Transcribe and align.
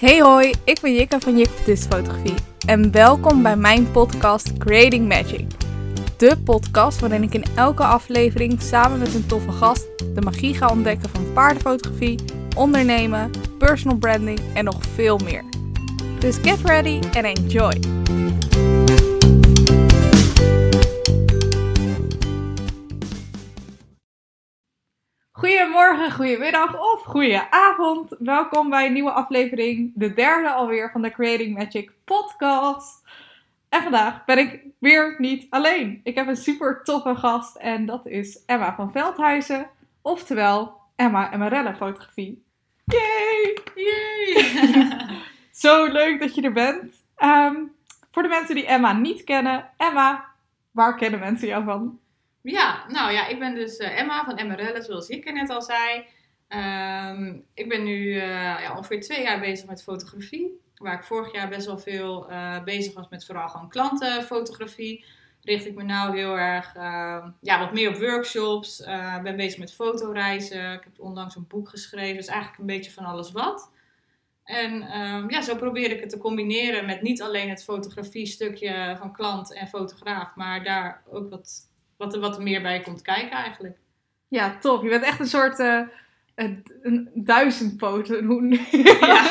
Hey 0.00 0.20
hoi, 0.20 0.52
ik 0.64 0.80
ben 0.80 0.94
Jikka 0.94 1.20
van 1.20 1.38
Jik 1.38 1.48
Fotografie 1.48 2.34
en 2.66 2.90
welkom 2.90 3.42
bij 3.42 3.56
mijn 3.56 3.90
podcast 3.90 4.58
Creating 4.58 5.08
Magic. 5.08 5.46
De 6.16 6.36
podcast 6.44 7.00
waarin 7.00 7.22
ik 7.22 7.34
in 7.34 7.44
elke 7.54 7.84
aflevering 7.84 8.62
samen 8.62 8.98
met 8.98 9.14
een 9.14 9.26
toffe 9.26 9.52
gast 9.52 9.88
de 10.14 10.20
magie 10.20 10.54
ga 10.54 10.68
ontdekken 10.68 11.10
van 11.10 11.32
paardenfotografie, 11.32 12.18
ondernemen, 12.56 13.30
personal 13.58 13.96
branding 13.96 14.40
en 14.54 14.64
nog 14.64 14.78
veel 14.94 15.18
meer. 15.18 15.44
Dus 16.18 16.36
get 16.42 16.60
ready 16.64 17.00
and 17.12 17.38
enjoy! 17.38 17.99
Goedemorgen, 26.00 26.36
goedemiddag 26.36 26.92
of 26.92 27.02
goedenavond. 27.02 28.16
Welkom 28.18 28.70
bij 28.70 28.86
een 28.86 28.92
nieuwe 28.92 29.10
aflevering, 29.10 29.92
de 29.94 30.12
derde 30.12 30.50
alweer 30.50 30.90
van 30.90 31.02
de 31.02 31.10
Creating 31.10 31.56
Magic 31.56 31.92
podcast. 32.04 33.02
En 33.68 33.82
vandaag 33.82 34.24
ben 34.24 34.38
ik 34.38 34.64
weer 34.78 35.14
niet 35.18 35.46
alleen. 35.50 36.00
Ik 36.04 36.14
heb 36.14 36.26
een 36.26 36.36
super 36.36 36.80
toffe 36.84 37.14
gast 37.14 37.56
en 37.56 37.86
dat 37.86 38.06
is 38.06 38.44
Emma 38.46 38.74
van 38.74 38.92
Veldhuizen, 38.92 39.70
oftewel 40.02 40.76
Emma 40.96 41.32
Emarella 41.32 41.74
Fotografie. 41.74 42.42
Yay! 42.84 43.58
Yay! 43.74 44.96
Zo 45.62 45.86
leuk 45.86 46.20
dat 46.20 46.34
je 46.34 46.42
er 46.42 46.52
bent. 46.52 46.92
Ehm, 47.16 47.56
voor 48.10 48.22
de 48.22 48.28
mensen 48.28 48.54
die 48.54 48.66
Emma 48.66 48.92
niet 48.92 49.24
kennen, 49.24 49.70
Emma, 49.76 50.24
waar 50.70 50.96
kennen 50.96 51.20
mensen 51.20 51.48
jou 51.48 51.64
van? 51.64 51.98
Ja, 52.42 52.84
nou 52.88 53.12
ja, 53.12 53.26
ik 53.26 53.38
ben 53.38 53.54
dus 53.54 53.78
uh, 53.78 53.98
Emma 53.98 54.24
van 54.24 54.36
Emmerelle, 54.36 54.82
zoals 54.82 55.08
ik 55.08 55.32
net 55.32 55.50
al 55.50 55.62
zei. 55.62 56.04
Ehm, 56.48 57.38
ik 57.54 57.68
ben 57.68 57.84
nu 57.84 57.98
uh, 57.98 58.22
ja, 58.60 58.76
ongeveer 58.76 59.00
twee 59.00 59.22
jaar 59.22 59.40
bezig 59.40 59.66
met 59.66 59.82
fotografie. 59.82 60.60
Waar 60.74 60.94
ik 60.94 61.04
vorig 61.04 61.32
jaar 61.32 61.48
best 61.48 61.66
wel 61.66 61.78
veel 61.78 62.30
uh, 62.30 62.62
bezig 62.64 62.94
was 62.94 63.08
met 63.08 63.24
vooral 63.24 63.48
gewoon 63.48 63.68
klantenfotografie. 63.68 65.04
Richt 65.42 65.66
ik 65.66 65.74
me 65.74 65.82
nou 65.82 66.16
heel 66.16 66.38
erg 66.38 66.74
ehm, 66.74 67.30
ja, 67.40 67.58
wat 67.58 67.72
meer 67.72 67.88
op 67.88 67.96
workshops. 67.96 68.82
ben 69.22 69.36
bezig 69.36 69.58
met 69.58 69.74
fotoreizen. 69.74 70.72
Ik 70.72 70.84
heb 70.84 71.00
onlangs 71.00 71.36
een 71.36 71.46
boek 71.48 71.68
geschreven. 71.68 72.16
Dus 72.16 72.26
eigenlijk 72.26 72.60
een 72.60 72.66
beetje 72.66 72.90
van 72.90 73.04
alles 73.04 73.32
wat. 73.32 73.70
En 74.44 75.00
um, 75.00 75.30
ja, 75.30 75.42
zo 75.42 75.56
probeer 75.56 75.90
ik 75.90 76.00
het 76.00 76.10
te 76.10 76.18
combineren 76.18 76.86
met 76.86 77.02
niet 77.02 77.22
alleen 77.22 77.48
het 77.48 77.64
fotografie 77.64 78.26
stukje 78.26 78.96
van 78.98 79.12
klant 79.12 79.54
en 79.54 79.68
fotograaf. 79.68 80.34
Maar 80.36 80.64
daar 80.64 81.02
ook 81.10 81.30
wat 81.30 81.69
wat 82.00 82.14
er 82.14 82.20
wat 82.20 82.40
meer 82.40 82.62
bij 82.62 82.80
komt 82.80 83.02
kijken 83.02 83.36
eigenlijk. 83.36 83.76
Ja, 84.28 84.58
top. 84.60 84.82
Je 84.82 84.88
bent 84.88 85.04
echt 85.04 85.20
een 85.20 85.26
soort 85.26 85.58
uh, 85.58 85.80
een, 86.34 86.66
een 86.82 87.10
duizendpoten. 87.14 88.48
Ja. 88.70 89.22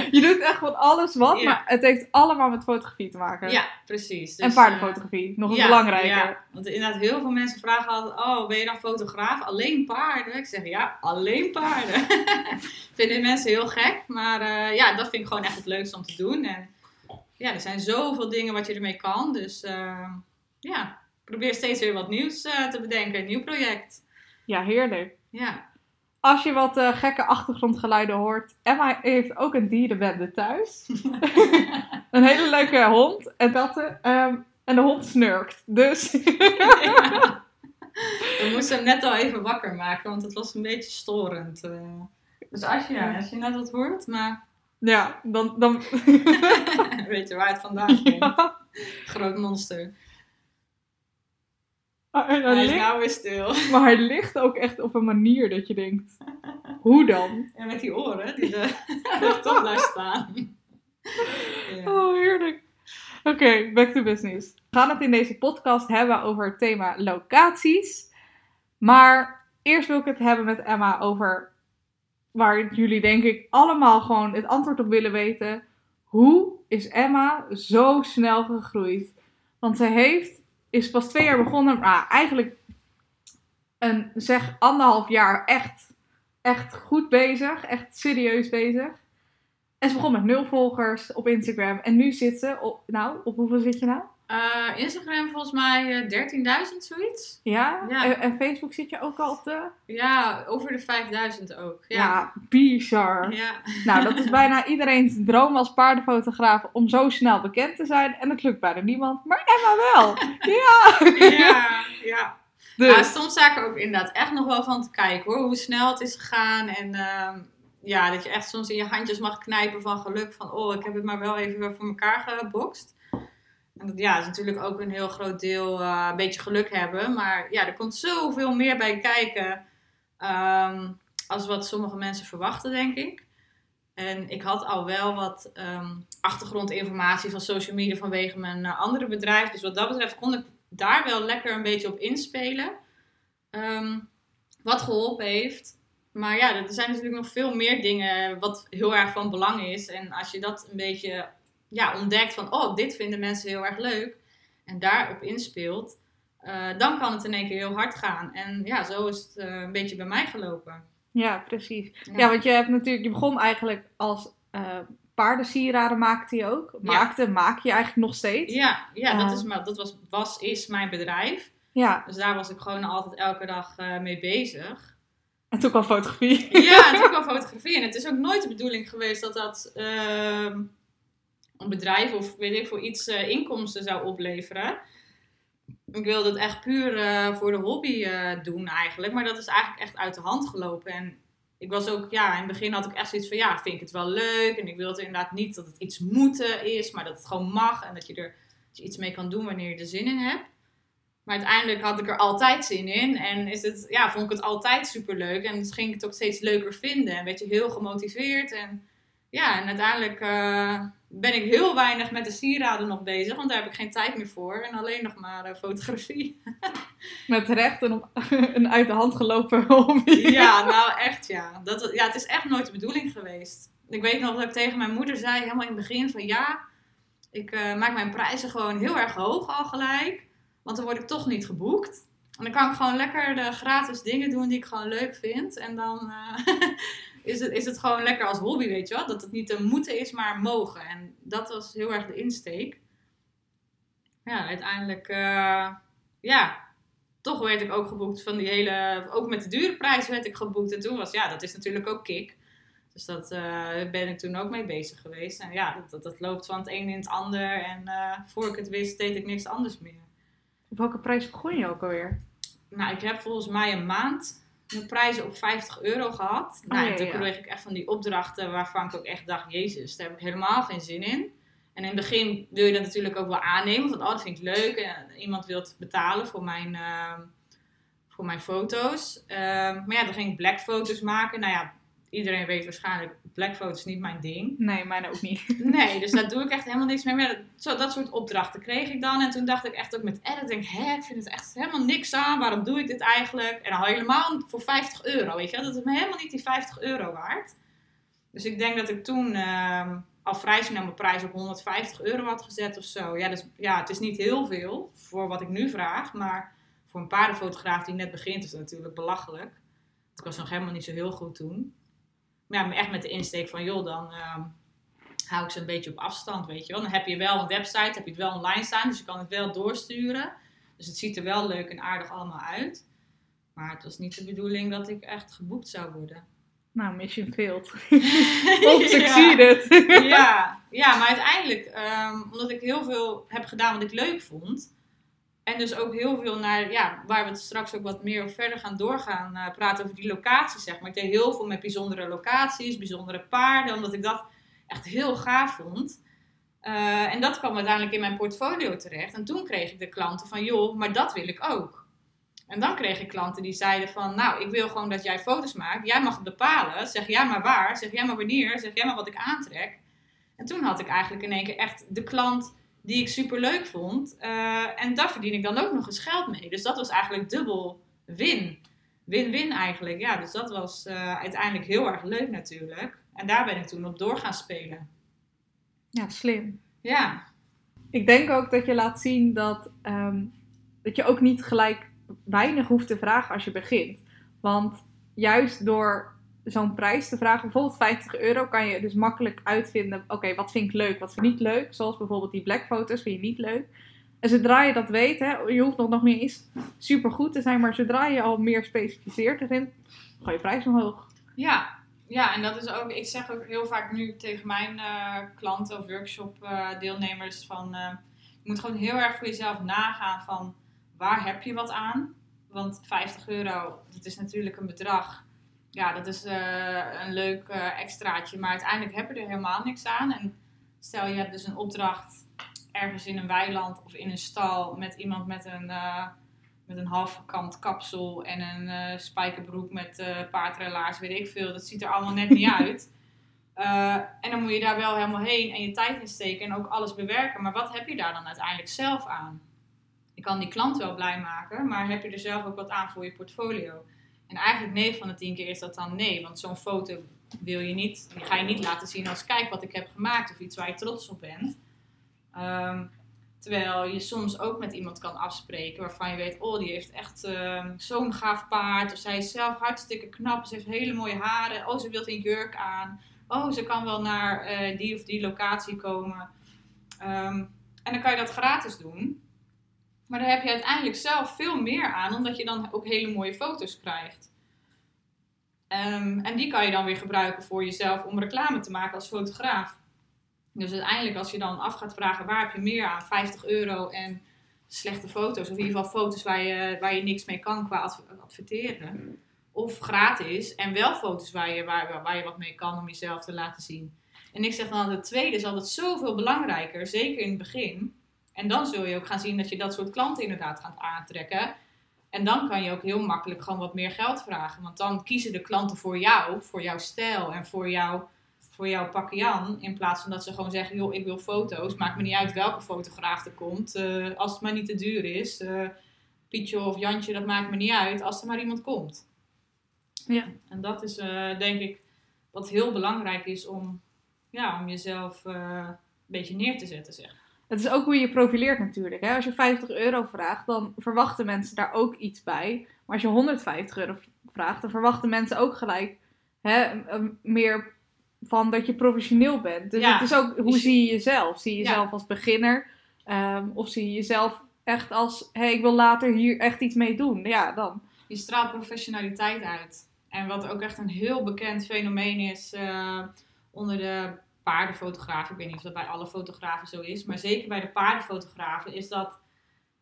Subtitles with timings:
[0.16, 3.50] je doet echt van alles wat, maar het heeft allemaal met fotografie te maken.
[3.50, 4.36] Ja, precies.
[4.36, 6.08] Dus, en paardenfotografie, uh, nog ja, belangrijker.
[6.08, 9.42] Ja, want inderdaad, heel veel mensen vragen altijd, oh, ben je dan fotograaf?
[9.42, 10.36] Alleen paarden?
[10.36, 12.06] Ik zeg, ja, alleen paarden.
[12.94, 16.02] Vinden mensen heel gek, maar uh, ja, dat vind ik gewoon echt het leukste om
[16.02, 16.44] te doen.
[16.44, 16.68] En
[17.36, 19.64] ja, er zijn zoveel dingen wat je ermee kan, dus
[20.60, 20.99] ja,
[21.30, 24.04] probeer steeds weer wat nieuws uh, te bedenken, een nieuw project.
[24.46, 25.16] Ja, heerlijk.
[25.30, 25.68] Ja.
[26.20, 30.90] Als je wat uh, gekke achtergrondgeluiden hoort, Emma heeft ook een dierenbende thuis.
[32.10, 33.98] een hele leuke hond en katten.
[34.10, 35.62] Um, en de hond snurkt.
[35.66, 36.10] Dus.
[36.38, 37.44] ja.
[38.38, 41.64] We moesten hem net al even wakker maken, want het was een beetje storend.
[41.64, 42.00] Uh.
[42.50, 44.44] Dus als je, ja, als je net wat hoort, maar.
[44.78, 45.54] Ja, dan.
[45.58, 45.82] dan...
[47.08, 48.18] Weet je waar het vandaan komt?
[48.18, 48.56] Ja.
[49.04, 49.92] Groot monster.
[52.10, 53.54] Maar hij, is nou weer stil.
[53.70, 56.16] Maar hij ligt ook echt op een manier dat je denkt,
[56.82, 57.50] hoe dan?
[57.56, 60.56] Ja, met die oren die er toch blijft staan.
[61.74, 61.92] Ja.
[61.92, 62.62] Oh, heerlijk.
[63.22, 64.54] Oké, okay, back to business.
[64.70, 68.12] We gaan het in deze podcast hebben over het thema locaties.
[68.78, 71.52] Maar eerst wil ik het hebben met Emma over
[72.30, 75.64] waar jullie denk ik allemaal gewoon het antwoord op willen weten.
[76.04, 79.14] Hoe is Emma zo snel gegroeid?
[79.58, 80.39] Want ze heeft
[80.70, 81.78] is pas twee jaar begonnen.
[81.78, 82.56] Maar eigenlijk
[83.78, 85.92] een, zeg anderhalf jaar echt,
[86.40, 87.64] echt goed bezig.
[87.64, 88.90] Echt serieus bezig.
[89.78, 91.78] En ze begon met nul volgers op Instagram.
[91.78, 94.02] En nu zit ze op, nou, op hoeveel zit je nou?
[94.30, 97.40] Uh, Instagram volgens mij uh, eh, 13.000 zoiets.
[97.42, 97.86] Ja?
[97.88, 98.04] ja.
[98.04, 99.62] En, en, Facebook zit je ook al op de...
[99.86, 100.80] Ja, over de
[101.52, 101.84] 5.000 ook.
[101.88, 103.32] Ja, ja bizar.
[103.32, 103.50] Ja.
[103.84, 108.14] Nou, dat is bijna iedereen's droom als paardenfotograaf om zo snel bekend te zijn.
[108.14, 110.16] En het lukt bijna niemand, maar Emma wel.
[110.56, 111.38] ja.
[111.38, 112.38] Ja, ja.
[112.76, 112.96] Dus.
[112.96, 115.56] Ja, soms sta ik er ook inderdaad echt nog wel van te kijken hoor, hoe
[115.56, 116.68] snel het is gegaan.
[116.68, 117.42] En uh,
[117.82, 120.32] ja, dat je echt soms in je handjes mag knijpen van geluk.
[120.32, 122.98] Van oh, ik heb het maar wel even voor elkaar gebokst.
[123.94, 127.14] Ja, is natuurlijk ook een heel groot deel uh, een beetje geluk hebben.
[127.14, 129.64] Maar ja, er komt zoveel meer bij kijken
[130.18, 133.26] um, als wat sommige mensen verwachten, denk ik.
[133.94, 139.06] En ik had al wel wat um, achtergrondinformatie van social media vanwege mijn uh, andere
[139.06, 139.50] bedrijf.
[139.50, 142.72] Dus wat dat betreft kon ik daar wel lekker een beetje op inspelen.
[143.50, 144.08] Um,
[144.62, 145.78] wat geholpen heeft.
[146.12, 149.88] Maar ja, er zijn natuurlijk nog veel meer dingen wat heel erg van belang is.
[149.88, 151.28] En als je dat een beetje
[151.70, 154.16] ja, ontdekt van, oh, dit vinden mensen heel erg leuk.
[154.64, 155.98] En daarop inspeelt.
[156.44, 158.34] Uh, dan kan het in één keer heel hard gaan.
[158.34, 160.84] En ja, zo is het uh, een beetje bij mij gelopen.
[161.10, 161.90] Ja, precies.
[162.16, 164.78] Ja, want je hebt natuurlijk, je begon eigenlijk als uh,
[165.14, 166.74] paardensieraden maakte je ook.
[166.82, 168.54] Maakte, maak je eigenlijk nog steeds.
[168.54, 171.50] Ja, ja dat, is, dat was, was, is mijn bedrijf.
[171.72, 172.02] Ja.
[172.06, 174.96] Dus daar was ik gewoon altijd elke dag mee bezig.
[175.48, 176.62] En toen kwam fotografie.
[176.62, 177.76] Ja, en toen kwam fotografie.
[177.76, 180.60] En het is ook nooit de bedoeling geweest dat dat ehm,
[181.60, 184.78] een bedrijf of weet ik voor iets uh, inkomsten zou opleveren.
[185.92, 189.12] Ik wilde het echt puur uh, voor de hobby uh, doen eigenlijk.
[189.12, 190.92] Maar dat is eigenlijk echt uit de hand gelopen.
[190.92, 191.18] En
[191.58, 193.80] ik was ook, ja, in het begin had ik echt zoiets van, ja, vind ik
[193.80, 194.56] het wel leuk.
[194.56, 197.84] En ik wilde inderdaad niet dat het iets moeten is, maar dat het gewoon mag.
[197.84, 198.34] En dat je er
[198.74, 200.44] iets mee kan doen wanneer je er zin in hebt.
[201.22, 203.16] Maar uiteindelijk had ik er altijd zin in.
[203.16, 205.44] En is het, ja, vond ik het altijd super leuk.
[205.44, 207.16] En dus ging ik het ook steeds leuker vinden.
[207.16, 208.52] En werd je heel gemotiveerd.
[208.52, 208.88] En
[209.30, 213.58] ja, en uiteindelijk uh, ben ik heel weinig met de sieraden nog bezig, want daar
[213.58, 214.60] heb ik geen tijd meer voor.
[214.60, 216.42] En alleen nog maar uh, fotografie.
[217.26, 220.10] met recht een, een uit de hand gelopen hobby.
[220.10, 221.60] ja, nou echt ja.
[221.64, 222.06] Dat, ja.
[222.06, 223.70] Het is echt nooit de bedoeling geweest.
[223.88, 226.60] Ik weet nog dat ik tegen mijn moeder zei, helemaal in het begin van ja,
[227.30, 230.26] ik uh, maak mijn prijzen gewoon heel erg hoog al gelijk.
[230.62, 232.08] Want dan word ik toch niet geboekt.
[232.38, 235.58] En dan kan ik gewoon lekker de gratis dingen doen die ik gewoon leuk vind.
[235.58, 236.12] En dan
[237.22, 239.06] is het, is het gewoon lekker als hobby, weet je wel.
[239.06, 240.80] Dat het niet een moeten is, maar mogen.
[240.80, 242.80] En dat was heel erg de insteek.
[244.24, 245.74] Ja, uiteindelijk, uh,
[246.20, 246.68] ja,
[247.20, 250.36] toch werd ik ook geboekt van die hele, ook met de dure prijs werd ik
[250.36, 250.74] geboekt.
[250.74, 252.38] En toen was, ja, dat is natuurlijk ook kick.
[252.92, 255.40] Dus dat uh, ben ik toen ook mee bezig geweest.
[255.40, 257.62] En ja, dat, dat, loopt van het een in het ander.
[257.62, 260.02] En uh, voor ik het wist, deed ik niks anders meer.
[260.68, 262.22] Op welke prijs begon je ook alweer?
[262.68, 264.39] Nou, ik heb volgens mij een maand
[264.72, 266.62] mijn prijzen op 50 euro gehad.
[266.68, 269.96] Oh, nou, toen kreeg ik echt van die opdrachten waarvan ik ook echt dacht, jezus,
[269.96, 271.32] daar heb ik helemaal geen zin in.
[271.74, 274.38] En in het begin wil je dat natuurlijk ook wel aannemen, want oh, dat vind
[274.38, 274.76] ik leuk.
[274.76, 277.18] En iemand wil betalen voor mijn, uh,
[278.08, 279.24] voor mijn foto's.
[279.28, 281.40] Uh, maar ja, dan ging ik black foto's maken.
[281.40, 281.74] Nou ja,
[282.10, 284.58] iedereen weet waarschijnlijk, blackfoto is niet mijn ding.
[284.58, 285.58] Nee, mijn ook niet.
[285.58, 287.14] Nee, dus daar doe ik echt helemaal niks mee.
[287.14, 289.20] Maar zo, dat soort opdrachten kreeg ik dan.
[289.20, 292.14] En toen dacht ik echt ook met editing, hè, ik vind het echt helemaal niks
[292.14, 292.38] aan.
[292.38, 293.60] Waarom doe ik dit eigenlijk?
[293.62, 296.80] En dan helemaal voor 50 euro, weet je Dat is me helemaal niet die 50
[296.80, 297.54] euro waard.
[298.30, 302.24] Dus ik denk dat ik toen uh, al vrij snel mijn prijs op 150 euro
[302.24, 303.18] had gezet of zo.
[303.18, 306.12] Ja, dus, ja, het is niet heel veel voor wat ik nu vraag.
[306.12, 306.52] Maar
[306.86, 309.60] voor een paardenfotograaf die net begint is het natuurlijk belachelijk.
[310.16, 311.74] Ik was nog helemaal niet zo heel goed toen
[312.50, 314.36] ja, echt met de insteek van, joh, dan uh,
[315.26, 316.82] hou ik ze een beetje op afstand, weet je wel.
[316.82, 319.18] Dan heb je wel een website, heb je het wel online staan, dus je kan
[319.18, 320.32] het wel doorsturen.
[320.76, 322.88] Dus het ziet er wel leuk en aardig allemaal uit.
[323.54, 326.24] Maar het was niet de bedoeling dat ik echt geboekt zou worden.
[326.72, 327.72] Nou, mission failed.
[328.74, 329.66] of succeeded.
[329.88, 330.02] ja.
[330.02, 334.74] ja, ja, maar uiteindelijk, um, omdat ik heel veel heb gedaan wat ik leuk vond,
[335.44, 338.58] en dus ook heel veel naar, ja, waar we het straks ook wat meer verder
[338.58, 340.88] gaan doorgaan, uh, praten over die locaties, zeg maar.
[340.88, 344.24] Ik deed heel veel met bijzondere locaties, bijzondere paarden, omdat ik dat
[344.66, 346.02] echt heel gaaf vond.
[346.62, 349.14] Uh, en dat kwam uiteindelijk in mijn portfolio terecht.
[349.14, 351.88] En toen kreeg ik de klanten van, joh, maar dat wil ik ook.
[352.46, 355.52] En dan kreeg ik klanten die zeiden van, nou, ik wil gewoon dat jij foto's
[355.52, 355.86] maakt.
[355.86, 356.86] Jij mag bepalen.
[356.86, 357.76] Zeg jij maar waar.
[357.76, 358.58] Zeg jij maar wanneer.
[358.58, 359.78] Zeg jij maar wat ik aantrek.
[360.36, 363.66] En toen had ik eigenlijk in één keer echt de klant die ik super leuk
[363.66, 364.16] vond.
[364.20, 366.50] Uh, en daar verdien ik dan ook nog eens geld mee.
[366.50, 368.58] Dus dat was eigenlijk dubbel win.
[369.04, 370.00] Win-win eigenlijk.
[370.00, 372.98] Ja, dus dat was uh, uiteindelijk heel erg leuk natuurlijk.
[373.14, 374.88] En daar ben ik toen op door gaan spelen.
[375.90, 376.60] Ja, slim.
[376.80, 377.24] Ja.
[377.90, 380.32] Ik denk ook dat je laat zien dat, um,
[380.82, 381.90] dat je ook niet gelijk
[382.24, 384.02] weinig hoeft te vragen als je begint.
[384.40, 384.84] Want
[385.14, 386.12] juist door
[386.50, 390.64] zo'n prijs te vragen, bijvoorbeeld 50 euro, kan je dus makkelijk uitvinden: oké, wat vind
[390.64, 391.74] ik leuk, wat vind ik niet leuk.
[391.74, 393.66] Zoals bijvoorbeeld die black foto's vind je niet leuk.
[394.20, 397.42] En zodra je dat weet, hè, je hoeft nog, nog niet eens super goed te
[397.42, 399.72] zijn, maar zodra je al meer specificeert erin,
[400.22, 401.06] ga je prijs omhoog.
[401.34, 405.16] Ja, ja, en dat is ook, ik zeg ook heel vaak nu tegen mijn uh,
[405.36, 407.92] klanten of workshop uh, deelnemers van, uh,
[408.42, 410.54] je moet gewoon heel erg voor jezelf nagaan van
[410.96, 412.14] waar heb je wat aan?
[412.48, 415.24] Want 50 euro, dat is natuurlijk een bedrag
[415.70, 418.38] ja, dat is uh, een leuk uh, extraatje.
[418.38, 420.12] Maar uiteindelijk heb je er helemaal niks aan.
[420.12, 420.38] En
[420.80, 422.28] stel je hebt dus een opdracht
[422.72, 426.06] ergens in een weiland of in een stal met iemand met een, uh,
[426.66, 431.52] met een halfkant kapsel en een spijkerbroek met paardrelaars, weet ik veel.
[431.52, 432.92] Dat ziet er allemaal net niet uit.
[434.20, 436.66] en dan moet je daar wel helemaal heen en je tijd in steken en ook
[436.66, 437.42] alles bewerken.
[437.42, 439.40] Maar wat heb je daar dan uiteindelijk zelf aan?
[440.14, 442.88] Je kan die klant wel blij maken, maar heb je er zelf ook wat aan
[442.88, 443.84] voor je portfolio?
[444.30, 446.22] En eigenlijk 9 van de 10 keer is dat dan nee.
[446.22, 447.02] Want zo'n foto
[447.40, 450.30] wil je niet, die ga je niet laten zien als kijk wat ik heb gemaakt
[450.30, 451.58] of iets waar je trots op bent.
[452.32, 452.86] Ehm,
[453.38, 457.24] terwijl je soms ook met iemand kan afspreken waarvan je weet, oh die heeft echt
[457.24, 458.92] ehm, zo'n gaaf paard.
[458.92, 461.68] Of zij is zelf hartstikke knap, ze heeft hele mooie haren.
[461.68, 463.00] Oh ze wil een jurk aan.
[463.28, 466.30] Oh ze kan wel naar eh, die of die locatie komen.
[466.98, 467.44] Ehm,
[467.82, 469.22] en dan kan je dat gratis doen.
[470.10, 473.34] Maar daar heb je uiteindelijk zelf veel meer aan, omdat je dan ook hele mooie
[473.34, 474.32] foto's krijgt.
[475.68, 479.08] Ehm, en die kan je dan weer gebruiken voor jezelf om reclame te maken als
[479.08, 479.76] fotograaf.
[480.52, 483.88] Dus uiteindelijk, als je dan af gaat vragen waar heb je meer aan, 50 euro
[483.88, 484.22] en
[484.68, 487.90] slechte foto's, of in ieder geval foto's waar je, waar je niks mee kan qua
[488.20, 489.22] adverteren.
[489.52, 493.24] Of gratis en wel foto's waar je, waar, waar je wat mee kan om jezelf
[493.24, 493.94] te laten zien.
[494.32, 497.99] En ik zeg dan, het tweede is altijd zoveel belangrijker, zeker in het begin.
[498.40, 501.54] En dan zul je ook gaan zien dat je dat soort klanten inderdaad gaat aantrekken.
[502.10, 504.62] En dan kan je ook heel makkelijk gewoon wat meer geld vragen.
[504.62, 508.02] Want dan kiezen de klanten voor jou, voor jouw stijl en voor, jou,
[508.50, 509.60] voor jou pakken Jan.
[509.60, 511.74] In plaats van dat ze gewoon zeggen, joh, ik wil foto's.
[511.74, 513.76] Maakt me niet uit welke fotograaf er komt.
[513.76, 515.40] Uh, als het maar niet te duur is.
[515.40, 515.68] Uh,
[516.28, 518.02] Pietje of Jantje, dat maakt me niet uit.
[518.02, 519.08] Als er maar iemand komt.
[520.06, 520.24] Ja.
[520.48, 521.80] En dat is uh, denk ik
[522.30, 523.80] wat heel belangrijk is om,
[524.30, 527.20] ja, om jezelf een beetje neer te zetten, zeg.
[527.50, 529.04] Het is ook hoe je profileert natuurlijk.
[529.04, 529.14] Hè?
[529.14, 532.66] Als je 50 euro vraagt, dan verwachten mensen daar ook iets bij.
[532.86, 533.96] Maar als je 150 euro
[534.32, 535.96] vraagt, dan verwachten mensen ook gelijk
[536.40, 536.70] hè,
[537.22, 537.72] meer
[538.22, 539.70] van dat je professioneel bent.
[539.70, 541.40] Dus het is ook, hoe dus zie je jezelf?
[541.40, 542.66] Zie je jezelf als beginner?
[543.04, 546.74] Ehm, of zie je jezelf echt als, hé, hey, ik wil later hier echt iets
[546.74, 547.24] mee doen?
[547.24, 547.82] Ja, dan.
[548.08, 549.88] Je straalt professionaliteit uit.
[550.08, 553.02] En wat ook echt een heel bekend fenomeen is uh,
[553.50, 554.10] onder de
[554.50, 555.32] paardenfotografen.
[555.32, 557.04] Ik weet niet of dat bij alle fotografen zo is.
[557.04, 559.20] Maar zeker bij de paardenfotografen is dat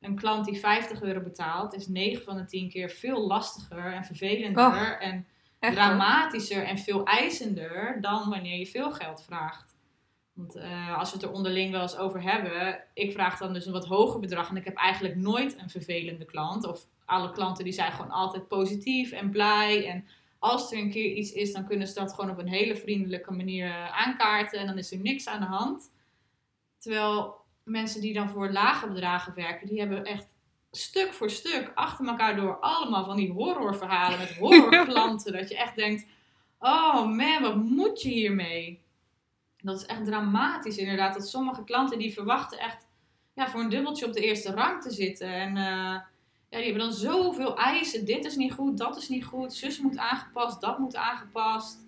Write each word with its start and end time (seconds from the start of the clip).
een 0.00 0.16
klant 0.16 0.44
die 0.44 0.58
50 0.58 1.02
euro 1.02 1.20
betaalt, 1.20 1.75
is 1.75 1.87
9 1.87 2.25
van 2.25 2.37
de 2.37 2.44
10 2.44 2.68
keer 2.68 2.90
veel 2.90 3.26
lastiger 3.26 3.92
en 3.92 4.04
vervelender. 4.04 4.98
en 5.00 5.26
dramatischer 5.60 6.64
en 6.64 6.78
veel 6.78 7.04
eisender 7.04 7.98
dan 8.00 8.30
wanneer 8.30 8.58
je 8.58 8.66
veel 8.66 8.92
geld 8.92 9.25
vraagt. 9.25 9.76
Want 10.32 10.56
uh, 10.56 10.98
als 10.98 11.10
we 11.10 11.16
het 11.16 11.26
er 11.26 11.32
onderling 11.32 11.70
wel 11.70 11.82
eens 11.82 11.96
over 11.96 12.22
hebben, 12.22 12.84
ik 12.94 13.12
vraag 13.12 13.38
dan 13.38 13.52
dus 13.52 13.66
een 13.66 13.72
wat 13.72 13.87
hoger 13.87 14.20
bedrag 14.20 14.50
en 14.50 14.56
ik 14.56 14.64
heb 14.64 14.76
eigenlijk 14.76 15.16
nooit 15.16 15.58
een 15.58 15.70
vervelende 15.70 16.25
klant. 16.25 16.66
Of 16.66 16.87
alle 17.04 17.30
klanten 17.30 17.64
die 17.64 17.72
zijn 17.72 17.92
gewoon 17.92 18.10
altijd 18.10 18.48
positief 18.48 19.10
en 19.10 19.30
blij. 19.30 19.87
En 19.87 20.06
als 20.38 20.73
er 20.73 20.78
een 20.78 20.90
keer 20.90 21.12
iets 21.12 21.33
is, 21.33 21.52
dan 21.52 21.66
kunnen 21.66 21.87
ze 21.87 21.95
dat 21.95 22.14
gewoon 22.14 22.30
op 22.30 22.38
een 22.38 22.49
hele 22.49 22.76
vriendelijke 22.76 23.33
manier 23.33 23.73
aankaarten 23.90 24.59
en 24.61 24.66
dan 24.66 24.78
is 24.78 24.92
er 24.92 24.99
niks 24.99 25.26
aan 25.26 25.40
de 25.40 25.47
hand. 25.47 25.90
Terwijl 26.78 27.37
mensen 27.64 28.00
die 28.00 28.14
dan 28.14 28.28
voor 28.28 28.52
lage 28.52 28.88
bedragen 28.88 29.35
werken, 29.35 29.66
die 29.66 29.78
hebben 29.78 30.04
echt 30.04 30.37
stuk 30.71 31.12
voor 31.12 31.30
stuk 31.30 31.73
achter 31.75 32.07
elkaar 32.07 32.37
door 32.37 32.59
allemaal 32.59 33.04
van 33.04 33.16
die 33.16 33.33
horrorverhalen 33.33 34.18
met 34.18 34.37
horrorklanten. 34.38 35.33
dat 35.33 35.49
je 35.49 35.57
echt 35.57 35.76
denkt, 35.76 36.07
oh 36.59 37.07
man, 37.07 37.42
wat 37.42 37.57
moet 37.57 38.02
je 38.02 38.09
hiermee? 38.09 38.83
Dat 39.62 39.80
is 39.80 39.87
echt 39.87 40.04
dramatisch 40.04 40.76
inderdaad. 40.76 41.14
Dat 41.14 41.28
sommige 41.28 41.64
klanten 41.64 41.99
die 41.99 42.12
verwachten 42.12 42.59
echt 42.59 42.87
ja, 43.35 43.50
voor 43.50 43.61
een 43.61 43.68
dubbeltje 43.68 44.07
op 44.07 44.12
de 44.12 44.21
eerste 44.21 44.52
rang 44.52 44.83
te 44.83 44.90
zitten. 44.90 45.33
En 45.33 45.57
uh, 45.57 46.00
ja, 46.48 46.56
die 46.56 46.66
hebben 46.66 46.82
dan 46.82 46.92
zoveel 46.92 47.56
eisen. 47.56 48.04
Dit 48.04 48.24
is 48.24 48.36
niet 48.36 48.52
goed, 48.52 48.78
dat 48.78 48.96
is 48.96 49.08
niet 49.08 49.24
goed. 49.24 49.54
Zus 49.54 49.80
moet 49.80 49.96
aangepast, 49.96 50.60
dat 50.60 50.78
moet 50.78 50.96
aangepast. 50.96 51.86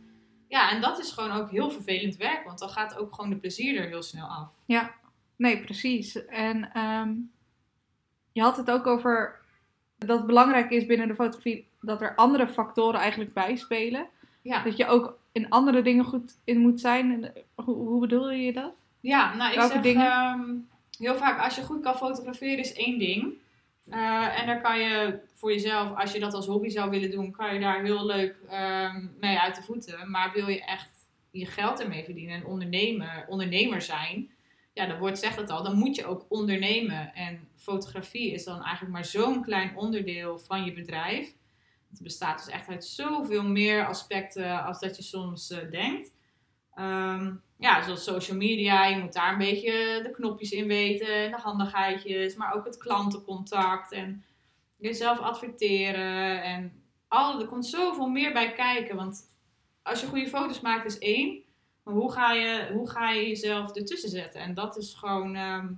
Ja, 0.48 0.70
en 0.70 0.80
dat 0.80 0.98
is 0.98 1.12
gewoon 1.12 1.30
ook 1.30 1.50
heel 1.50 1.70
vervelend 1.70 2.16
werk. 2.16 2.44
Want 2.44 2.58
dan 2.58 2.68
gaat 2.68 2.98
ook 2.98 3.14
gewoon 3.14 3.30
de 3.30 3.36
plezier 3.36 3.80
er 3.80 3.88
heel 3.88 4.02
snel 4.02 4.26
af. 4.26 4.52
Ja, 4.66 4.94
nee, 5.36 5.60
precies. 5.60 6.26
En 6.26 6.78
um, 6.78 7.30
je 8.32 8.42
had 8.42 8.56
het 8.56 8.70
ook 8.70 8.86
over 8.86 9.40
dat 9.98 10.18
het 10.18 10.26
belangrijk 10.26 10.70
is 10.70 10.86
binnen 10.86 11.08
de 11.08 11.14
fotografie 11.14 11.68
dat 11.80 12.02
er 12.02 12.14
andere 12.14 12.48
factoren 12.48 13.00
eigenlijk 13.00 13.32
bijspelen. 13.32 14.06
Ja. 14.42 14.62
Dat 14.62 14.76
je 14.76 14.86
ook 14.86 15.18
in 15.32 15.48
andere 15.48 15.82
dingen 15.82 16.04
goed 16.04 16.36
in 16.44 16.58
moet 16.58 16.80
zijn. 16.80 17.32
Hoe, 17.54 17.74
hoe 17.74 18.00
bedoel 18.00 18.30
je 18.30 18.52
dat? 18.52 18.72
Ja, 19.00 19.34
nou 19.34 19.52
ik 19.52 19.60
zeg 19.60 19.94
ehm, 19.94 20.56
heel 20.98 21.16
vaak 21.16 21.40
als 21.40 21.56
je 21.56 21.62
goed 21.62 21.82
kan 21.82 21.94
fotograferen 21.94 22.58
is 22.58 22.72
één 22.72 22.98
ding. 22.98 23.34
Uh, 23.88 24.40
en 24.40 24.46
daar 24.46 24.60
kan 24.60 24.80
je 24.80 25.20
voor 25.34 25.52
jezelf, 25.52 25.96
als 25.96 26.12
je 26.12 26.20
dat 26.20 26.34
als 26.34 26.46
hobby 26.46 26.68
zou 26.68 26.90
willen 26.90 27.10
doen, 27.10 27.30
kan 27.30 27.54
je 27.54 27.60
daar 27.60 27.82
heel 27.82 28.06
leuk 28.06 28.36
ehm, 28.48 29.06
mee 29.20 29.38
uit 29.38 29.56
de 29.56 29.62
voeten. 29.62 30.10
Maar 30.10 30.32
wil 30.32 30.48
je 30.48 30.64
echt 30.64 31.08
je 31.30 31.46
geld 31.46 31.80
ermee 31.80 32.04
verdienen 32.04 32.34
en 32.34 32.46
ondernemer, 32.46 33.24
ondernemer 33.28 33.82
zijn, 33.82 34.30
ja, 34.72 34.86
dat 34.86 34.98
woord 34.98 35.18
zegt 35.18 35.36
het 35.36 35.50
al, 35.50 35.62
dan 35.62 35.76
moet 35.76 35.96
je 35.96 36.06
ook 36.06 36.26
ondernemen. 36.28 37.14
En 37.14 37.48
fotografie 37.56 38.32
is 38.32 38.44
dan 38.44 38.62
eigenlijk 38.62 38.92
maar 38.92 39.04
zo'n 39.04 39.42
klein 39.42 39.76
onderdeel 39.76 40.38
van 40.38 40.64
je 40.64 40.72
bedrijf. 40.72 41.34
Het 41.90 42.02
bestaat 42.02 42.44
dus 42.44 42.54
echt 42.54 42.68
uit 42.68 42.84
zoveel 42.84 43.44
meer 43.44 43.86
aspecten 43.86 44.64
als 44.64 44.80
dat 44.80 44.96
je 44.96 45.02
soms 45.02 45.50
uh, 45.50 45.70
denkt. 45.70 46.12
Um, 46.78 47.42
ja, 47.60 47.82
zoals 47.82 48.04
social 48.04 48.36
media, 48.36 48.86
je 48.86 48.98
moet 48.98 49.12
daar 49.12 49.32
een 49.32 49.38
beetje 49.38 50.00
de 50.02 50.10
knopjes 50.10 50.50
in 50.50 50.66
weten, 50.66 51.30
de 51.30 51.38
handigheidjes, 51.42 52.36
maar 52.36 52.54
ook 52.54 52.64
het 52.64 52.78
klantencontact 52.78 53.92
en 53.92 54.24
jezelf 54.78 55.18
adverteren. 55.18 56.42
En 56.42 56.82
al, 57.08 57.40
er 57.40 57.46
komt 57.46 57.66
zoveel 57.66 58.08
meer 58.08 58.32
bij 58.32 58.52
kijken, 58.52 58.96
want 58.96 59.26
als 59.82 60.00
je 60.00 60.06
goede 60.06 60.28
foto's 60.28 60.60
maakt 60.60 60.86
is 60.86 60.98
één, 60.98 61.42
maar 61.82 61.94
hoe 61.94 62.12
ga 62.12 62.32
je, 62.32 62.70
hoe 62.72 62.90
ga 62.90 63.10
je 63.10 63.26
jezelf 63.26 63.74
ertussen 63.74 64.10
zetten? 64.10 64.40
En 64.40 64.54
dat 64.54 64.76
is 64.76 64.94
gewoon 64.94 65.34
ehm, 65.34 65.72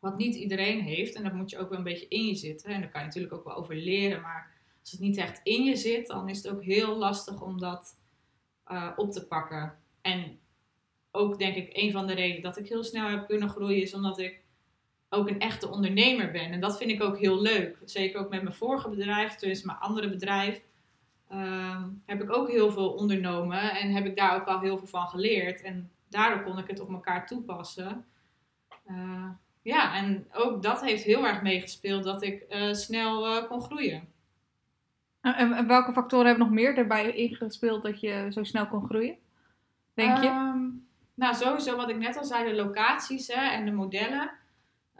wat 0.00 0.18
niet 0.18 0.34
iedereen 0.34 0.80
heeft. 0.80 1.14
En 1.14 1.22
dat 1.22 1.32
moet 1.32 1.50
je 1.50 1.58
ook 1.58 1.68
wel 1.68 1.78
een 1.78 1.84
beetje 1.84 2.08
in 2.08 2.26
je 2.26 2.34
zitten. 2.34 2.70
En 2.70 2.80
daar 2.80 2.90
kan 2.90 3.00
je 3.00 3.06
natuurlijk 3.06 3.34
ook 3.34 3.44
wel 3.44 3.56
over 3.56 3.74
leren. 3.74 4.20
Maar 4.20 4.50
als 4.80 4.90
het 4.90 5.00
niet 5.00 5.16
echt 5.16 5.40
in 5.42 5.64
je 5.64 5.76
zit, 5.76 6.06
dan 6.06 6.28
is 6.28 6.42
het 6.42 6.52
ook 6.52 6.62
heel 6.62 6.96
lastig 6.96 7.42
om 7.42 7.60
dat 7.60 7.96
uh, 8.68 8.90
op 8.96 9.12
te 9.12 9.26
pakken. 9.26 9.78
En 10.00 10.38
ook 11.18 11.38
denk 11.38 11.54
ik, 11.54 11.70
een 11.72 11.92
van 11.92 12.06
de 12.06 12.14
redenen 12.14 12.42
dat 12.42 12.58
ik 12.58 12.68
heel 12.68 12.84
snel 12.84 13.08
heb 13.08 13.26
kunnen 13.26 13.48
groeien, 13.48 13.82
is 13.82 13.94
omdat 13.94 14.18
ik 14.18 14.40
ook 15.08 15.28
een 15.28 15.40
echte 15.40 15.68
ondernemer 15.68 16.30
ben. 16.30 16.52
En 16.52 16.60
dat 16.60 16.78
vind 16.78 16.90
ik 16.90 17.02
ook 17.02 17.18
heel 17.18 17.40
leuk. 17.40 17.78
Zeker 17.84 18.20
ook 18.20 18.30
met 18.30 18.42
mijn 18.42 18.54
vorige 18.54 18.88
bedrijf, 18.88 19.34
dus 19.34 19.62
mijn 19.62 19.78
andere 19.78 20.08
bedrijf. 20.08 20.62
Ehm, 21.28 21.88
heb 22.06 22.22
ik 22.22 22.36
ook 22.36 22.50
heel 22.50 22.70
veel 22.70 22.90
ondernomen 22.90 23.60
en 23.60 23.90
heb 23.90 24.06
ik 24.06 24.16
daar 24.16 24.40
ook 24.40 24.46
al 24.46 24.60
heel 24.60 24.78
veel 24.78 24.86
van 24.86 25.08
geleerd. 25.08 25.62
En 25.62 25.90
daardoor 26.08 26.42
kon 26.42 26.58
ik 26.58 26.66
het 26.66 26.80
op 26.80 26.90
elkaar 26.90 27.26
toepassen. 27.26 28.04
Uh, 28.90 29.30
ja, 29.62 29.96
en 29.96 30.26
ook 30.32 30.62
dat 30.62 30.80
heeft 30.84 31.02
heel 31.02 31.26
erg 31.26 31.42
meegespeeld 31.42 32.04
dat 32.04 32.22
ik 32.22 32.44
uh, 32.50 32.72
snel 32.72 33.26
uh, 33.26 33.48
kon 33.48 33.62
groeien. 33.62 34.08
En, 35.20 35.66
welke 35.66 35.92
factoren 35.92 36.26
hebben 36.26 36.44
nog 36.44 36.54
meer 36.54 36.74
daarbij 36.74 37.12
ingespeeld 37.12 37.82
dat 37.82 38.00
je 38.00 38.26
zo 38.30 38.44
snel 38.44 38.66
kon 38.66 38.86
groeien? 38.86 39.16
Denk 39.94 40.16
je? 40.16 40.28
Um, 40.28 40.87
nou, 41.18 41.34
sowieso 41.34 41.76
wat 41.76 41.88
ik 41.90 41.96
net 41.96 42.16
al 42.16 42.24
zei, 42.24 42.50
de 42.50 42.56
locaties 42.56 43.26
hè, 43.26 43.50
en 43.50 43.64
de 43.64 43.70
modellen. 43.70 44.30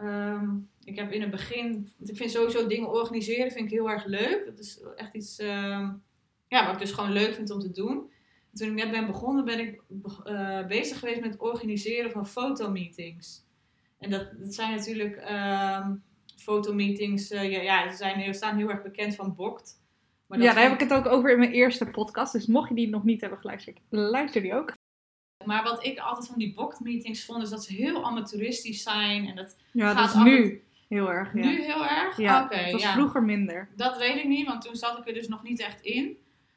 Um, 0.00 0.70
ik 0.84 0.96
heb 0.96 1.12
in 1.12 1.20
het 1.20 1.30
begin, 1.30 1.88
ik 2.04 2.16
vind 2.16 2.30
sowieso 2.30 2.66
dingen 2.66 2.90
organiseren 2.92 3.52
vind 3.52 3.64
ik 3.64 3.70
heel 3.70 3.90
erg 3.90 4.04
leuk. 4.04 4.42
Dat 4.46 4.58
is 4.58 4.80
echt 4.96 5.14
iets 5.14 5.40
um, 5.40 6.02
ja, 6.48 6.64
wat 6.64 6.72
ik 6.74 6.78
dus 6.78 6.92
gewoon 6.92 7.12
leuk 7.12 7.34
vind 7.34 7.50
om 7.50 7.58
te 7.58 7.70
doen. 7.70 8.10
toen 8.54 8.68
ik 8.68 8.74
net 8.74 8.90
ben 8.90 9.06
begonnen, 9.06 9.44
ben 9.44 9.58
ik 9.58 9.82
uh, 10.26 10.66
bezig 10.66 10.98
geweest 10.98 11.20
met 11.20 11.32
het 11.32 11.40
organiseren 11.40 12.10
van 12.10 12.26
fotomeetings. 12.26 13.46
En 13.98 14.10
dat, 14.10 14.30
dat 14.38 14.54
zijn 14.54 14.74
natuurlijk 14.74 15.16
um, 15.30 16.02
fotomeetings, 16.36 17.32
uh, 17.32 17.50
ja, 17.50 17.60
ja, 17.60 17.90
ze 17.90 17.96
zijn, 17.96 18.34
staan 18.34 18.56
heel 18.56 18.70
erg 18.70 18.82
bekend 18.82 19.14
van 19.14 19.34
Bokt. 19.34 19.82
Maar 20.26 20.40
ja, 20.40 20.54
daar 20.54 20.62
heb 20.62 20.72
ik 20.72 20.88
het 20.88 20.92
ook 20.92 21.06
over 21.06 21.32
in 21.32 21.38
mijn 21.38 21.52
eerste 21.52 21.86
podcast. 21.86 22.32
Dus 22.32 22.46
mocht 22.46 22.68
je 22.68 22.74
die 22.74 22.88
nog 22.88 23.04
niet 23.04 23.20
hebben 23.20 23.38
geluisterd, 23.38 23.78
luister 23.88 24.42
die 24.42 24.54
ook. 24.54 24.77
Maar 25.48 25.62
wat 25.62 25.84
ik 25.84 25.98
altijd 25.98 26.26
van 26.26 26.38
die 26.38 26.54
Bokt 26.54 26.80
meetings 26.80 27.24
vond, 27.24 27.42
is 27.42 27.50
dat 27.50 27.64
ze 27.64 27.72
heel 27.72 28.04
amateuristisch 28.04 28.82
zijn. 28.82 29.28
En 29.28 29.36
dat 29.36 29.56
ja, 29.72 29.92
gaat 29.92 29.96
dat 29.96 30.24
is 30.24 30.30
nu 30.30 30.62
heel 30.88 31.10
erg. 31.10 31.34
Ja. 31.34 31.40
Nu 31.40 31.62
heel 31.62 31.86
erg? 31.86 32.16
Ja, 32.16 32.44
okay, 32.44 32.64
het 32.64 32.72
was 32.72 32.92
vroeger 32.92 33.22
minder. 33.22 33.68
Dat 33.76 33.98
weet 33.98 34.16
ik 34.16 34.24
niet, 34.24 34.46
want 34.46 34.62
toen 34.62 34.76
zat 34.76 34.98
ik 34.98 35.06
er 35.06 35.14
dus 35.14 35.28
nog 35.28 35.42
niet 35.42 35.60
echt 35.60 35.80
in. 35.80 36.16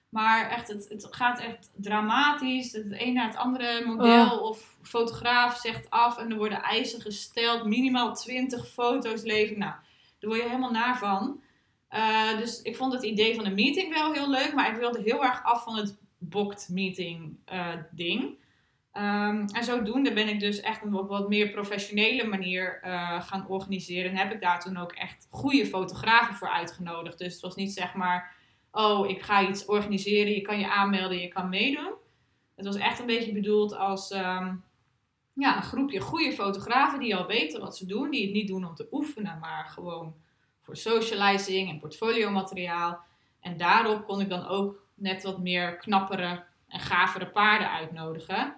Maar 0.09 0.49
echt, 0.49 0.67
het, 0.67 0.89
het 0.89 1.07
gaat 1.11 1.39
echt 1.39 1.71
dramatisch. 1.75 2.71
Het 2.71 2.85
een 2.89 3.13
naar 3.13 3.27
het 3.27 3.35
andere 3.35 3.85
model 3.85 4.39
oh. 4.39 4.41
of 4.41 4.77
fotograaf 4.81 5.57
zegt 5.57 5.89
af 5.89 6.17
en 6.17 6.31
er 6.31 6.37
worden 6.37 6.61
eisen 6.61 7.01
gesteld. 7.01 7.65
Minimaal 7.65 8.13
20 8.13 8.67
foto's 8.67 9.23
leveren. 9.23 9.59
Nou, 9.59 9.73
daar 10.19 10.29
word 10.29 10.41
je 10.41 10.47
helemaal 10.47 10.71
naar 10.71 10.97
van. 10.97 11.41
Uh, 11.91 12.37
dus 12.37 12.61
ik 12.61 12.75
vond 12.75 12.93
het 12.93 13.03
idee 13.03 13.35
van 13.35 13.43
de 13.43 13.49
meeting 13.49 13.93
wel 13.93 14.13
heel 14.13 14.29
leuk, 14.29 14.53
maar 14.53 14.71
ik 14.71 14.79
wilde 14.79 15.01
heel 15.01 15.23
erg 15.23 15.43
af 15.43 15.63
van 15.63 15.77
het 15.77 15.97
booked 16.17 16.67
meeting 16.71 17.37
uh, 17.53 17.73
ding. 17.91 18.39
Um, 18.93 19.45
en 19.47 19.63
zodoende 19.63 20.13
ben 20.13 20.27
ik 20.27 20.39
dus 20.39 20.59
echt 20.59 20.83
op 20.83 21.07
wat 21.07 21.29
meer 21.29 21.49
professionele 21.49 22.27
manier 22.27 22.81
uh, 22.83 23.21
gaan 23.21 23.47
organiseren. 23.47 24.11
En 24.11 24.17
heb 24.17 24.31
ik 24.31 24.41
daar 24.41 24.59
toen 24.59 24.77
ook 24.77 24.91
echt 24.91 25.27
goede 25.29 25.65
fotografen 25.65 26.35
voor 26.35 26.49
uitgenodigd. 26.49 27.17
Dus 27.17 27.33
het 27.33 27.41
was 27.41 27.55
niet 27.55 27.73
zeg 27.73 27.93
maar 27.93 28.35
oh, 28.71 29.09
ik 29.09 29.21
ga 29.21 29.47
iets 29.47 29.65
organiseren, 29.65 30.33
je 30.33 30.41
kan 30.41 30.59
je 30.59 30.69
aanmelden, 30.69 31.17
je 31.17 31.27
kan 31.27 31.49
meedoen. 31.49 31.93
Het 32.55 32.65
was 32.65 32.75
echt 32.75 32.99
een 32.99 33.05
beetje 33.05 33.33
bedoeld 33.33 33.75
als 33.75 34.11
ehm, 34.11 34.55
ja, 35.33 35.55
een 35.55 35.63
groepje 35.63 35.99
goede 35.99 36.31
fotografen 36.31 36.99
die 36.99 37.15
al 37.15 37.27
weten 37.27 37.61
wat 37.61 37.77
ze 37.77 37.85
doen. 37.85 38.09
Die 38.09 38.23
het 38.23 38.33
niet 38.33 38.47
doen 38.47 38.65
om 38.65 38.75
te 38.75 38.87
oefenen, 38.91 39.39
maar 39.39 39.65
gewoon 39.65 40.15
voor 40.59 40.77
socializing 40.77 41.69
en 41.69 41.79
portfolio 41.79 42.29
materiaal. 42.29 42.99
En 43.39 43.57
daarop 43.57 44.05
kon 44.05 44.21
ik 44.21 44.29
dan 44.29 44.47
ook 44.47 44.85
net 44.93 45.23
wat 45.23 45.39
meer 45.39 45.77
knappere 45.77 46.43
en 46.67 46.79
gavere 46.79 47.27
paarden 47.27 47.71
uitnodigen. 47.71 48.55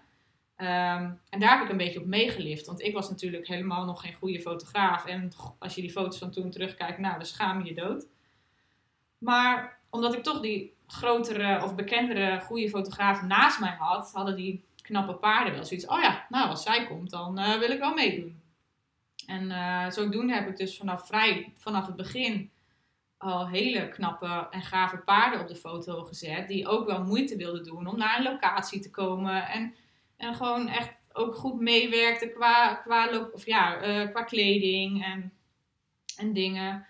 Ehm, 0.56 1.12
en 1.30 1.40
daar 1.40 1.56
heb 1.58 1.64
ik 1.64 1.72
een 1.72 1.78
beetje 1.78 2.00
op 2.00 2.06
meegelift. 2.06 2.66
Want 2.66 2.82
ik 2.82 2.94
was 2.94 3.10
natuurlijk 3.10 3.48
helemaal 3.48 3.86
nog 3.86 4.02
geen 4.02 4.14
goede 4.14 4.42
fotograaf. 4.42 5.06
En 5.06 5.32
als 5.60 5.76
je 5.76 5.82
die 5.82 5.92
foto's 5.92 6.18
van 6.18 6.32
toen 6.32 6.52
terugkijkt, 6.52 6.98
nou, 6.98 7.18
dan 7.18 7.26
schaam 7.26 7.64
je 7.64 7.74
je 7.74 7.82
dood. 7.82 8.08
Maar 9.18 9.80
omdat 9.90 10.14
ik 10.14 10.24
toch 10.24 10.40
die 10.40 10.74
grotere 10.88 11.64
of 11.64 11.76
bekendere 11.76 12.40
goede 12.40 12.70
fotograaf 12.70 13.22
naast 13.22 13.60
mij 13.60 13.76
had, 13.80 14.12
hadden 14.12 14.36
die 14.36 14.64
knappe 14.82 15.14
paarden 15.14 15.54
wel 15.54 15.66
zoiets. 15.66 15.88
Oh 15.88 16.02
ja, 16.02 16.26
nou, 16.30 16.50
als 16.50 16.64
zij 16.64 16.86
komt, 16.88 17.10
dan 17.10 17.40
uh, 17.40 17.58
wil 17.58 17.72
ik 17.72 17.80
wel 17.80 17.94
meedoen. 17.94 18.42
En 19.28 19.50
uh, 19.50 19.90
zodoende 19.90 20.34
heb 20.34 20.48
ik 20.48 20.58
dus 20.58 20.78
vanaf, 20.78 21.08
vrij, 21.08 21.54
vanaf 21.56 21.86
het 21.86 21.96
begin 21.96 22.52
al 23.18 23.48
hele 23.48 23.90
knappe 23.90 24.48
en 24.52 24.62
gave 24.62 24.98
paarden 24.98 25.40
op 25.40 25.48
de 25.48 25.56
foto 25.56 26.04
gezet. 26.04 26.48
Die 26.48 26.68
ook 26.68 26.86
wel 26.86 27.04
moeite 27.04 27.36
wilden 27.36 27.64
doen 27.64 27.88
om 27.88 27.98
naar 27.98 28.18
een 28.18 28.32
locatie 28.32 28.80
te 28.80 28.90
komen. 28.90 29.48
En, 29.48 29.76
en 30.18 30.36
gewoon 30.36 30.68
echt 30.68 31.02
ook 31.14 31.36
goed 31.36 31.60
meewerkten 31.60 32.34
qua, 32.34 32.74
qua, 32.76 33.30
of 33.34 33.46
ja, 33.46 33.88
uh, 33.88 34.10
qua 34.10 34.24
kleding 34.24 35.04
en, 35.04 35.34
en 36.18 36.34
dingen. 36.34 36.86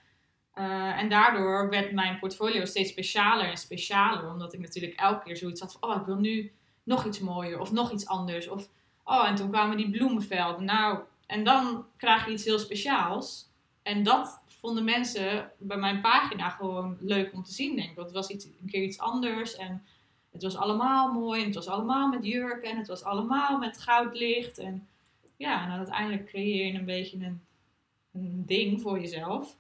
Uh, 0.56 1.00
en 1.00 1.10
daardoor 1.10 1.70
werd 1.70 1.92
mijn 1.92 2.20
portfolio 2.20 2.66
steeds 2.66 2.90
specialer 2.90 3.50
en 3.50 3.58
specialer. 3.58 4.32
Omdat 4.32 4.54
ik 4.54 4.60
natuurlijk 4.60 5.00
elke 5.00 5.24
keer 5.24 5.38
zoiets 5.38 5.62
had 5.62 5.78
van, 5.80 5.90
oh, 5.90 6.00
ik 6.00 6.06
wil 6.06 6.20
nu 6.20 6.52
nog 6.84 7.06
iets 7.06 7.20
mooier 7.20 7.60
of 7.60 7.72
nog 7.72 7.92
iets 7.92 8.08
anders. 8.08 8.48
Of, 8.48 8.70
oh, 9.04 9.28
en 9.28 9.36
toen 9.36 9.50
kwamen 9.50 9.78
die 9.78 9.90
bloemenvelden. 9.90 10.66
Nou, 10.66 11.00
en 11.26 11.44
dan 11.44 11.86
krijg 11.98 12.26
je 12.26 12.32
iets 12.32 12.46
heel 12.46 12.60
speciaals. 12.60 13.50
En 13.84 14.04
dat 14.04 14.42
vonden 14.48 14.84
mensen 14.84 15.52
bij 15.58 15.78
mijn 15.78 16.02
pagina 16.02 16.50
gewoon 16.50 16.98
leuk 17.00 17.34
om 17.34 17.44
te 17.44 17.54
zien, 17.54 17.76
denk 17.76 17.90
ik. 17.90 17.98
Het 17.98 18.12
was 18.12 18.30
iets, 18.30 18.46
een 18.46 18.70
keer 18.70 18.84
iets 18.84 19.00
anders 19.00 19.56
en 19.56 19.86
het 20.34 20.44
was 20.44 20.56
allemaal 20.58 21.12
mooi. 21.12 21.40
En 21.40 21.46
het 21.46 21.56
was 21.56 21.68
allemaal 21.68 22.10
met 22.10 22.26
jurken 22.26 22.70
en 22.70 22.78
het 22.78 22.88
was 22.88 23.04
allemaal 23.04 23.58
met 23.58 23.82
goudlicht. 23.82 24.58
En 24.58 24.88
ja, 25.38 25.64
en 25.64 25.70
dan 25.70 25.78
uiteindelijk 25.78 26.26
creëer 26.26 26.66
je 26.66 26.80
een 26.80 26.86
beetje 26.86 27.18
een, 27.18 27.42
een 28.14 28.44
ding 28.46 28.82
voor 28.82 29.00
jezelf. 29.00 29.58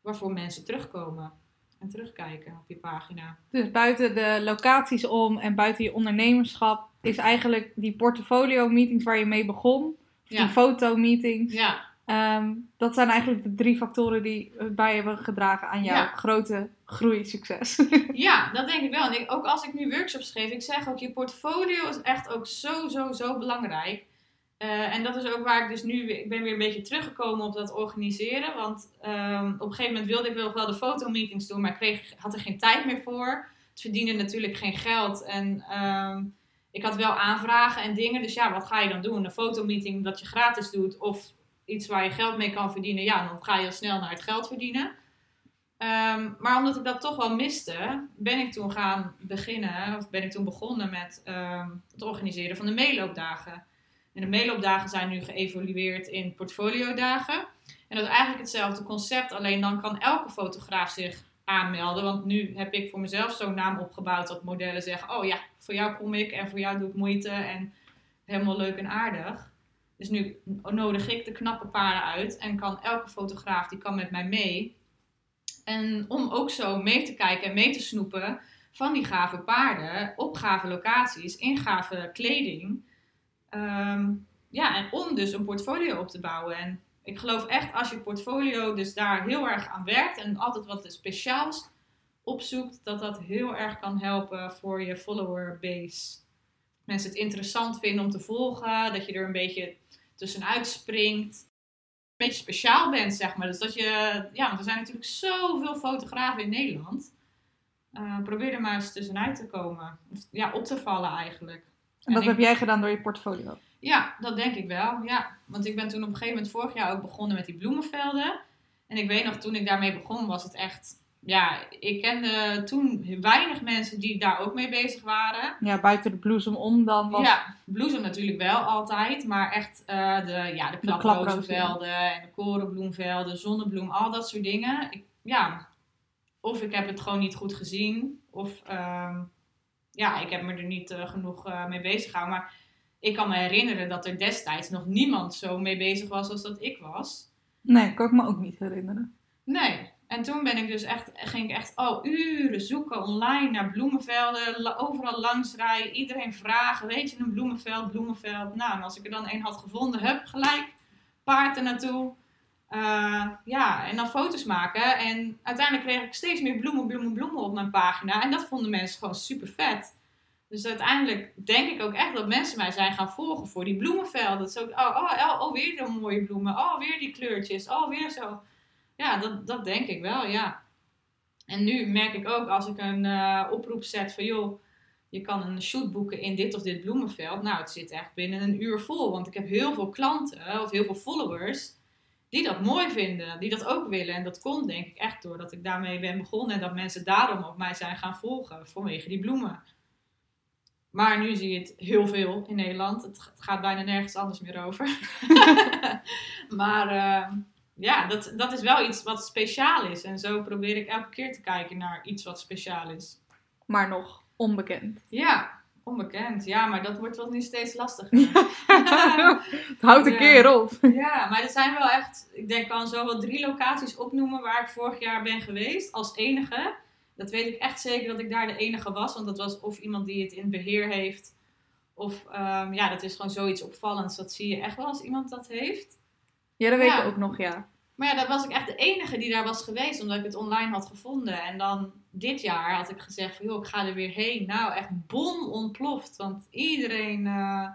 Waarvoor 0.00 0.32
mensen 0.32 0.64
terugkomen 0.64 1.32
en 1.78 1.88
terugkijken 1.88 2.52
op 2.52 2.68
je 2.68 2.76
pagina. 2.76 3.38
Dus 3.50 3.70
buiten 3.70 4.14
de 4.14 4.40
locaties 4.44 5.06
om 5.06 5.38
en 5.38 5.54
buiten 5.54 5.84
je 5.84 5.94
ondernemerschap 5.94 6.88
is 7.00 7.16
eigenlijk 7.16 7.72
die 7.74 7.96
portfolio 7.96 8.68
meetings 8.68 9.04
waar 9.04 9.18
je 9.18 9.26
mee 9.26 9.44
begon, 9.44 9.96
ja. 10.22 10.42
die 10.42 10.52
fotomeetings. 10.52 11.52
Ja. 11.52 11.87
Ehm, 12.08 12.54
dat 12.76 12.94
zijn 12.94 13.08
eigenlijk 13.08 13.42
de 13.42 13.54
drie 13.54 13.76
factoren 13.76 14.22
die 14.22 14.52
bij 14.70 14.94
hebben 14.94 15.18
gedragen 15.18 15.68
aan 15.68 15.82
jouw 15.82 16.06
grote 16.06 16.68
groeisucces. 16.84 17.82
ja, 18.12 18.52
dat 18.52 18.68
denk 18.68 18.82
ik 18.82 18.90
wel. 18.90 19.06
En 19.06 19.20
ik, 19.20 19.32
ook 19.32 19.44
als 19.44 19.64
ik 19.64 19.74
nu 19.74 19.88
workshops 19.88 20.30
geef, 20.30 20.50
ik 20.50 20.62
zeg 20.62 20.88
ook, 20.88 20.98
je 20.98 21.12
portfolio 21.12 21.88
is 21.88 22.00
echt 22.00 22.28
ook 22.28 22.46
zo, 22.46 22.88
zo, 22.88 23.12
zo 23.12 23.38
belangrijk. 23.38 24.04
Uh, 24.58 24.94
en 24.94 25.02
dat 25.02 25.16
is 25.16 25.32
ook 25.32 25.44
waar 25.44 25.62
ik 25.62 25.70
dus 25.70 25.82
nu, 25.82 26.10
ik 26.10 26.28
ben 26.28 26.42
weer 26.42 26.52
een 26.52 26.58
beetje 26.58 26.80
teruggekomen 26.80 27.46
op 27.46 27.54
dat 27.54 27.74
organiseren. 27.74 28.56
Want 28.56 28.90
um, 29.06 29.54
op 29.58 29.66
een 29.68 29.74
gegeven 29.74 29.92
moment 29.92 30.10
wilde 30.10 30.28
ik 30.28 30.34
wel, 30.34 30.52
wel 30.52 30.66
de 30.66 30.74
fotomeetings 30.74 31.46
doen, 31.46 31.60
maar 31.60 31.70
ik 31.70 31.76
kreeg, 31.76 32.12
had 32.16 32.34
er 32.34 32.40
geen 32.40 32.58
tijd 32.58 32.84
meer 32.84 33.00
voor. 33.00 33.48
Het 33.70 33.80
verdiende 33.80 34.12
natuurlijk 34.12 34.56
geen 34.56 34.76
geld. 34.76 35.24
En 35.24 35.64
um, 35.82 36.36
ik 36.70 36.82
had 36.82 36.96
wel 36.96 37.12
aanvragen 37.12 37.82
en 37.82 37.94
dingen. 37.94 38.22
Dus 38.22 38.34
ja, 38.34 38.52
wat 38.52 38.66
ga 38.66 38.80
je 38.80 38.88
dan 38.88 39.02
doen? 39.02 39.24
Een 39.24 39.30
fotomeeting 39.30 40.04
dat 40.04 40.20
je 40.20 40.26
gratis 40.26 40.70
doet 40.70 40.98
of 40.98 41.36
iets 41.68 41.86
waar 41.86 42.04
je 42.04 42.10
geld 42.10 42.36
mee 42.36 42.50
kan 42.50 42.72
verdienen. 42.72 43.04
Ja, 43.04 43.28
dan 43.28 43.44
ga 43.44 43.58
je 43.58 43.66
al 43.66 43.72
snel 43.72 44.00
naar 44.00 44.10
het 44.10 44.22
geld 44.22 44.46
verdienen. 44.48 44.86
Um, 45.78 46.36
maar 46.38 46.56
omdat 46.56 46.76
ik 46.76 46.84
dat 46.84 47.00
toch 47.00 47.16
wel 47.16 47.34
miste, 47.34 48.06
ben 48.16 48.38
ik 48.38 48.52
toen 48.52 48.72
gaan 48.72 49.14
beginnen, 49.20 49.96
of 49.96 50.10
ben 50.10 50.22
ik 50.22 50.30
toen 50.30 50.44
begonnen 50.44 50.90
met 50.90 51.22
het 51.92 52.02
organiseren 52.02 52.56
van 52.56 52.66
de 52.66 52.72
meeloopdagen. 52.72 53.64
En 54.14 54.20
de 54.20 54.26
meeloopdagen 54.26 54.88
zijn 54.88 55.08
nu 55.08 55.20
geëvolueerd 55.20 56.06
in 56.06 56.34
portfoliodagen. 56.34 57.46
En 57.88 57.96
dat 57.96 58.02
is 58.02 58.08
eigenlijk 58.08 58.40
hetzelfde 58.40 58.82
concept, 58.82 59.32
alleen 59.32 59.60
dan 59.60 59.80
kan 59.80 60.00
elke 60.00 60.30
fotograaf 60.30 60.90
zich 60.90 61.24
aanmelden. 61.44 62.04
Want 62.04 62.24
nu 62.24 62.52
heb 62.56 62.72
ik 62.72 62.90
voor 62.90 63.00
mezelf 63.00 63.32
zo'n 63.32 63.54
naam 63.54 63.78
opgebouwd 63.78 64.28
dat 64.28 64.44
modellen 64.44 64.82
zeggen: 64.82 65.16
Oh 65.16 65.24
ja, 65.24 65.38
voor 65.58 65.74
jou 65.74 65.96
kom 65.96 66.14
ik 66.14 66.30
en 66.30 66.50
voor 66.50 66.58
jou 66.58 66.78
doe 66.78 66.88
ik 66.88 66.94
moeite 66.94 67.30
en 67.30 67.74
helemaal 68.24 68.56
leuk 68.56 68.76
en 68.76 68.88
aardig. 68.88 69.50
Dus 69.98 70.08
nu 70.08 70.40
nodig 70.62 71.08
ik 71.08 71.24
de 71.24 71.32
knappe 71.32 71.66
paarden 71.66 72.02
uit 72.02 72.36
en 72.36 72.56
kan 72.56 72.82
elke 72.82 73.08
fotograaf 73.08 73.68
die 73.68 73.78
kan 73.78 73.94
met 73.94 74.10
mij 74.10 74.24
mee. 74.24 74.76
En 75.64 76.04
om 76.08 76.30
ook 76.30 76.50
zo 76.50 76.82
mee 76.82 77.02
te 77.02 77.14
kijken 77.14 77.48
en 77.48 77.54
mee 77.54 77.72
te 77.72 77.80
snoepen 77.80 78.40
van 78.72 78.92
die 78.92 79.04
gave 79.04 79.38
paarden 79.38 80.12
op 80.16 80.36
gave 80.36 80.66
locaties, 80.68 81.36
in 81.36 81.58
gave 81.58 82.10
kleding. 82.12 82.82
Ehm, 83.48 84.12
ja, 84.48 84.76
en 84.76 84.92
om 84.92 85.14
dus 85.14 85.32
een 85.32 85.44
portfolio 85.44 86.00
op 86.00 86.08
te 86.08 86.20
bouwen. 86.20 86.56
En 86.56 86.80
ik 87.02 87.18
geloof 87.18 87.46
echt 87.46 87.72
als 87.72 87.90
je 87.90 88.00
portfolio 88.00 88.74
dus 88.74 88.94
daar 88.94 89.26
heel 89.26 89.48
erg 89.48 89.68
aan 89.68 89.84
werkt 89.84 90.18
en 90.18 90.36
altijd 90.36 90.66
wat 90.66 90.92
speciaals 90.92 91.70
opzoekt, 92.22 92.80
dat 92.84 92.98
dat 92.98 93.20
heel 93.20 93.56
erg 93.56 93.78
kan 93.78 94.00
helpen 94.00 94.52
voor 94.52 94.82
je 94.82 94.96
follower 94.96 95.58
base. 95.60 96.16
Mensen 96.84 97.10
het 97.10 97.18
interessant 97.18 97.78
vinden 97.78 98.04
om 98.04 98.10
te 98.10 98.20
volgen, 98.20 98.92
dat 98.92 99.06
je 99.06 99.12
er 99.12 99.24
een 99.24 99.32
beetje 99.32 99.76
tussenuit 100.18 100.66
springt. 100.66 101.36
Een 101.36 102.26
beetje 102.26 102.42
speciaal 102.42 102.90
bent, 102.90 103.14
zeg 103.14 103.36
maar. 103.36 103.46
Dus 103.46 103.58
dat 103.58 103.74
je, 103.74 104.28
ja, 104.32 104.46
want 104.46 104.58
er 104.58 104.64
zijn 104.64 104.78
natuurlijk 104.78 105.06
zoveel 105.06 105.74
fotografen 105.76 106.42
in 106.42 106.50
Nederland. 106.50 107.12
Uh, 107.92 108.22
probeer 108.22 108.52
er 108.52 108.60
maar 108.60 108.74
eens 108.74 108.92
tussenuit 108.92 109.36
te 109.36 109.46
komen. 109.46 109.98
Ja, 110.30 110.52
op 110.52 110.64
te 110.64 110.76
vallen 110.76 111.10
eigenlijk. 111.10 111.64
En 112.04 112.14
dat 112.14 112.24
heb 112.24 112.38
jij 112.38 112.56
gedaan 112.56 112.80
door 112.80 112.90
je 112.90 113.00
portfolio? 113.00 113.58
Ja, 113.78 114.16
dat 114.20 114.36
denk 114.36 114.54
ik 114.54 114.68
wel. 114.68 115.02
Ja. 115.02 115.36
Want 115.46 115.66
ik 115.66 115.76
ben 115.76 115.88
toen 115.88 116.02
op 116.02 116.08
een 116.08 116.16
gegeven 116.16 116.34
moment 116.34 116.52
vorig 116.52 116.74
jaar 116.74 116.92
ook 116.92 117.02
begonnen 117.02 117.36
met 117.36 117.46
die 117.46 117.56
bloemenvelden. 117.56 118.40
En 118.86 118.96
ik 118.96 119.08
weet 119.08 119.24
nog, 119.24 119.36
toen 119.36 119.54
ik 119.54 119.66
daarmee 119.66 119.92
begon, 119.92 120.26
was 120.26 120.42
het 120.42 120.54
echt. 120.54 120.94
Ja, 121.28 121.58
ik 121.80 122.02
kende 122.02 122.62
toen 122.64 123.16
weinig 123.20 123.62
mensen 123.62 124.00
die 124.00 124.18
daar 124.18 124.38
ook 124.38 124.54
mee 124.54 124.68
bezig 124.68 125.02
waren. 125.02 125.56
Ja, 125.60 125.80
buiten 125.80 126.10
de 126.10 126.16
bloesem 126.16 126.56
om 126.56 126.84
dan 126.84 127.10
was... 127.10 127.26
Ja, 127.26 127.56
bloesem 127.64 128.02
natuurlijk 128.02 128.38
wel 128.38 128.56
altijd. 128.56 129.26
Maar 129.26 129.52
echt 129.52 129.82
uh, 129.86 130.26
de, 130.26 130.52
ja, 130.54 130.70
de 130.70 130.78
klaprozenvelden 130.78 131.96
en 131.96 132.22
de 132.22 132.30
korenbloemvelden, 132.30 133.38
zonnebloem, 133.38 133.90
al 133.90 134.10
dat 134.10 134.28
soort 134.28 134.42
dingen. 134.42 134.86
Ik, 134.90 135.04
ja, 135.22 135.68
of 136.40 136.62
ik 136.62 136.74
heb 136.74 136.86
het 136.86 137.00
gewoon 137.00 137.18
niet 137.18 137.34
goed 137.34 137.54
gezien. 137.54 138.20
Of 138.30 138.62
uh, 138.70 139.18
ja, 139.90 140.20
ik 140.20 140.30
heb 140.30 140.42
me 140.42 140.54
er 140.54 140.64
niet 140.64 140.90
uh, 140.90 141.08
genoeg 141.08 141.46
uh, 141.46 141.66
mee 141.66 141.80
bezig 141.80 142.10
gehouden. 142.10 142.38
Maar 142.38 142.54
ik 143.00 143.14
kan 143.14 143.28
me 143.28 143.36
herinneren 143.36 143.88
dat 143.88 144.06
er 144.06 144.18
destijds 144.18 144.70
nog 144.70 144.86
niemand 144.86 145.34
zo 145.34 145.58
mee 145.58 145.76
bezig 145.76 146.08
was 146.08 146.30
als 146.30 146.42
dat 146.42 146.62
ik 146.62 146.78
was. 146.78 147.30
Nee, 147.60 147.94
kan 147.94 148.06
ik 148.06 148.12
me 148.12 148.26
ook 148.26 148.38
niet 148.38 148.58
herinneren. 148.58 149.16
Nee. 149.44 149.96
En 150.08 150.22
toen 150.22 150.44
ben 150.44 150.56
ik 150.56 150.66
dus 150.66 150.82
echt, 150.82 151.10
ging 151.14 151.50
ik 151.50 151.56
echt 151.56 151.76
al 151.76 152.06
uren 152.06 152.60
zoeken 152.60 153.02
online 153.02 153.50
naar 153.50 153.70
bloemenvelden. 153.70 154.78
Overal 154.78 155.20
langs 155.20 155.54
rijden. 155.54 155.92
Iedereen 155.92 156.34
vragen. 156.34 156.86
Weet 156.86 157.10
je 157.10 157.16
een 157.18 157.32
bloemenveld, 157.32 157.90
bloemenveld. 157.90 158.54
Nou, 158.54 158.72
en 158.72 158.82
als 158.82 158.98
ik 158.98 159.04
er 159.04 159.10
dan 159.10 159.26
één 159.26 159.40
had 159.40 159.56
gevonden, 159.56 160.06
hup, 160.06 160.26
gelijk 160.26 160.72
paard 161.24 161.56
er 161.56 161.62
naartoe. 161.62 162.12
Uh, 162.70 163.26
ja, 163.44 163.86
en 163.86 163.96
dan 163.96 164.08
foto's 164.08 164.44
maken. 164.44 164.98
En 164.98 165.38
uiteindelijk 165.42 165.86
kreeg 165.86 166.02
ik 166.02 166.14
steeds 166.14 166.40
meer 166.40 166.58
bloemen, 166.58 166.86
bloemen, 166.86 167.12
bloemen 167.12 167.42
op 167.42 167.54
mijn 167.54 167.70
pagina. 167.70 168.22
En 168.22 168.30
dat 168.30 168.46
vonden 168.46 168.70
mensen 168.70 168.98
gewoon 168.98 169.14
super 169.14 169.48
vet. 169.48 169.96
Dus 170.48 170.66
uiteindelijk 170.66 171.32
denk 171.46 171.70
ik 171.70 171.82
ook 171.82 171.92
echt 171.92 172.14
dat 172.14 172.28
mensen 172.28 172.58
mij 172.58 172.70
zijn 172.70 172.92
gaan 172.92 173.10
volgen 173.10 173.48
voor 173.48 173.64
die 173.64 173.76
bloemenvelden. 173.76 174.46
Is 174.46 174.58
ook, 174.58 174.70
oh, 174.70 174.96
oh, 174.96 175.30
oh, 175.30 175.40
oh, 175.40 175.52
weer 175.52 175.76
die 175.76 176.00
mooie 176.00 176.24
bloemen. 176.24 176.52
Oh, 176.56 176.78
weer 176.78 176.98
die 176.98 177.10
kleurtjes. 177.10 177.68
Oh, 177.68 177.88
weer 177.88 178.10
zo. 178.10 178.40
Ja, 178.98 179.18
dat, 179.18 179.46
dat 179.46 179.64
denk 179.64 179.86
ik 179.86 180.02
wel, 180.02 180.26
ja. 180.26 180.62
En 181.46 181.64
nu 181.64 181.86
merk 181.86 182.14
ik 182.14 182.28
ook 182.28 182.48
als 182.48 182.66
ik 182.66 182.78
een 182.78 183.04
uh, 183.04 183.46
oproep 183.50 183.84
zet 183.84 184.14
van 184.14 184.24
joh, 184.24 184.62
je 185.08 185.20
kan 185.20 185.42
een 185.42 185.62
shoot 185.62 185.92
boeken 185.92 186.20
in 186.20 186.34
dit 186.34 186.54
of 186.54 186.62
dit 186.62 186.80
bloemenveld. 186.80 187.42
Nou, 187.42 187.58
het 187.58 187.70
zit 187.70 187.90
echt 187.90 188.14
binnen 188.14 188.42
een 188.42 188.62
uur 188.62 188.80
vol. 188.80 189.10
Want 189.10 189.26
ik 189.26 189.34
heb 189.34 189.48
heel 189.48 189.72
veel 189.74 189.88
klanten 189.88 190.60
of 190.60 190.70
heel 190.70 190.84
veel 190.84 190.94
followers 190.94 191.72
die 192.28 192.42
dat 192.42 192.64
mooi 192.64 192.90
vinden, 192.90 193.40
die 193.40 193.50
dat 193.50 193.64
ook 193.64 193.88
willen. 193.88 194.14
En 194.14 194.24
dat 194.24 194.40
komt 194.40 194.68
denk 194.68 194.86
ik 194.86 194.96
echt 194.96 195.22
doordat 195.22 195.52
ik 195.52 195.64
daarmee 195.64 196.00
ben 196.00 196.18
begonnen 196.18 196.54
en 196.54 196.60
dat 196.60 196.74
mensen 196.74 197.04
daarom 197.04 197.44
ook 197.44 197.56
mij 197.56 197.74
zijn 197.74 197.96
gaan 197.96 198.16
volgen 198.16 198.68
vanwege 198.68 199.08
die 199.08 199.20
bloemen. 199.20 199.62
Maar 200.90 201.20
nu 201.20 201.36
zie 201.36 201.52
je 201.52 201.58
het 201.58 201.74
heel 201.76 202.06
veel 202.06 202.44
in 202.48 202.56
Nederland. 202.56 203.02
Het 203.02 203.32
gaat 203.38 203.60
bijna 203.60 203.82
nergens 203.82 204.16
anders 204.16 204.40
meer 204.40 204.64
over. 204.64 204.98
maar 206.60 206.94
uh, 206.94 207.32
ja, 207.78 208.06
dat, 208.06 208.32
dat 208.36 208.52
is 208.52 208.60
wel 208.60 208.88
iets 208.88 209.02
wat 209.02 209.26
speciaal 209.26 209.86
is. 209.86 210.02
En 210.02 210.18
zo 210.18 210.42
probeer 210.42 210.76
ik 210.76 210.88
elke 210.88 211.08
keer 211.08 211.32
te 211.32 211.40
kijken 211.40 211.78
naar 211.78 212.00
iets 212.04 212.24
wat 212.24 212.40
speciaal 212.40 212.90
is. 212.90 213.18
Maar 213.66 213.88
nog 213.88 214.22
onbekend. 214.36 215.00
Ja, 215.08 215.58
Onbekend, 215.88 216.44
ja, 216.44 216.66
maar 216.66 216.82
dat 216.82 216.98
wordt 216.98 217.16
wel 217.16 217.30
nu 217.30 217.40
steeds 217.40 217.74
lastiger. 217.74 218.18
het 219.68 219.80
houdt 219.80 220.06
een 220.06 220.16
keer 220.16 220.54
op. 220.60 220.70
Ja, 220.80 221.28
maar 221.28 221.42
er 221.42 221.48
zijn 221.48 221.74
wel 221.74 221.88
echt, 221.88 222.30
ik 222.32 222.48
denk 222.48 222.68
kan 222.68 222.88
zo 222.88 223.04
wel 223.04 223.20
drie 223.20 223.46
locaties 223.46 223.96
opnoemen 223.96 224.40
waar 224.40 224.62
ik 224.62 224.68
vorig 224.68 225.00
jaar 225.00 225.22
ben 225.22 225.40
geweest 225.40 225.92
als 225.92 226.16
enige. 226.16 226.74
Dat 227.16 227.30
weet 227.30 227.46
ik 227.46 227.58
echt 227.60 227.80
zeker 227.80 228.08
dat 228.08 228.20
ik 228.20 228.30
daar 228.30 228.46
de 228.46 228.56
enige 228.56 228.92
was, 228.92 229.14
want 229.14 229.26
dat 229.26 229.38
was 229.38 229.60
of 229.60 229.78
iemand 229.78 230.06
die 230.06 230.22
het 230.22 230.32
in 230.32 230.50
beheer 230.50 230.88
heeft, 230.88 231.36
Of 231.94 232.24
ehm, 232.30 232.72
ja, 232.72 232.88
dat 232.88 233.02
is 233.02 233.16
gewoon 233.16 233.30
zoiets 233.30 233.62
opvallends. 233.62 234.16
Dat 234.16 234.32
zie 234.32 234.48
je 234.48 234.62
echt 234.62 234.76
wel 234.76 234.86
als 234.86 235.00
iemand 235.00 235.30
dat 235.30 235.48
heeft. 235.48 235.98
Ja, 236.58 236.70
dat 236.70 236.78
weet 236.78 236.92
ik 236.92 237.04
ook 237.04 237.16
nog, 237.16 237.38
ja. 237.38 237.68
Maar 237.94 238.08
ja, 238.08 238.14
dat 238.14 238.28
was 238.28 238.44
ik 238.44 238.50
echt 238.50 238.66
de 238.66 238.74
enige 238.74 239.18
die 239.18 239.30
daar 239.30 239.44
was 239.44 239.62
geweest, 239.62 240.00
omdat 240.00 240.18
ik 240.18 240.24
het 240.24 240.34
online 240.34 240.70
had 240.70 240.86
gevonden. 240.86 241.42
En 241.42 241.58
dan 241.58 241.92
dit 242.10 242.40
jaar 242.40 242.74
had 242.74 242.90
ik 242.90 243.00
gezegd 243.00 243.36
van, 243.36 243.46
joh, 243.46 243.62
ik 243.62 243.68
ga 243.68 243.86
er 243.86 243.94
weer 243.94 244.10
heen. 244.10 244.46
Nou, 244.46 244.72
echt 244.72 244.88
bom 245.06 245.48
ontploft, 245.48 246.16
want 246.16 246.46
iedereen 246.50 247.26
uh, 247.26 247.70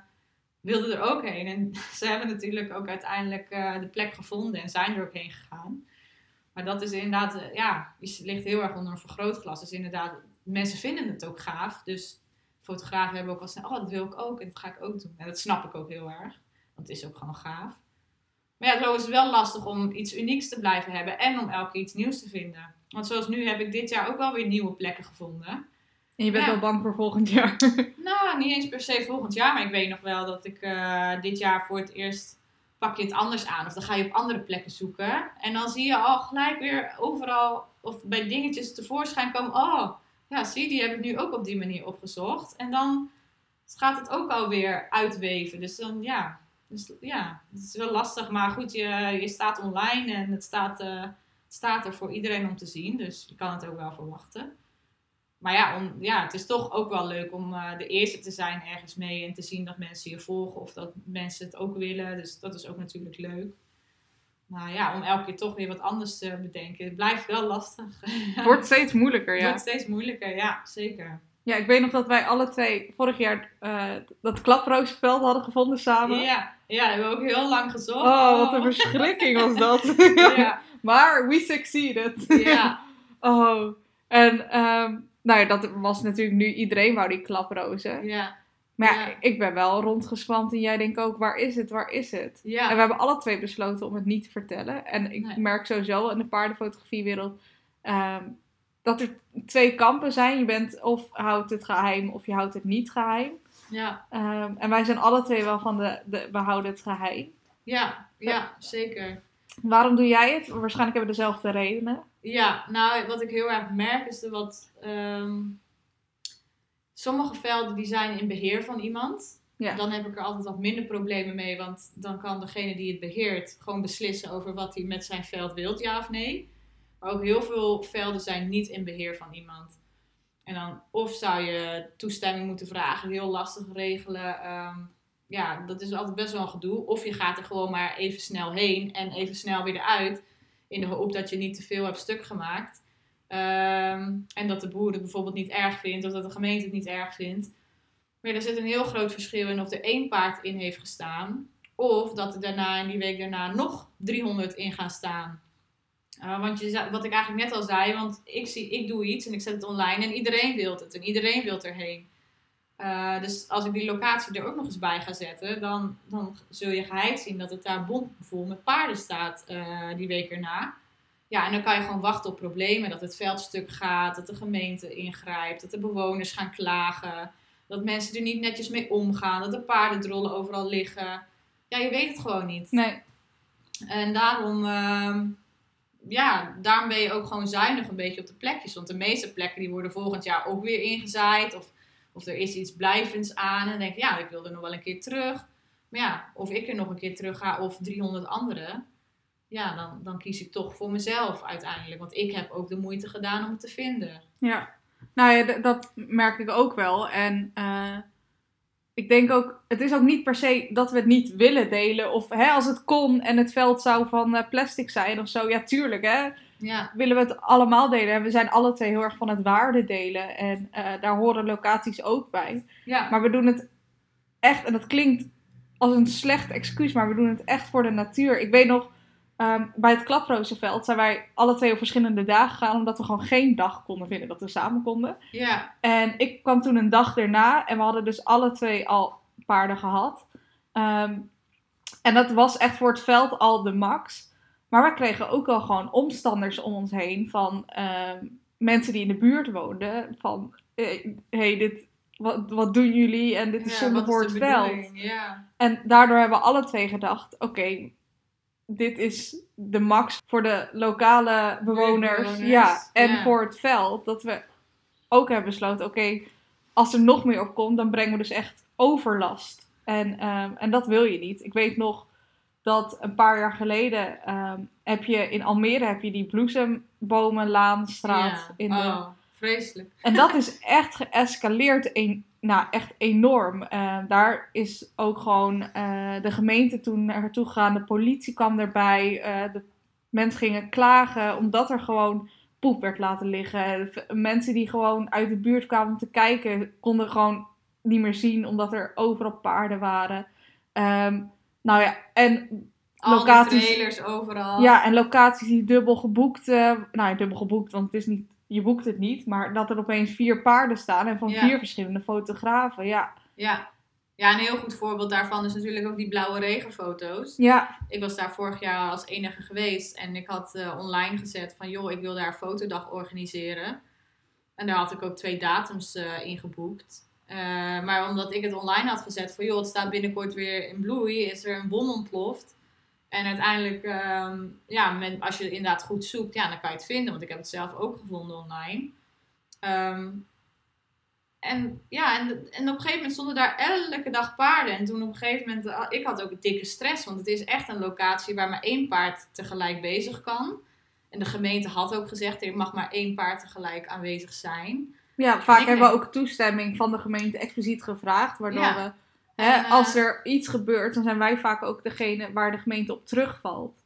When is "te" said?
20.49-20.59, 22.21-22.29, 52.55-52.65, 58.19-58.31, 59.33-59.41, 66.17-66.39, 94.23-94.29, 141.55-141.63, 203.59-203.67, 295.97-296.09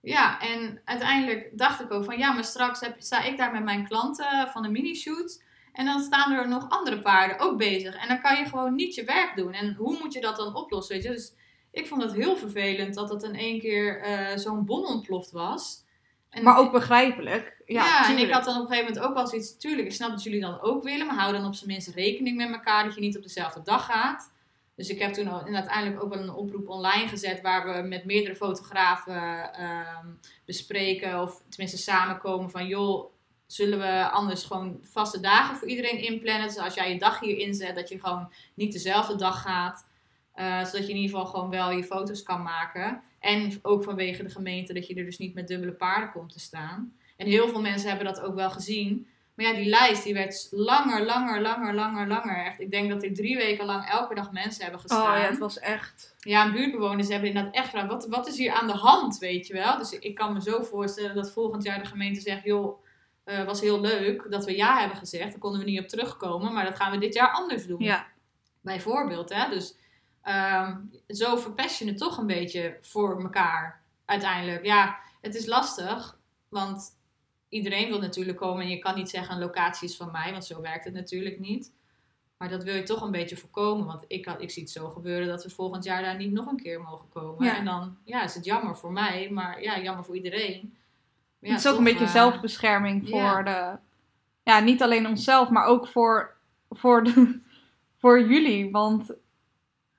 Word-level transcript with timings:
Ja, 0.00 0.40
en 0.40 0.80
uiteindelijk 0.84 1.50
dacht 1.52 1.80
ik 1.80 1.92
ook 1.92 2.04
van 2.04 2.18
ja, 2.18 2.32
maar 2.32 2.44
straks 2.44 2.80
heb, 2.80 2.94
sta 2.98 3.22
ik 3.22 3.36
daar 3.36 3.52
met 3.52 3.64
mijn 3.64 3.88
klanten 3.88 4.48
van 4.52 4.62
de 4.62 4.68
mini-shoot. 4.68 5.42
En 5.72 5.84
dan 5.84 6.00
staan 6.00 6.32
er 6.32 6.48
nog 6.48 6.68
andere 6.68 7.00
paarden 7.00 7.38
ook 7.38 7.58
bezig. 7.58 7.96
En 7.96 8.08
dan 8.08 8.20
kan 8.20 8.36
je 8.36 8.44
gewoon 8.44 8.74
niet 8.74 8.94
je 8.94 9.04
werk 9.04 9.36
doen. 9.36 9.52
En 9.52 9.74
hoe 9.74 9.98
moet 9.98 10.12
je 10.12 10.20
dat 10.20 10.36
dan 10.36 10.54
oplossen? 10.54 10.94
Weet 10.94 11.04
je? 11.04 11.10
Dus 11.10 11.34
ik 11.70 11.86
vond 11.86 12.02
het 12.02 12.12
heel 12.12 12.36
vervelend 12.36 12.94
dat 12.94 13.10
het 13.10 13.22
in 13.22 13.34
één 13.34 13.60
keer 13.60 14.06
uh, 14.06 14.36
zo'n 14.36 14.64
bom 14.64 14.84
ontploft 14.84 15.30
was. 15.30 15.84
En 16.30 16.42
maar 16.42 16.56
ook 16.56 16.72
begrijpelijk. 16.72 17.62
Ja, 17.66 17.84
ja 17.84 18.08
en 18.08 18.18
ik 18.18 18.32
had 18.32 18.44
dan 18.44 18.54
op 18.54 18.60
een 18.60 18.66
gegeven 18.66 18.92
moment 18.92 19.08
ook 19.08 19.14
wel 19.14 19.26
zoiets. 19.26 19.58
Tuurlijk, 19.58 19.86
ik 19.86 19.94
snap 19.94 20.10
dat 20.10 20.22
jullie 20.22 20.40
dan 20.40 20.60
ook 20.60 20.82
willen. 20.82 21.06
Maar 21.06 21.16
hou 21.16 21.32
dan 21.32 21.46
op 21.46 21.54
zijn 21.54 21.70
minst 21.70 21.88
rekening 21.88 22.36
met 22.36 22.50
elkaar 22.50 22.84
dat 22.84 22.94
je 22.94 23.00
niet 23.00 23.16
op 23.16 23.22
dezelfde 23.22 23.62
dag 23.62 23.84
gaat. 23.84 24.31
Dus 24.74 24.88
ik 24.88 24.98
heb 24.98 25.12
toen 25.12 25.30
uiteindelijk 25.54 26.02
ook 26.02 26.14
wel 26.14 26.22
een 26.22 26.32
oproep 26.32 26.68
online 26.68 27.08
gezet. 27.08 27.40
Waar 27.40 27.74
we 27.74 27.88
met 27.88 28.04
meerdere 28.04 28.36
fotografen 28.36 29.50
uh, 29.60 29.98
bespreken. 30.44 31.20
Of 31.20 31.42
tenminste 31.48 31.78
samenkomen 31.78 32.50
van 32.50 32.66
joh 32.66 33.12
zullen 33.46 33.78
we 33.78 34.10
anders 34.10 34.44
gewoon 34.44 34.78
vaste 34.82 35.20
dagen 35.20 35.56
voor 35.56 35.68
iedereen 35.68 36.02
inplannen. 36.02 36.46
Dus 36.46 36.58
als 36.58 36.74
jij 36.74 36.92
je 36.92 36.98
dag 36.98 37.20
hier 37.20 37.38
inzet, 37.38 37.74
dat 37.74 37.88
je 37.88 38.00
gewoon 38.00 38.32
niet 38.54 38.72
dezelfde 38.72 39.16
dag 39.16 39.42
gaat. 39.42 39.90
Uh, 40.36 40.64
zodat 40.64 40.86
je 40.86 40.92
in 40.92 41.00
ieder 41.00 41.10
geval 41.10 41.26
gewoon 41.26 41.50
wel 41.50 41.70
je 41.70 41.84
foto's 41.84 42.22
kan 42.22 42.42
maken. 42.42 43.02
En 43.18 43.58
ook 43.62 43.84
vanwege 43.84 44.22
de 44.22 44.30
gemeente 44.30 44.72
dat 44.72 44.86
je 44.86 44.94
er 44.94 45.04
dus 45.04 45.18
niet 45.18 45.34
met 45.34 45.48
dubbele 45.48 45.72
paarden 45.72 46.10
komt 46.10 46.32
te 46.32 46.40
staan. 46.40 46.96
En 47.16 47.26
heel 47.26 47.48
veel 47.48 47.60
mensen 47.60 47.88
hebben 47.88 48.06
dat 48.06 48.20
ook 48.20 48.34
wel 48.34 48.50
gezien. 48.50 49.06
Maar 49.34 49.46
ja, 49.46 49.52
die 49.52 49.68
lijst 49.68 50.02
die 50.02 50.14
werd 50.14 50.48
langer, 50.50 51.04
langer, 51.04 51.40
langer, 51.40 51.74
langer, 51.74 52.06
langer. 52.06 52.44
Echt, 52.44 52.60
ik 52.60 52.70
denk 52.70 52.90
dat 52.90 53.02
er 53.02 53.14
drie 53.14 53.36
weken 53.36 53.64
lang 53.64 53.88
elke 53.88 54.14
dag 54.14 54.32
mensen 54.32 54.62
hebben 54.62 54.80
gestaan. 54.80 55.12
Oh 55.12 55.18
ja, 55.18 55.28
het 55.28 55.38
was 55.38 55.58
echt... 55.58 56.14
Ja, 56.18 56.52
buurtbewoners 56.52 57.08
hebben 57.08 57.28
inderdaad 57.28 57.54
echt 57.54 57.64
gevraagd, 57.64 57.88
wat, 57.88 58.06
wat 58.06 58.26
is 58.26 58.36
hier 58.36 58.52
aan 58.52 58.66
de 58.66 58.76
hand, 58.76 59.18
weet 59.18 59.46
je 59.46 59.52
wel? 59.52 59.78
Dus 59.78 59.98
ik 59.98 60.14
kan 60.14 60.32
me 60.32 60.42
zo 60.42 60.62
voorstellen 60.62 61.14
dat 61.14 61.32
volgend 61.32 61.62
jaar 61.62 61.82
de 61.82 61.88
gemeente 61.88 62.20
zegt, 62.20 62.44
joh 62.44 62.84
uh, 63.24 63.44
was 63.44 63.60
heel 63.60 63.80
leuk 63.80 64.30
dat 64.30 64.44
we 64.44 64.56
ja 64.56 64.78
hebben 64.78 64.96
gezegd. 64.96 65.30
Daar 65.30 65.38
konden 65.38 65.60
we 65.60 65.66
niet 65.66 65.80
op 65.80 65.88
terugkomen, 65.88 66.52
maar 66.52 66.64
dat 66.64 66.76
gaan 66.76 66.90
we 66.90 66.98
dit 66.98 67.14
jaar 67.14 67.30
anders 67.30 67.66
doen. 67.66 67.80
Ja. 67.80 68.06
Bijvoorbeeld, 68.60 69.34
hè. 69.34 69.48
Dus 69.48 69.76
um, 70.24 70.90
zo 71.06 71.36
verpest 71.36 71.78
je 71.78 71.86
het 71.86 71.98
toch 71.98 72.18
een 72.18 72.26
beetje 72.26 72.78
voor 72.80 73.22
elkaar 73.22 73.82
uiteindelijk. 74.04 74.64
Ja, 74.64 74.98
het 75.20 75.34
is 75.34 75.46
lastig, 75.46 76.18
want 76.48 77.00
iedereen 77.52 77.88
wil 77.88 78.00
natuurlijk 78.00 78.38
komen 78.38 78.64
en 78.64 78.70
je 78.70 78.78
kan 78.78 78.94
niet 78.94 79.10
zeggen 79.10 79.38
locatie 79.38 79.88
is 79.88 79.96
van 79.96 80.10
mij, 80.10 80.32
want 80.32 80.44
zo 80.44 80.60
werkt 80.60 80.84
het 80.84 80.94
natuurlijk 80.94 81.38
niet. 81.38 81.72
Maar 82.36 82.48
dat 82.48 82.64
wil 82.64 82.74
je 82.74 82.82
toch 82.82 83.02
een 83.02 83.10
beetje 83.10 83.36
voorkomen, 83.36 83.86
want 83.86 84.04
ik, 84.06 84.26
ik 84.38 84.50
zie 84.50 84.62
het 84.62 84.72
zo 84.72 84.88
gebeuren 84.88 85.28
dat 85.28 85.44
we 85.44 85.50
volgend 85.50 85.84
jaar 85.84 86.02
daar 86.02 86.16
niet 86.16 86.32
nog 86.32 86.46
een 86.46 86.62
keer 86.62 86.80
mogen 86.80 87.08
komen. 87.08 87.44
Ja. 87.44 87.56
En 87.56 87.64
dan 87.64 87.96
ja, 88.04 88.22
is 88.22 88.34
het 88.34 88.44
jammer 88.44 88.76
voor 88.76 88.92
mij, 88.92 89.30
maar 89.30 89.62
ja, 89.62 89.80
jammer 89.80 90.04
voor 90.04 90.16
iedereen 90.16 90.74
het 91.50 91.58
is 91.58 91.68
ook 91.68 91.78
een 91.78 91.84
beetje 91.84 92.06
zelfbescherming 92.06 93.08
voor 93.08 93.44
de. 93.44 93.76
Ja, 94.42 94.60
niet 94.60 94.82
alleen 94.82 95.06
onszelf, 95.06 95.50
maar 95.50 95.64
ook 95.64 95.88
voor, 95.88 96.34
voor, 96.70 97.04
de, 97.04 97.38
voor 98.00 98.20
jullie. 98.20 98.70
Want 98.70 99.14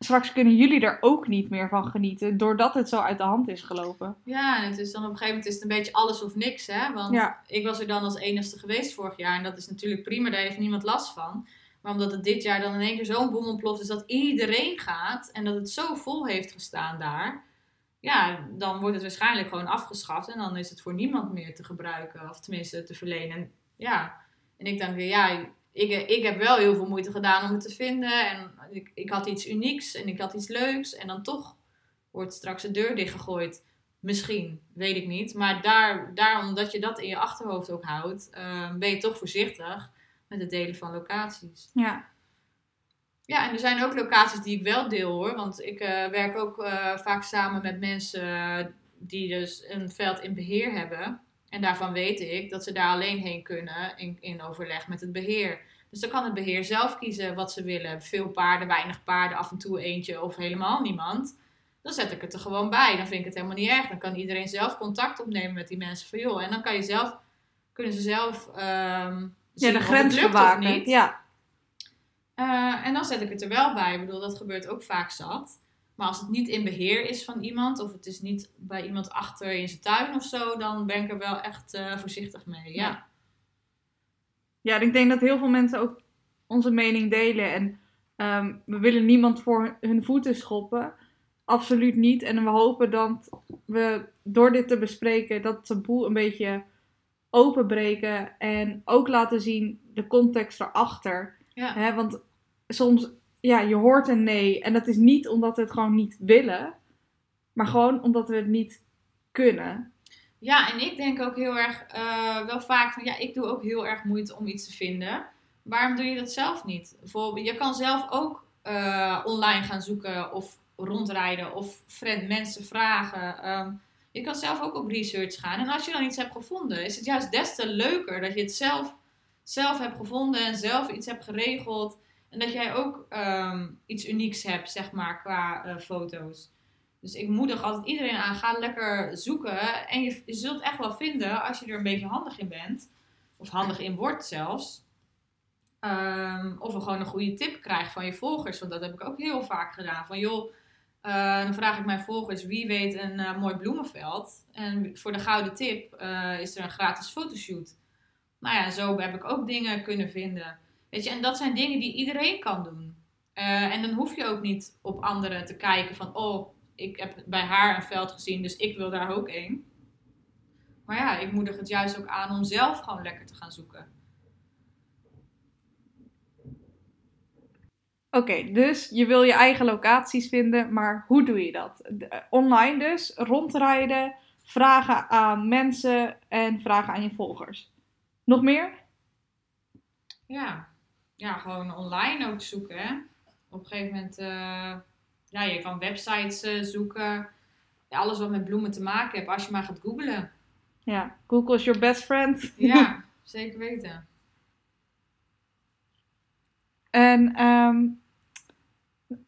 straks 0.03 0.33
kunnen 0.33 0.55
jullie 0.55 0.81
er 0.81 0.97
ook 1.01 1.27
niet 1.27 1.49
meer 1.49 1.69
van 1.69 1.87
genieten. 1.87 2.37
Doordat 2.37 2.73
het 2.73 2.89
zo 2.89 2.99
uit 2.99 3.17
de 3.17 3.23
hand 3.23 3.47
is 3.47 3.61
gelopen. 3.61 4.15
Ja, 4.23 4.63
en 4.63 4.69
het 4.69 4.79
is 4.79 4.91
dan 4.91 5.03
op 5.03 5.09
een 5.09 5.17
gegeven 5.17 5.35
moment 5.35 5.53
is 5.53 5.53
het 5.53 5.71
een 5.71 5.77
beetje 5.77 5.93
alles 5.93 6.23
of 6.23 6.35
niks. 6.35 6.67
Hè? 6.67 6.93
Want 6.93 7.19
ik 7.47 7.65
was 7.65 7.79
er 7.79 7.87
dan 7.87 8.03
als 8.03 8.15
enigste 8.15 8.59
geweest 8.59 8.93
vorig 8.93 9.17
jaar. 9.17 9.37
En 9.37 9.43
dat 9.43 9.57
is 9.57 9.67
natuurlijk 9.67 10.03
prima, 10.03 10.29
daar 10.29 10.39
heeft 10.39 10.59
niemand 10.59 10.83
last 10.83 11.13
van. 11.13 11.47
Maar 11.81 11.91
omdat 11.91 12.11
het 12.11 12.23
dit 12.23 12.43
jaar 12.43 12.61
dan 12.61 12.73
in 12.73 12.79
één 12.79 12.95
keer 12.95 13.05
zo'n 13.05 13.31
bom 13.31 13.45
ontploft 13.45 13.81
is 13.81 13.87
dat 13.87 14.03
iedereen 14.05 14.79
gaat. 14.79 15.29
En 15.31 15.43
dat 15.43 15.55
het 15.55 15.69
zo 15.69 15.95
vol 15.95 16.27
heeft 16.27 16.51
gestaan 16.51 16.99
daar 16.99 17.43
ja, 18.03 18.47
dan 18.51 18.79
wordt 18.79 18.93
het 18.93 19.03
waarschijnlijk 19.03 19.47
gewoon 19.47 19.67
afgeschaft 19.67 20.29
en 20.29 20.37
dan 20.37 20.57
is 20.57 20.69
het 20.69 20.81
voor 20.81 20.93
niemand 20.93 21.33
meer 21.33 21.55
te 21.55 21.63
gebruiken, 21.63 22.29
of 22.29 22.39
tenminste 22.39 22.83
te 22.83 22.93
verlenen. 22.93 23.51
Ja, 23.75 24.21
en 24.57 24.65
ik 24.65 24.77
denk 24.77 24.95
weer, 24.95 25.07
ja, 25.07 25.45
ik, 25.73 26.09
ik 26.09 26.23
heb 26.23 26.37
wel 26.37 26.57
heel 26.57 26.75
veel 26.75 26.87
moeite 26.87 27.11
gedaan 27.11 27.49
om 27.49 27.53
het 27.53 27.61
te 27.67 27.75
vinden 27.75 28.29
en 28.29 28.51
ik, 28.71 28.91
ik 28.93 29.09
had 29.09 29.27
iets 29.27 29.47
unieks 29.47 29.95
en 29.95 30.07
ik 30.07 30.19
had 30.19 30.33
iets 30.33 30.47
leuks 30.47 30.95
en 30.95 31.07
dan 31.07 31.23
toch 31.23 31.57
wordt 32.11 32.33
straks 32.33 32.61
de 32.61 32.71
deur 32.71 32.95
dichtgegooid. 32.95 33.63
Misschien, 33.99 34.61
weet 34.73 34.95
ik 34.95 35.07
niet. 35.07 35.33
Maar 35.33 35.61
daar, 35.61 36.11
daarom 36.13 36.55
dat 36.55 36.71
je 36.71 36.79
dat 36.79 36.99
in 36.99 37.07
je 37.07 37.17
achterhoofd 37.17 37.71
ook 37.71 37.83
houdt, 37.83 38.29
uh, 38.37 38.73
ben 38.75 38.89
je 38.89 38.97
toch 38.97 39.17
voorzichtig 39.17 39.91
met 40.27 40.39
het 40.39 40.49
delen 40.49 40.75
van 40.75 40.91
locaties. 40.91 41.69
Ja. 41.73 42.11
Ja, 43.25 43.47
en 43.47 43.53
er 43.53 43.59
zijn 43.59 43.83
ook 43.83 43.95
locaties 43.95 44.41
die 44.41 44.57
ik 44.57 44.63
wel 44.63 44.89
deel 44.89 45.11
hoor. 45.11 45.35
Want 45.35 45.61
ik 45.61 45.81
uh, 45.81 46.07
werk 46.07 46.37
ook 46.37 46.63
uh, 46.63 46.97
vaak 46.97 47.23
samen 47.23 47.61
met 47.61 47.79
mensen 47.79 48.75
die 48.97 49.27
dus 49.27 49.65
een 49.67 49.91
veld 49.91 50.19
in 50.19 50.33
beheer 50.33 50.71
hebben. 50.71 51.21
En 51.53 51.61
daarvan 51.61 51.93
weet 51.93 52.19
ik 52.19 52.49
dat 52.49 52.63
ze 52.63 52.71
daar 52.71 52.89
alleen 52.89 53.17
heen 53.17 53.43
kunnen 53.43 53.93
in, 53.97 54.17
in 54.19 54.41
overleg 54.41 54.87
met 54.87 55.01
het 55.01 55.11
beheer. 55.11 55.59
Dus 55.89 55.99
dan 55.99 56.09
kan 56.09 56.23
het 56.23 56.33
beheer 56.33 56.63
zelf 56.63 56.97
kiezen 56.97 57.35
wat 57.35 57.51
ze 57.51 57.63
willen. 57.63 58.01
Veel 58.01 58.27
paarden, 58.27 58.67
weinig 58.67 59.03
paarden, 59.03 59.37
af 59.37 59.51
en 59.51 59.57
toe 59.57 59.81
eentje 59.81 60.21
of 60.21 60.35
helemaal 60.35 60.81
niemand. 60.81 61.39
Dan 61.81 61.93
zet 61.93 62.11
ik 62.11 62.21
het 62.21 62.33
er 62.33 62.39
gewoon 62.39 62.69
bij. 62.69 62.95
Dan 62.97 63.07
vind 63.07 63.19
ik 63.19 63.25
het 63.25 63.33
helemaal 63.33 63.55
niet 63.55 63.69
erg. 63.69 63.87
Dan 63.87 63.97
kan 63.97 64.15
iedereen 64.15 64.47
zelf 64.47 64.77
contact 64.77 65.21
opnemen 65.21 65.53
met 65.53 65.67
die 65.67 65.77
mensen 65.77 66.09
van 66.09 66.19
joh. 66.19 66.43
En 66.43 66.49
dan 66.49 66.61
kan 66.61 66.73
je 66.73 66.81
zelf, 66.81 67.17
kunnen 67.73 67.93
ze 67.93 68.01
zelf 68.01 68.47
um, 68.47 69.35
ja, 69.53 69.71
de 69.71 69.79
grens 69.79 70.19
bewaken. 70.19 70.89
Ja. 70.89 71.21
Uh, 72.35 72.85
en 72.85 72.93
dan 72.93 73.05
zet 73.05 73.21
ik 73.21 73.29
het 73.29 73.41
er 73.41 73.49
wel 73.49 73.73
bij. 73.73 73.93
Ik 73.93 74.05
bedoel, 74.05 74.19
dat 74.19 74.37
gebeurt 74.37 74.67
ook 74.67 74.83
vaak 74.83 75.11
zat. 75.11 75.61
Maar 75.95 76.07
als 76.07 76.19
het 76.19 76.29
niet 76.29 76.47
in 76.47 76.63
beheer 76.63 77.09
is 77.09 77.25
van 77.25 77.41
iemand, 77.41 77.79
of 77.79 77.91
het 77.91 78.05
is 78.05 78.21
niet 78.21 78.51
bij 78.55 78.85
iemand 78.85 79.09
achter 79.09 79.53
in 79.53 79.69
zijn 79.69 79.81
tuin 79.81 80.15
of 80.15 80.23
zo, 80.23 80.57
dan 80.57 80.85
ben 80.85 81.03
ik 81.03 81.11
er 81.11 81.17
wel 81.17 81.39
echt 81.39 81.73
uh, 81.73 81.97
voorzichtig 81.97 82.45
mee. 82.45 82.73
Ja. 82.73 83.05
ja. 84.61 84.79
ik 84.79 84.93
denk 84.93 85.09
dat 85.09 85.19
heel 85.19 85.37
veel 85.37 85.49
mensen 85.49 85.79
ook 85.79 86.01
onze 86.47 86.71
mening 86.71 87.11
delen. 87.11 87.53
En 87.53 87.79
um, 88.15 88.61
we 88.65 88.79
willen 88.79 89.05
niemand 89.05 89.41
voor 89.41 89.77
hun 89.81 90.03
voeten 90.03 90.35
schoppen. 90.35 90.93
Absoluut 91.45 91.95
niet. 91.95 92.23
En 92.23 92.43
we 92.43 92.49
hopen 92.49 92.91
dat 92.91 93.29
we 93.65 94.05
door 94.23 94.51
dit 94.51 94.67
te 94.67 94.77
bespreken, 94.77 95.41
dat 95.41 95.67
de 95.67 95.81
boel 95.81 96.05
een 96.05 96.13
beetje 96.13 96.63
openbreken. 97.29 98.39
En 98.39 98.81
ook 98.85 99.07
laten 99.07 99.41
zien 99.41 99.79
de 99.93 100.07
context 100.07 100.61
erachter. 100.61 101.37
Ja. 101.53 101.95
Want 101.95 102.19
soms, 102.67 103.09
ja, 103.47 103.59
je 103.59 103.75
hoort 103.75 104.07
een 104.07 104.23
nee. 104.23 104.61
En 104.61 104.73
dat 104.73 104.87
is 104.87 104.95
niet 104.95 105.27
omdat 105.27 105.55
we 105.55 105.61
het 105.61 105.71
gewoon 105.71 105.95
niet 105.95 106.17
willen. 106.19 106.73
Maar 107.53 107.67
gewoon 107.67 108.03
omdat 108.03 108.27
we 108.27 108.35
het 108.35 108.47
niet 108.47 108.81
kunnen. 109.31 109.93
Ja, 110.39 110.71
en 110.71 110.81
ik 110.81 110.97
denk 110.97 111.21
ook 111.21 111.35
heel 111.35 111.57
erg, 111.57 111.85
uh, 111.95 112.45
wel 112.45 112.61
vaak 112.61 112.93
van, 112.93 113.03
ja, 113.03 113.17
ik 113.17 113.33
doe 113.33 113.45
ook 113.45 113.63
heel 113.63 113.87
erg 113.87 114.03
moeite 114.03 114.35
om 114.35 114.47
iets 114.47 114.65
te 114.67 114.73
vinden. 114.73 115.25
waarom 115.61 115.95
doe 115.95 116.05
je 116.05 116.15
dat 116.15 116.31
zelf 116.31 116.65
niet? 116.65 116.97
Bijvoorbeeld, 116.99 117.45
je 117.45 117.55
kan 117.55 117.73
zelf 117.73 118.11
ook 118.11 118.45
uh, 118.67 119.21
online 119.25 119.63
gaan 119.63 119.81
zoeken 119.81 120.33
of 120.33 120.57
rondrijden 120.75 121.55
of 121.55 121.81
friend 121.85 122.27
mensen 122.27 122.65
vragen. 122.65 123.43
Ehm, 123.43 123.71
je 124.11 124.21
kan 124.21 124.35
zelf 124.35 124.61
ook 124.61 124.75
op 124.75 124.89
research 124.89 125.39
gaan. 125.39 125.59
En 125.59 125.69
als 125.69 125.85
je 125.85 125.91
dan 125.91 126.03
iets 126.03 126.17
hebt 126.17 126.31
gevonden, 126.31 126.85
is 126.85 126.95
het 126.95 127.05
juist 127.05 127.31
des 127.31 127.55
te 127.55 127.67
leuker 127.67 128.21
dat 128.21 128.33
je 128.33 128.41
het 128.41 128.53
zelf, 128.53 128.95
zelf 129.43 129.77
hebt 129.77 129.97
gevonden 129.97 130.45
en 130.45 130.55
zelf 130.55 130.89
iets 130.89 131.05
hebt 131.05 131.23
geregeld. 131.23 131.97
En 132.33 132.39
dat 132.39 132.51
jij 132.51 132.73
ook 132.73 133.05
ehm, 133.09 133.67
iets 133.85 134.07
unieks 134.07 134.43
hebt, 134.43 134.71
zeg 134.71 134.91
maar, 134.91 135.21
qua 135.21 135.65
uh, 135.65 135.77
foto's. 135.77 136.51
Dus 136.99 137.13
ik 137.13 137.29
moedig 137.29 137.61
altijd 137.61 137.85
iedereen 137.85 138.15
aan, 138.15 138.35
ga 138.35 138.59
lekker 138.59 139.17
zoeken. 139.17 139.87
En 139.87 140.03
je, 140.03 140.23
zult 140.25 140.61
echt 140.61 140.77
wel 140.77 140.93
vinden, 140.93 141.43
als 141.43 141.59
je 141.59 141.65
er 141.65 141.77
een 141.77 141.83
beetje 141.83 142.07
handig 142.07 142.37
in 142.39 142.47
bent, 142.47 142.91
of 143.37 143.49
handig 143.49 143.79
in 143.79 143.95
wordt 143.95 144.25
zelfs, 144.25 144.85
um, 145.81 146.55
of 146.59 146.73
er 146.73 146.81
gewoon 146.81 146.99
een 146.99 147.05
goede 147.05 147.33
tip 147.33 147.61
krijgt 147.61 147.91
van 147.91 148.05
je 148.05 148.13
volgers. 148.13 148.59
Want 148.59 148.71
dat 148.71 148.81
heb 148.81 148.93
ik 148.93 149.03
ook 149.03 149.17
heel 149.17 149.43
vaak 149.43 149.73
gedaan. 149.73 150.05
Van 150.05 150.19
joh, 150.19 150.53
uh, 151.03 151.43
dan 151.43 151.53
vraag 151.53 151.79
ik 151.79 151.85
mijn 151.85 151.99
volgers, 151.99 152.45
wie 152.45 152.67
weet 152.67 152.93
een 152.93 153.19
uh, 153.19 153.37
mooi 153.37 153.55
bloemenveld? 153.55 154.45
En 154.51 154.97
voor 154.97 155.11
de 155.11 155.19
gouden 155.19 155.53
tip 155.53 155.95
is 156.39 156.57
er 156.57 156.63
een 156.63 156.69
gratis 156.69 157.09
fotoshoot. 157.09 157.75
Nou 158.39 158.55
ja, 158.55 158.69
zo 158.69 158.99
heb 158.99 159.15
ik 159.15 159.23
ook 159.23 159.47
dingen 159.47 159.83
kunnen 159.83 160.09
vinden. 160.09 160.61
Weet 160.93 161.03
je, 161.03 161.09
en 161.09 161.21
dat 161.21 161.37
zijn 161.37 161.55
dingen 161.55 161.79
die 161.79 161.93
iedereen 161.93 162.39
kan 162.39 162.63
doen. 162.63 162.95
en 163.33 163.81
dan 163.81 163.93
hoef 163.93 164.15
je 164.15 164.25
ook 164.25 164.41
niet 164.41 164.77
op 164.81 165.03
anderen 165.03 165.45
te 165.45 165.55
kijken 165.55 165.95
van, 165.95 166.15
oh, 166.15 166.55
ik 166.75 166.99
heb 166.99 167.23
bij 167.25 167.41
haar 167.41 167.75
een 167.75 167.83
veld 167.83 168.11
gezien, 168.11 168.41
dus 168.41 168.55
ik 168.55 168.77
wil 168.77 168.89
daar 168.89 169.09
ook 169.09 169.27
een. 169.27 169.65
Maar 170.85 170.97
ja, 170.97 171.19
ik 171.19 171.31
moedig 171.31 171.57
het 171.57 171.67
juist 171.67 171.99
ook 171.99 172.07
aan 172.07 172.37
om 172.37 172.43
zelf 172.43 172.79
gewoon 172.79 173.01
lekker 173.01 173.25
te 173.25 173.35
gaan 173.35 173.51
zoeken. 173.51 173.91
Oké, 178.09 178.51
dus 178.51 178.89
je 178.89 179.05
wil 179.05 179.23
je 179.23 179.33
eigen 179.33 179.65
locaties 179.65 180.29
vinden, 180.29 180.73
maar 180.73 181.05
hoe 181.07 181.25
doe 181.25 181.45
je 181.45 181.51
dat? 181.51 181.79
Eh, 181.79 182.19
online 182.29 182.79
dus, 182.79 183.11
rondrijden, 183.15 184.15
vragen 184.43 185.09
aan 185.09 185.47
mensen 185.47 186.17
en 186.27 186.61
vragen 186.61 186.93
aan 186.93 187.03
je 187.03 187.13
volgers. 187.13 187.71
Nog 188.23 188.41
meer? 188.41 188.73
Ja, 190.27 190.71
ja 191.23 191.37
gewoon 191.37 191.75
online 191.75 192.31
ook 192.31 192.41
zoeken. 192.41 192.77
Hè? 192.77 192.93
Op 193.49 193.59
een 193.59 193.65
gegeven 193.65 193.93
moment, 193.93 194.19
uh, 194.19 194.75
ja, 195.29 195.43
je 195.43 195.61
kan 195.61 195.79
websites 195.79 196.43
uh, 196.43 196.63
zoeken. 196.63 197.27
Ja, 197.89 197.99
alles 197.99 198.19
wat 198.19 198.29
met 198.29 198.45
bloemen 198.45 198.71
te 198.71 198.81
maken 198.81 199.17
heeft, 199.17 199.29
als 199.29 199.45
je 199.45 199.51
maar 199.51 199.63
gaat 199.63 199.79
googlen. 199.79 200.31
Ja, 200.79 201.15
Google 201.27 201.55
is 201.55 201.63
your 201.63 201.79
best 201.79 202.03
friend. 202.03 202.53
Ja, 202.57 203.03
zeker 203.23 203.59
weten. 203.59 204.07
En 206.89 207.43
um, 207.43 208.01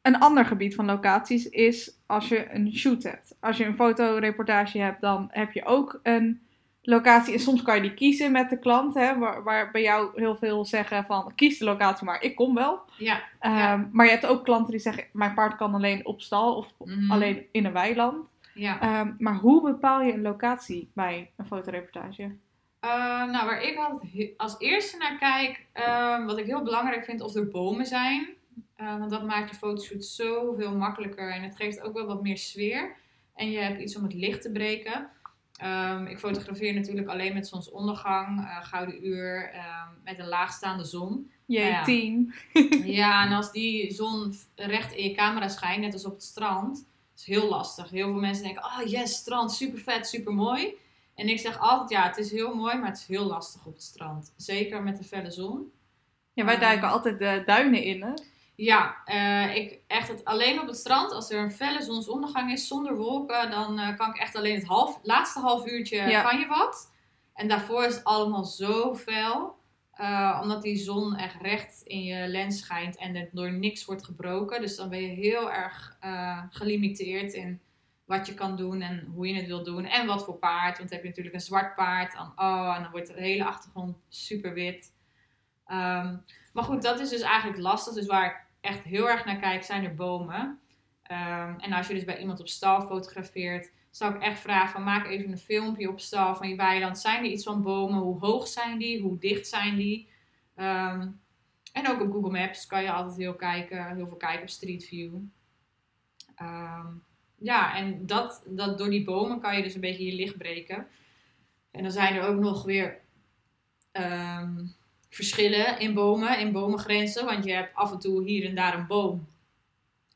een 0.02 0.20
ander 0.20 0.46
gebied 0.46 0.76
van 0.76 0.86
locaties 0.86 1.50
is 1.50 1.98
als 2.06 2.28
je 2.28 2.54
een 2.54 2.76
shoot 2.76 3.04
hebt. 3.04 3.36
Als 3.40 3.58
je 3.58 3.66
een 3.66 3.76
fotoreportage 3.76 4.80
hebt, 4.80 5.02
dan 5.02 5.28
heb 5.32 5.52
je 5.52 5.66
ook 5.66 6.00
een 6.04 6.45
locatie. 6.86 7.34
En 7.34 7.40
soms 7.40 7.62
kan 7.62 7.76
je 7.76 7.82
die 7.82 7.94
kiezen 7.94 8.32
met 8.32 8.50
de 8.50 8.60
klant. 8.60 8.94
Hè, 8.94 9.18
waar, 9.18 9.44
waar 9.44 9.72
bij 9.72 9.82
jou 9.82 10.10
heel 10.16 10.36
veel 10.36 10.66
zeggen 10.66 11.06
van 11.06 11.32
kies 11.36 11.58
de 11.58 11.66
locatie 11.66 12.06
maar, 12.06 12.22
ik 12.22 12.36
kom 12.36 12.54
wel. 12.54 12.82
Ja, 12.98 13.22
ehm, 13.40 13.84
Maar 13.92 14.06
je 14.06 14.12
hebt 14.12 14.26
ook 14.26 14.44
klanten 14.44 14.72
die 14.72 14.80
zeggen 14.80 15.04
mijn 15.12 15.34
paard 15.34 15.56
kan 15.56 15.74
alleen 15.74 16.06
op 16.06 16.22
stal 16.22 16.56
of 16.56 16.74
mhm. 16.78 17.12
alleen 17.12 17.46
in 17.52 17.66
een 17.66 17.74
weiland. 17.74 18.34
Ja. 18.54 18.82
Ehm, 18.82 19.12
maar 19.18 19.36
hoe 19.36 19.62
bepaal 19.62 20.02
je 20.02 20.14
een 20.14 20.22
locatie 20.22 20.90
bij 20.94 21.32
een 21.36 21.46
fotoreportage? 21.46 22.24
Uh, 22.86 23.26
nou, 23.32 23.46
waar 23.46 23.62
ik 23.62 23.78
altijd 23.78 24.34
als 24.38 24.56
eerste 24.58 24.98
naar 24.98 25.18
kijk, 25.18 25.66
ehm, 25.72 26.26
wat 26.26 26.38
ik 26.38 26.46
heel 26.46 26.64
belangrijk 26.64 27.06
vind, 27.06 27.22
of 27.22 27.36
er 27.36 27.48
bomen 27.48 27.86
zijn. 27.86 28.28
Uh, 28.82 29.00
want 29.00 29.12
dat 29.12 29.26
maakt 29.26 29.50
je 29.50 29.56
fotoshoot 29.56 30.06
zoveel 30.06 30.76
makkelijker 30.76 31.32
en 31.32 31.44
het 31.44 31.56
geeft 31.56 31.82
ook 31.82 31.94
wel 31.94 32.06
wat 32.06 32.22
meer 32.22 32.38
sfeer. 32.38 32.96
En 33.36 33.52
je 33.52 33.58
hebt 33.58 33.82
iets 33.82 33.98
om 33.98 34.04
het 34.04 34.14
licht 34.14 34.42
te 34.42 34.52
breken. 34.52 35.10
Um, 35.64 36.08
ik 36.08 36.20
fotografeer 36.20 36.74
natuurlijk 36.74 37.08
alleen 37.08 37.34
met 37.34 37.48
zonsondergang, 37.48 38.40
uh, 38.40 38.66
gouden 38.66 39.08
uur, 39.08 39.54
um, 39.54 40.02
met 40.04 40.20
een 40.20 40.28
laagstaande 40.28 40.84
zon. 40.84 41.32
Jee, 41.46 41.72
nou 41.72 41.74
ja. 41.74 41.84
team. 41.84 42.34
ja, 43.02 43.26
en 43.26 43.32
als 43.32 43.52
die 43.52 43.94
zon 43.94 44.34
recht 44.56 44.94
in 44.94 45.10
je 45.10 45.16
camera 45.16 45.48
schijnt, 45.48 45.82
net 45.82 45.94
als 45.94 46.06
op 46.06 46.14
het 46.14 46.24
strand, 46.24 46.86
is 47.16 47.26
heel 47.26 47.50
lastig. 47.50 47.90
Heel 47.90 48.08
veel 48.08 48.20
mensen 48.20 48.44
denken, 48.44 48.64
oh 48.64 48.90
yes, 48.90 49.14
strand, 49.14 49.52
super 49.52 49.80
vet, 49.80 50.08
super 50.08 50.34
mooi. 50.34 50.74
En 51.16 51.30
ik 51.30 51.40
zeg 51.40 51.60
altijd, 51.60 51.90
ja, 51.90 52.08
het 52.08 52.18
is 52.18 52.32
heel 52.32 52.56
mooi, 52.56 52.78
maar 52.78 52.90
het 52.90 52.98
is 52.98 53.08
heel 53.08 53.26
lastig 53.26 53.66
op 53.66 53.74
het 53.74 53.84
strand. 53.84 54.34
Zeker 54.36 54.84
met 54.84 54.98
de 54.98 55.04
felle 55.04 55.32
zon. 55.32 55.72
Ja, 56.34 56.46
wij 56.46 56.60
duiken 56.60 56.90
altijd 56.90 57.20
de 57.20 57.44
duinen 57.46 57.84
in, 57.84 58.02
hè? 58.02 58.14
Ja, 58.56 58.96
uh, 59.06 59.56
ik 59.56 59.80
echt 59.88 60.08
het 60.08 60.26
alleen 60.26 60.60
op 60.62 60.68
het 60.68 60.76
strand. 60.76 61.12
Als 61.12 61.30
er 61.30 61.40
een 61.40 61.52
felle 61.52 61.82
zonsondergang 61.82 62.52
is 62.52 62.68
zonder 62.68 62.96
wolken, 62.96 63.52
dan 63.52 63.80
uh, 63.80 63.98
kan 63.98 64.10
ik 64.10 64.18
echt 64.18 64.36
alleen 64.36 64.56
het 64.56 64.68
half, 64.68 65.00
laatste 65.04 65.40
half 65.40 65.68
uurtje 65.68 66.22
kan 66.22 66.40
je 66.40 66.48
wat. 66.48 66.94
En 67.34 67.48
daarvoor 67.48 67.86
is 67.86 67.96
het 67.96 68.04
allemaal 68.04 68.44
zo 68.44 68.96
fel. 68.96 69.56
Uh, 70.00 70.40
omdat 70.42 70.62
die 70.62 70.78
zon 70.78 71.16
echt 71.16 71.42
recht 71.42 71.82
in 71.84 72.04
je 72.04 72.28
lens 72.28 72.60
schijnt 72.60 72.98
en 72.98 73.16
er 73.16 73.30
door 73.32 73.52
niks 73.52 73.86
wordt 73.86 74.06
gebroken. 74.06 74.62
Dus 74.62 74.76
dan 74.76 74.90
ben 74.90 75.02
je 75.02 75.08
heel 75.08 75.52
erg 75.52 75.98
gelimiteerd 76.50 77.34
in 77.34 77.62
wat 78.06 78.28
je 78.28 78.34
kan 78.34 78.56
doen 78.56 78.82
en 78.82 79.12
hoe 79.14 79.28
je 79.28 79.36
het 79.36 79.46
wil 79.46 79.64
doen. 79.64 79.86
En 79.86 80.08
wat 80.08 80.24
voor 80.24 80.38
paard. 80.38 80.78
Want 80.78 80.90
dan 80.90 80.98
heb 80.98 81.02
je 81.02 81.08
natuurlijk 81.08 81.36
een 81.36 81.42
zwart 81.42 81.76
paard. 81.76 82.14
Dan, 82.14 82.32
oh, 82.36 82.74
en 82.76 82.82
dan 82.82 82.92
wordt 82.92 83.08
de 83.08 83.14
hele 83.22 83.46
achtergrond 83.46 83.98
super 84.10 84.54
wit. 84.54 84.94
Um, 85.68 86.24
maar 86.54 86.64
goed, 86.64 86.82
dat 86.82 87.00
is 87.00 87.10
dus 87.10 87.22
eigenlijk 87.22 87.62
lastig. 87.62 87.94
Dus 87.94 88.06
waar 88.06 88.45
echt 88.66 88.84
heel 88.84 89.10
erg 89.10 89.26
naar 89.26 89.40
kijk, 89.40 89.64
zijn 89.64 89.84
er 89.84 89.96
bomen. 89.96 90.60
Um, 91.12 91.60
en 91.60 91.74
als 91.74 91.88
je 91.88 91.94
dus 91.94 92.04
bij 92.04 92.20
iemand 92.20 92.40
op 92.40 92.48
stal 92.48 92.82
fotografeert, 92.82 93.72
zou 93.90 94.16
ik 94.16 94.22
echt 94.22 94.40
vragen 94.40 94.72
van 94.72 94.84
maak 94.84 95.08
even 95.08 95.32
een 95.32 95.38
filmpje 95.38 95.90
op 95.90 96.00
stal 96.00 96.36
van 96.36 96.50
je 96.50 96.56
weiland. 96.56 97.00
Zijn 97.00 97.24
er 97.24 97.32
iets 97.32 97.44
van 97.44 97.62
bomen? 97.62 98.00
Hoe 98.00 98.20
hoog 98.20 98.48
zijn 98.48 98.78
die? 98.78 99.02
Hoe 99.02 99.18
dicht 99.18 99.48
zijn 99.48 99.76
die? 99.76 100.10
Um, 100.56 101.22
en 101.74 101.90
ook 101.90 102.02
op 102.02 102.12
Google 102.12 102.32
Maps 102.32 102.66
kan 102.66 102.84
je 102.84 102.92
altijd 102.92 103.18
heel, 103.18 103.36
kijken, 103.36 103.96
heel 103.96 104.08
veel 104.08 104.18
kijken 104.18 104.42
op 104.42 104.50
Street 104.50 104.86
View. 104.86 105.14
Um, 106.42 107.04
ja, 107.38 107.76
en 107.76 108.06
dat, 108.06 108.44
dat, 108.48 108.78
door 108.78 108.90
die 108.90 109.04
bomen 109.04 109.40
kan 109.40 109.58
je 109.58 109.64
dus 109.64 109.76
een 109.76 109.82
beetje 109.82 110.06
je 110.06 110.16
licht 110.16 110.38
breken. 110.38 110.88
En 111.72 111.84
dan 111.84 111.92
zijn 111.92 112.16
er 112.16 112.28
ook 112.28 112.40
nog 112.40 112.64
weer 112.64 113.02
verschillen 115.16 115.80
in 115.80 115.94
bomen, 115.94 116.40
in 116.40 116.52
bomengrenzen. 116.52 117.26
Want 117.26 117.46
je 117.46 117.54
hebt 117.54 117.76
af 117.76 117.92
en 117.92 118.00
toe 118.00 118.24
hier 118.24 118.46
en 118.46 118.56
daar 118.56 118.78
een 118.78 118.88
boom 118.88 119.28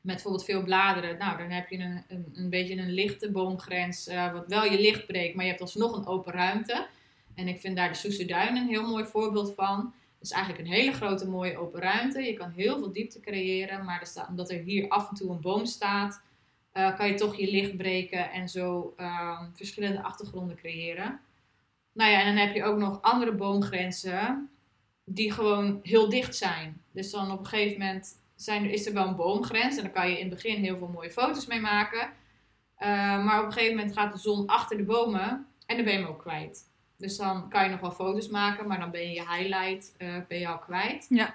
met 0.00 0.14
bijvoorbeeld 0.14 0.44
veel 0.44 0.62
bladeren. 0.62 1.18
Nou, 1.18 1.38
dan 1.38 1.50
heb 1.50 1.68
je 1.68 1.78
een, 1.78 2.04
een, 2.08 2.32
een 2.34 2.50
beetje 2.50 2.76
een 2.76 2.92
lichte 2.92 3.30
boomgrens, 3.30 4.08
uh, 4.08 4.32
wat 4.32 4.46
wel 4.46 4.64
je 4.64 4.80
licht 4.80 5.06
breekt, 5.06 5.34
maar 5.34 5.44
je 5.44 5.50
hebt 5.50 5.62
alsnog 5.62 5.96
een 5.96 6.06
open 6.06 6.32
ruimte. 6.32 6.86
En 7.34 7.48
ik 7.48 7.60
vind 7.60 7.76
daar 7.76 7.88
de 7.88 7.94
Soesterduin 7.94 8.56
een 8.56 8.68
heel 8.68 8.88
mooi 8.88 9.04
voorbeeld 9.04 9.54
van. 9.54 9.94
Het 10.18 10.28
is 10.28 10.30
eigenlijk 10.30 10.64
een 10.64 10.74
hele 10.74 10.92
grote 10.92 11.28
mooie 11.28 11.58
open 11.58 11.80
ruimte. 11.80 12.22
Je 12.22 12.32
kan 12.32 12.52
heel 12.56 12.78
veel 12.78 12.92
diepte 12.92 13.20
creëren, 13.20 13.84
maar 13.84 14.12
omdat 14.28 14.50
er 14.50 14.58
hier 14.58 14.88
af 14.88 15.08
en 15.08 15.14
toe 15.14 15.30
een 15.30 15.40
boom 15.40 15.66
staat, 15.66 16.22
uh, 16.74 16.96
kan 16.96 17.08
je 17.08 17.14
toch 17.14 17.36
je 17.36 17.50
licht 17.50 17.76
breken 17.76 18.30
en 18.30 18.48
zo 18.48 18.94
uh, 18.96 19.40
verschillende 19.54 20.02
achtergronden 20.02 20.56
creëren. 20.56 21.20
Nou 21.92 22.10
ja, 22.10 22.20
en 22.20 22.26
dan 22.26 22.46
heb 22.46 22.54
je 22.54 22.64
ook 22.64 22.78
nog 22.78 23.02
andere 23.02 23.32
boomgrenzen 23.32 24.49
die 25.14 25.32
gewoon 25.32 25.80
heel 25.82 26.08
dicht 26.08 26.36
zijn. 26.36 26.82
Dus 26.90 27.10
dan 27.10 27.30
op 27.30 27.38
een 27.38 27.46
gegeven 27.46 27.78
moment 27.78 28.18
zijn, 28.34 28.70
is 28.70 28.86
er 28.86 28.92
wel 28.92 29.06
een 29.06 29.16
boomgrens. 29.16 29.76
En 29.76 29.82
dan 29.82 29.92
kan 29.92 30.10
je 30.10 30.18
in 30.18 30.26
het 30.26 30.34
begin 30.34 30.62
heel 30.62 30.76
veel 30.76 30.88
mooie 30.88 31.10
foto's 31.10 31.46
mee 31.46 31.60
maken. 31.60 32.08
Uh, 32.78 32.88
maar 33.24 33.40
op 33.40 33.46
een 33.46 33.52
gegeven 33.52 33.76
moment 33.76 33.94
gaat 33.94 34.12
de 34.12 34.18
zon 34.18 34.46
achter 34.46 34.76
de 34.76 34.84
bomen 34.84 35.46
en 35.66 35.76
dan 35.76 35.84
ben 35.84 35.92
je 35.94 36.00
hem 36.00 36.08
ook 36.08 36.18
kwijt. 36.18 36.68
Dus 36.96 37.16
dan 37.16 37.48
kan 37.48 37.64
je 37.64 37.70
nog 37.70 37.80
wel 37.80 37.90
foto's 37.90 38.28
maken, 38.28 38.66
maar 38.66 38.78
dan 38.78 38.90
ben 38.90 39.00
je 39.00 39.12
je 39.12 39.28
highlight 39.28 39.94
uh, 39.98 40.14
ben 40.28 40.38
je 40.38 40.48
al 40.48 40.58
kwijt. 40.58 41.06
Ja. 41.08 41.34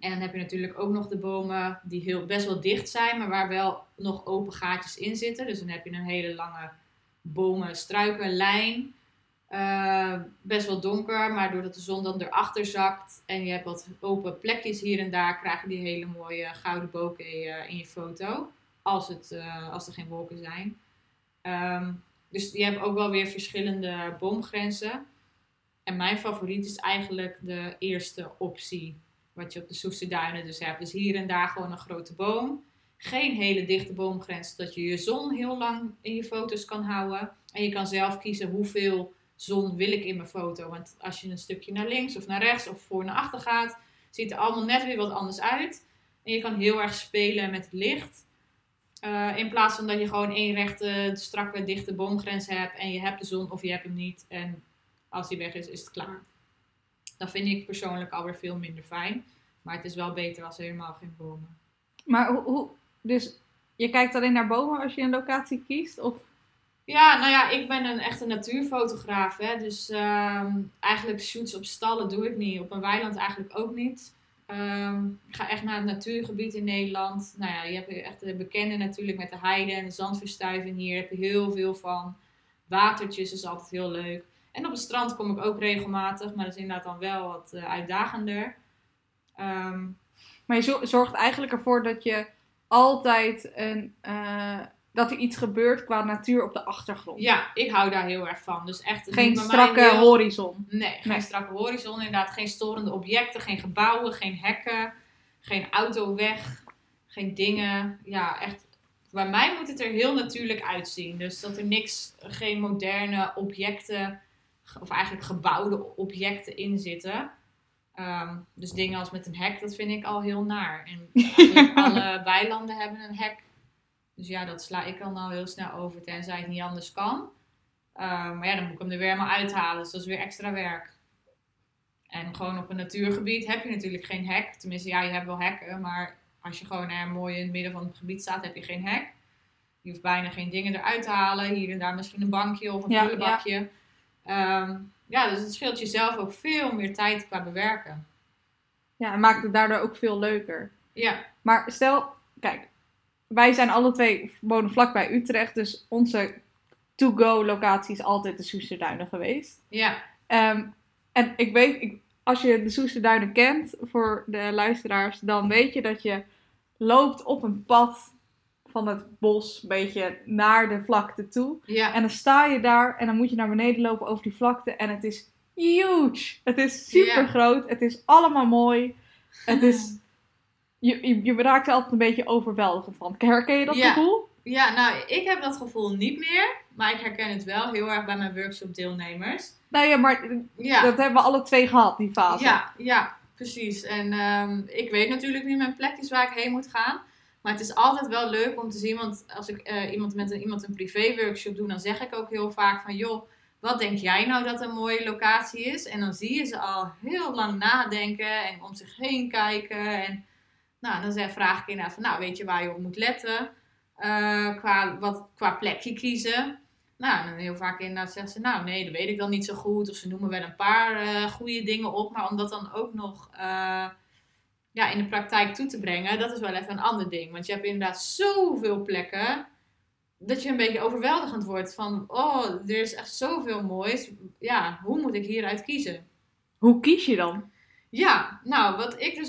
En 0.00 0.10
dan 0.10 0.20
heb 0.20 0.32
je 0.32 0.40
natuurlijk 0.40 0.78
ook 0.78 0.92
nog 0.92 1.08
de 1.08 1.16
bomen 1.16 1.80
die 1.82 2.00
heel, 2.00 2.26
best 2.26 2.46
wel 2.46 2.60
dicht 2.60 2.88
zijn, 2.88 3.18
maar 3.18 3.28
waar 3.28 3.48
wel 3.48 3.82
nog 3.96 4.26
open 4.26 4.52
gaatjes 4.52 4.96
in 4.96 5.16
zitten. 5.16 5.46
Dus 5.46 5.58
dan 5.58 5.68
heb 5.68 5.84
je 5.84 5.92
een 5.92 6.04
hele 6.04 6.34
lange 6.34 6.70
bomen, 7.20 7.76
struiken, 7.76 8.32
lijn. 8.32 8.94
Uh, 9.54 10.20
best 10.42 10.66
wel 10.66 10.80
donker, 10.80 11.32
maar 11.32 11.52
doordat 11.52 11.74
de 11.74 11.80
zon 11.80 12.02
dan 12.02 12.20
erachter 12.20 12.66
zakt 12.66 13.22
en 13.26 13.44
je 13.44 13.52
hebt 13.52 13.64
wat 13.64 13.88
open 14.00 14.38
plekjes 14.38 14.80
hier 14.80 14.98
en 14.98 15.10
daar, 15.10 15.38
krijg 15.38 15.62
je 15.62 15.68
die 15.68 15.78
hele 15.78 16.06
mooie 16.06 16.54
gouden 16.54 16.90
bokeh 16.90 17.68
in 17.68 17.76
je 17.76 17.86
foto. 17.86 18.50
Als, 18.82 19.08
het, 19.08 19.30
uh, 19.32 19.72
als 19.72 19.86
er 19.86 19.92
geen 19.92 20.08
wolken 20.08 20.38
zijn. 20.38 20.78
Um, 21.42 22.02
dus 22.28 22.52
je 22.52 22.64
hebt 22.64 22.80
ook 22.80 22.94
wel 22.94 23.10
weer 23.10 23.26
verschillende 23.26 24.16
boomgrenzen. 24.18 25.06
En 25.82 25.96
mijn 25.96 26.18
favoriet 26.18 26.64
is 26.64 26.76
eigenlijk 26.76 27.38
de 27.40 27.76
eerste 27.78 28.30
optie. 28.38 28.96
Wat 29.32 29.52
je 29.52 29.60
op 29.60 29.68
de 29.68 29.74
Soeste 29.74 30.08
Duinen 30.08 30.46
dus 30.46 30.58
hebt. 30.58 30.80
Dus 30.80 30.92
hier 30.92 31.14
en 31.14 31.26
daar 31.26 31.48
gewoon 31.48 31.72
een 31.72 31.78
grote 31.78 32.14
boom. 32.14 32.64
Geen 32.96 33.34
hele 33.34 33.66
dichte 33.66 33.92
boomgrens, 33.92 34.54
zodat 34.56 34.74
je 34.74 34.82
je 34.82 34.96
zon 34.96 35.32
heel 35.32 35.58
lang 35.58 35.90
in 36.00 36.14
je 36.14 36.24
foto's 36.24 36.64
kan 36.64 36.82
houden. 36.82 37.30
En 37.52 37.62
je 37.62 37.72
kan 37.72 37.86
zelf 37.86 38.18
kiezen 38.18 38.50
hoeveel 38.50 39.12
zon 39.42 39.76
wil 39.76 39.92
ik 39.92 40.04
in 40.04 40.16
mijn 40.16 40.28
foto. 40.28 40.68
Want 40.68 40.96
als 40.98 41.20
je 41.20 41.30
een 41.30 41.38
stukje 41.38 41.72
naar 41.72 41.88
links 41.88 42.16
of 42.16 42.26
naar 42.26 42.42
rechts 42.42 42.68
of 42.68 42.80
voor 42.80 43.04
naar 43.04 43.16
achter 43.16 43.40
gaat, 43.40 43.78
ziet 44.10 44.30
er 44.30 44.36
allemaal 44.36 44.64
net 44.64 44.84
weer 44.84 44.96
wat 44.96 45.12
anders 45.12 45.40
uit. 45.40 45.86
En 46.22 46.32
je 46.32 46.40
kan 46.40 46.54
heel 46.54 46.82
erg 46.82 46.94
spelen 46.94 47.50
met 47.50 47.64
het 47.64 47.72
licht. 47.72 48.26
Uh, 49.04 49.36
in 49.36 49.48
plaats 49.48 49.76
van 49.76 49.86
dat 49.86 49.98
je 49.98 50.08
gewoon 50.08 50.34
één 50.34 50.54
rechte, 50.54 51.10
strakke, 51.14 51.64
dichte 51.64 51.94
boomgrens 51.94 52.46
hebt 52.46 52.78
en 52.78 52.92
je 52.92 53.00
hebt 53.00 53.20
de 53.20 53.26
zon 53.26 53.50
of 53.50 53.62
je 53.62 53.70
hebt 53.70 53.84
hem 53.84 53.94
niet. 53.94 54.24
En 54.28 54.62
als 55.08 55.28
die 55.28 55.38
weg 55.38 55.54
is, 55.54 55.68
is 55.68 55.80
het 55.80 55.90
klaar. 55.90 56.22
Dat 57.18 57.30
vind 57.30 57.48
ik 57.48 57.66
persoonlijk 57.66 58.12
alweer 58.12 58.36
veel 58.36 58.56
minder 58.56 58.84
fijn. 58.84 59.24
Maar 59.62 59.76
het 59.76 59.84
is 59.84 59.94
wel 59.94 60.12
beter 60.12 60.44
als 60.44 60.58
er 60.58 60.64
helemaal 60.64 60.96
geen 61.00 61.14
bomen. 61.16 61.56
Maar 62.04 62.32
hoe, 62.32 62.42
hoe 62.42 62.68
dus 63.00 63.38
je 63.76 63.88
kijkt 63.88 64.14
alleen 64.14 64.32
naar 64.32 64.46
bomen 64.46 64.80
als 64.80 64.94
je 64.94 65.02
een 65.02 65.10
locatie 65.10 65.62
kiest? 65.66 65.98
Of? 65.98 66.16
Ja, 66.92 67.18
nou 67.18 67.30
ja, 67.30 67.50
ik 67.50 67.68
ben 67.68 67.84
een 67.84 68.00
echte 68.00 68.26
natuurfotograaf. 68.26 69.36
Hè? 69.36 69.56
Dus 69.56 69.90
uh, 69.90 70.46
eigenlijk 70.80 71.20
shoots 71.20 71.56
op 71.56 71.64
stallen 71.64 72.08
doe 72.08 72.26
ik 72.26 72.36
niet. 72.36 72.60
Op 72.60 72.70
een 72.70 72.80
weiland 72.80 73.16
eigenlijk 73.16 73.58
ook 73.58 73.74
niet. 73.74 74.14
Um, 74.46 75.20
ik 75.28 75.36
ga 75.36 75.48
echt 75.48 75.62
naar 75.62 75.76
het 75.76 75.84
natuurgebied 75.84 76.54
in 76.54 76.64
Nederland. 76.64 77.34
Nou 77.38 77.52
ja, 77.52 77.64
je 77.64 77.74
hebt 77.74 77.88
echt 77.88 78.20
de 78.20 78.34
bekende 78.34 78.76
natuurlijk 78.76 79.18
met 79.18 79.30
de 79.30 79.38
heide 79.38 79.72
en 79.72 79.84
de 79.84 79.90
zandverstuiving 79.90 80.76
hier. 80.76 80.96
Heb 80.96 81.10
je 81.10 81.16
heel 81.16 81.52
veel 81.52 81.74
van. 81.74 82.16
Watertjes 82.66 83.32
is 83.32 83.44
altijd 83.44 83.70
heel 83.70 83.90
leuk. 83.90 84.24
En 84.52 84.64
op 84.66 84.70
het 84.70 84.80
strand 84.80 85.16
kom 85.16 85.30
ik 85.30 85.44
ook 85.44 85.58
regelmatig, 85.58 86.34
maar 86.34 86.44
dat 86.44 86.54
is 86.54 86.60
inderdaad 86.60 86.84
dan 86.84 86.98
wel 86.98 87.28
wat 87.28 87.50
uh, 87.54 87.70
uitdagender. 87.70 88.56
Um, 89.40 89.98
maar 90.46 90.56
je 90.56 90.78
zorgt 90.82 91.14
eigenlijk 91.14 91.52
ervoor 91.52 91.82
dat 91.82 92.02
je 92.02 92.26
altijd 92.68 93.50
een, 93.54 93.94
uh, 94.08 94.60
dat 94.92 95.10
er 95.10 95.16
iets 95.16 95.36
gebeurt 95.36 95.84
qua 95.84 96.04
natuur 96.04 96.44
op 96.44 96.52
de 96.52 96.64
achtergrond. 96.64 97.20
Ja, 97.20 97.50
ik 97.54 97.70
hou 97.70 97.90
daar 97.90 98.06
heel 98.06 98.28
erg 98.28 98.40
van. 98.40 98.66
Dus 98.66 98.80
echt 98.80 99.12
geen 99.14 99.36
strakke 99.36 99.96
horizon. 99.96 100.66
Nee, 100.68 100.98
geen 101.00 101.22
strakke 101.22 101.52
horizon. 101.52 101.96
Inderdaad, 101.96 102.30
geen 102.30 102.48
storende 102.48 102.92
objecten, 102.92 103.40
geen 103.40 103.58
gebouwen, 103.58 104.12
geen 104.12 104.38
hekken, 104.38 104.92
geen 105.40 105.70
autoweg, 105.70 106.64
geen 107.06 107.34
dingen. 107.34 108.00
Ja, 108.04 108.40
echt. 108.40 108.66
Bij 109.10 109.28
mij 109.28 109.54
moet 109.58 109.68
het 109.68 109.80
er 109.80 109.90
heel 109.90 110.14
natuurlijk 110.14 110.62
uitzien. 110.62 111.18
Dus 111.18 111.40
dat 111.40 111.56
er 111.56 111.64
niks, 111.64 112.14
geen 112.18 112.60
moderne 112.60 113.32
objecten, 113.34 114.20
of 114.80 114.90
eigenlijk 114.90 115.24
gebouwde 115.24 115.96
objecten 115.96 116.56
in 116.56 116.78
zitten. 116.78 117.30
Ehm, 117.94 118.36
dus 118.54 118.70
dingen 118.70 118.98
als 118.98 119.10
met 119.10 119.26
een 119.26 119.36
hek, 119.36 119.60
dat 119.60 119.74
vind 119.74 119.90
ik 119.90 120.04
al 120.04 120.22
heel 120.22 120.42
naar. 120.42 120.88
En 120.88 121.10
alle 121.84 122.20
weilanden 122.24 122.76
hebben 122.76 123.00
een 123.00 123.16
hek. 123.16 123.42
Dus 124.22 124.30
ja, 124.30 124.44
dat 124.44 124.62
sla 124.62 124.84
ik 124.84 124.98
dan 124.98 125.16
al 125.16 125.30
heel 125.30 125.46
snel 125.46 125.72
over, 125.72 126.02
tenzij 126.02 126.38
het 126.38 126.46
niet 126.46 126.60
anders 126.60 126.92
kan. 126.92 127.30
Ehm, 127.94 128.38
maar 128.38 128.46
ja, 128.46 128.54
dan 128.54 128.64
moet 128.64 128.72
ik 128.72 128.78
hem 128.78 128.90
er 128.90 128.98
weer 128.98 129.08
helemaal 129.08 129.36
uithalen. 129.36 129.82
Dus 129.82 129.92
dat 129.92 130.00
is 130.00 130.06
weer 130.06 130.18
extra 130.18 130.52
werk. 130.52 130.92
En 132.06 132.36
gewoon 132.36 132.58
op 132.58 132.70
een 132.70 132.76
natuurgebied 132.76 133.46
heb 133.46 133.64
je 133.64 133.70
natuurlijk 133.70 134.04
geen 134.04 134.26
hek. 134.26 134.54
Tenminste, 134.54 134.88
ja, 134.88 135.02
je 135.02 135.10
hebt 135.10 135.26
wel 135.26 135.40
hekken. 135.40 135.80
Maar 135.80 136.16
als 136.40 136.58
je 136.58 136.66
gewoon 136.66 136.90
er 136.90 137.08
mooi 137.08 137.36
in 137.36 137.42
het 137.42 137.52
midden 137.52 137.72
van 137.72 137.86
het 137.86 137.98
gebied 137.98 138.22
staat, 138.22 138.44
heb 138.44 138.54
je 138.54 138.62
geen 138.62 138.86
hek. 138.86 139.08
Je 139.80 139.90
hoeft 139.90 140.02
bijna 140.02 140.30
geen 140.30 140.50
dingen 140.50 140.74
eruit 140.74 141.02
te 141.02 141.10
halen. 141.10 141.54
Hier 141.54 141.70
en 141.70 141.78
daar 141.78 141.94
misschien 141.94 142.22
een 142.22 142.30
bankje 142.30 142.72
of 142.72 142.84
een 142.84 142.90
ja, 142.90 143.00
prullenbakje. 143.00 143.68
Ja. 144.24 144.62
Ehm, 144.62 144.78
ja, 145.06 145.28
dus 145.28 145.40
het 145.40 145.54
scheelt 145.54 145.78
jezelf 145.78 146.16
ook 146.16 146.32
veel 146.32 146.72
meer 146.72 146.94
tijd 146.94 147.26
qua 147.26 147.42
bewerken. 147.42 148.06
Ja, 148.96 149.12
en 149.12 149.20
maakt 149.20 149.42
het 149.42 149.52
daardoor 149.52 149.78
ook 149.78 149.96
veel 149.96 150.18
leuker. 150.18 150.70
Ja. 150.92 151.24
Maar 151.40 151.70
stel, 151.70 152.06
kijk, 152.40 152.68
wij 153.34 153.52
zijn 153.52 153.70
alle 153.70 153.92
twee 153.92 154.32
wonen 154.40 154.70
vlakbij 154.70 155.12
Utrecht, 155.12 155.54
dus 155.54 155.86
onze 155.88 156.34
to-go 156.94 157.44
locatie 157.44 157.94
is 157.94 158.02
altijd 158.02 158.36
de 158.36 158.42
Soesterduinen 158.42 159.06
geweest. 159.06 159.60
Ja. 159.68 160.02
Ehm, 160.26 160.64
en 161.12 161.32
ik 161.36 161.52
weet, 161.52 161.82
ik, 161.82 162.00
als 162.22 162.42
je 162.42 162.62
de 162.62 162.70
Soesterduinen 162.70 163.32
kent, 163.32 163.74
voor 163.80 164.24
de 164.26 164.50
luisteraars, 164.52 165.20
dan 165.20 165.48
weet 165.48 165.72
je 165.72 165.82
dat 165.82 166.02
je 166.02 166.22
loopt 166.76 167.22
op 167.22 167.42
een 167.42 167.64
pad 167.64 168.12
van 168.66 168.86
het 168.86 169.18
bos 169.18 169.62
een 169.62 169.68
beetje 169.68 170.18
naar 170.24 170.68
de 170.68 170.82
vlakte 170.84 171.28
toe. 171.28 171.56
Ja. 171.64 171.94
En 171.94 172.00
dan 172.00 172.10
sta 172.10 172.46
je 172.46 172.60
daar 172.60 172.96
en 172.96 173.06
dan 173.06 173.16
moet 173.16 173.30
je 173.30 173.36
naar 173.36 173.48
beneden 173.48 173.80
lopen 173.80 174.06
over 174.06 174.22
die 174.22 174.36
vlakte 174.36 174.70
en 174.76 174.88
het 174.88 175.04
is 175.04 175.30
huge. 175.54 176.36
Het 176.44 176.58
is 176.58 176.88
super 176.88 177.28
groot. 177.28 177.68
Het 177.68 177.80
is 177.80 178.02
allemaal 178.04 178.46
mooi. 178.46 178.96
Het 179.44 179.62
is... 179.62 180.00
Je, 180.82 181.06
je, 181.06 181.24
je 181.24 181.42
raakt 181.42 181.66
er 181.66 181.72
altijd 181.72 181.92
een 181.92 181.98
beetje 181.98 182.26
overweldigend 182.26 182.96
van. 182.96 183.14
Herken 183.18 183.58
je 183.58 183.64
dat 183.64 183.76
gevoel? 183.76 184.28
Ja, 184.42 184.72
nou, 184.72 184.96
ik 185.06 185.26
heb 185.26 185.42
dat 185.42 185.56
gevoel 185.56 185.96
niet 185.96 186.18
meer. 186.18 186.56
Maar 186.74 186.92
ik 186.92 187.00
herken 187.00 187.28
het 187.28 187.44
wel 187.44 187.72
heel 187.72 187.90
erg 187.90 188.04
bij 188.04 188.16
mijn 188.16 188.34
workshop 188.34 188.74
deelnemers. 188.74 189.50
Nou 189.68 189.86
ja, 189.86 189.96
maar 189.96 190.28
ja. 190.56 190.82
dat 190.82 190.96
hebben 190.96 191.22
we 191.22 191.28
alle 191.28 191.42
twee 191.42 191.68
gehad, 191.68 191.98
die 191.98 192.12
fase. 192.12 192.44
Ja, 192.44 192.72
ja 192.76 193.16
precies. 193.34 193.82
En 193.82 194.12
um, 194.12 194.64
ik 194.68 194.90
weet 194.90 195.08
natuurlijk 195.08 195.44
nu 195.44 195.56
mijn 195.56 195.76
plekjes 195.76 196.10
waar 196.10 196.32
ik 196.32 196.42
heen 196.42 196.52
moet 196.52 196.68
gaan. 196.68 197.00
Maar 197.42 197.52
het 197.52 197.60
is 197.60 197.74
altijd 197.74 198.08
wel 198.08 198.30
leuk 198.30 198.62
om 198.62 198.70
te 198.70 198.78
zien, 198.78 198.96
want 198.96 199.24
als 199.36 199.48
ik 199.48 199.70
uh, 199.70 199.92
iemand 199.92 200.14
met 200.14 200.30
een, 200.30 200.40
iemand 200.40 200.68
een 200.68 200.74
privé 200.74 201.14
workshop 201.16 201.56
doe, 201.56 201.68
dan 201.68 201.80
zeg 201.80 202.00
ik 202.00 202.14
ook 202.14 202.30
heel 202.30 202.50
vaak 202.50 202.82
van 202.82 202.96
joh, 202.96 203.28
wat 203.60 203.78
denk 203.78 203.98
jij 203.98 204.26
nou 204.26 204.44
dat 204.44 204.60
een 204.60 204.74
mooie 204.74 205.04
locatie 205.04 205.64
is? 205.64 205.86
En 205.86 206.00
dan 206.00 206.14
zie 206.14 206.34
je 206.34 206.44
ze 206.44 206.58
al 206.58 206.92
heel 207.00 207.34
lang 207.34 207.58
nadenken 207.58 208.44
en 208.44 208.62
om 208.62 208.74
zich 208.74 208.96
heen 208.96 209.30
kijken. 209.30 210.04
En 210.04 210.24
nou, 210.82 211.14
dan 211.14 211.30
vraag 211.30 211.60
ik 211.60 211.68
inderdaad 211.68 211.94
van 211.94 212.02
nou, 212.02 212.18
weet 212.18 212.36
je 212.36 212.44
waar 212.44 212.62
je 212.62 212.70
op 212.70 212.78
moet 212.78 212.96
letten? 212.96 213.50
Uh, 213.98 214.56
qua, 214.56 214.98
wat, 214.98 215.28
qua 215.34 215.50
plekje 215.50 215.92
kiezen. 215.92 216.60
Nou, 216.96 217.28
en 217.28 217.36
heel 217.36 217.56
vaak 217.56 217.80
inderdaad 217.80 218.12
zeggen 218.12 218.32
ze, 218.32 218.40
nou 218.40 218.64
nee, 218.64 218.84
dat 218.84 218.92
weet 218.92 219.08
ik 219.08 219.18
dan 219.18 219.30
niet 219.30 219.44
zo 219.44 219.54
goed. 219.54 219.90
Of 219.90 219.96
ze 219.96 220.08
noemen 220.08 220.28
wel 220.28 220.42
een 220.42 220.56
paar 220.56 221.02
uh, 221.02 221.30
goede 221.30 221.62
dingen 221.62 221.92
op. 221.92 222.12
Maar 222.12 222.30
om 222.30 222.36
dat 222.36 222.50
dan 222.50 222.72
ook 222.72 222.94
nog 222.94 223.30
ja, 224.72 224.90
in 224.90 224.98
de 224.98 225.08
praktijk 225.08 225.54
toe 225.54 225.66
te 225.66 225.80
brengen, 225.80 226.18
dat 226.18 226.32
is 226.32 226.40
wel 226.40 226.54
even 226.54 226.70
een 226.70 226.78
ander 226.78 227.10
ding. 227.10 227.32
Want 227.32 227.46
je 227.46 227.52
hebt 227.52 227.64
inderdaad 227.64 228.02
zoveel 228.02 228.82
plekken 228.82 229.46
dat 230.18 230.42
je 230.42 230.48
een 230.48 230.56
beetje 230.56 230.80
overweldigend 230.80 231.44
wordt 231.44 231.74
van, 231.74 232.04
oh, 232.06 232.44
er 232.46 232.80
is 232.80 232.94
echt 232.94 233.14
zoveel 233.14 233.62
moois. 233.62 234.10
Ja, 234.38 234.80
hoe 234.84 235.00
moet 235.00 235.14
ik 235.14 235.26
hieruit 235.26 235.62
kiezen? 235.62 236.06
Hoe 236.58 236.80
kies 236.80 237.06
je 237.06 237.16
dan? 237.16 237.51
Ja, 237.94 238.40
nou, 238.44 238.76
wat 238.76 239.00
ik 239.00 239.14
dus 239.14 239.28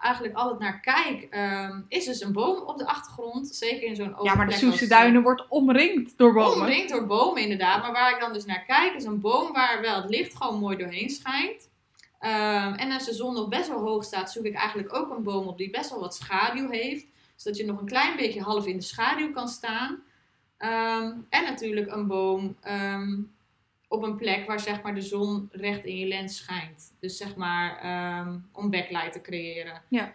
eigenlijk 0.00 0.34
altijd 0.34 0.58
naar 0.58 0.80
kijk, 0.80 1.28
um, 1.70 1.84
is 1.88 2.04
dus 2.04 2.20
een 2.20 2.32
boom 2.32 2.58
op 2.58 2.78
de 2.78 2.86
achtergrond. 2.86 3.48
Zeker 3.48 3.82
in 3.82 3.96
zo'n 3.96 4.16
Ja, 4.22 4.34
maar 4.34 4.46
de 4.46 4.52
Soese 4.52 4.86
Duinen 4.86 5.22
wordt 5.22 5.48
omringd 5.48 6.18
door 6.18 6.32
bomen. 6.32 6.56
Omringd 6.56 6.90
door 6.90 7.06
bomen, 7.06 7.42
inderdaad. 7.42 7.82
Maar 7.82 7.92
waar 7.92 8.12
ik 8.12 8.20
dan 8.20 8.32
dus 8.32 8.44
naar 8.44 8.64
kijk, 8.64 8.94
is 8.94 9.04
een 9.04 9.20
boom 9.20 9.52
waar 9.52 9.80
wel 9.80 10.02
het 10.02 10.10
licht 10.10 10.36
gewoon 10.36 10.58
mooi 10.58 10.76
doorheen 10.76 11.10
schijnt. 11.10 11.68
Um, 12.20 12.74
en 12.74 12.92
als 12.92 13.04
de 13.04 13.14
zon 13.14 13.34
nog 13.34 13.48
best 13.48 13.68
wel 13.68 13.80
hoog 13.80 14.04
staat, 14.04 14.32
zoek 14.32 14.44
ik 14.44 14.54
eigenlijk 14.54 14.94
ook 14.94 15.10
een 15.10 15.22
boom 15.22 15.46
op 15.46 15.58
die 15.58 15.70
best 15.70 15.90
wel 15.90 16.00
wat 16.00 16.14
schaduw 16.14 16.70
heeft. 16.70 17.06
Zodat 17.36 17.58
je 17.58 17.64
nog 17.64 17.80
een 17.80 17.86
klein 17.86 18.16
beetje 18.16 18.42
half 18.42 18.66
in 18.66 18.76
de 18.76 18.82
schaduw 18.82 19.32
kan 19.32 19.48
staan. 19.48 20.02
Um, 20.58 21.26
en 21.28 21.44
natuurlijk 21.44 21.92
een 21.92 22.06
boom 22.06 22.56
um, 22.68 23.35
op 23.88 24.02
een 24.02 24.16
plek 24.16 24.46
waar 24.46 24.60
zeg 24.60 24.82
maar, 24.82 24.94
de 24.94 25.00
zon 25.00 25.48
recht 25.52 25.84
in 25.84 25.98
je 25.98 26.06
lens 26.06 26.36
schijnt. 26.36 26.96
Dus 27.00 27.16
zeg 27.16 27.36
maar 27.36 27.80
om 28.52 28.70
backlight 28.70 29.12
te 29.12 29.20
creëren. 29.20 29.82
Ja. 29.88 30.14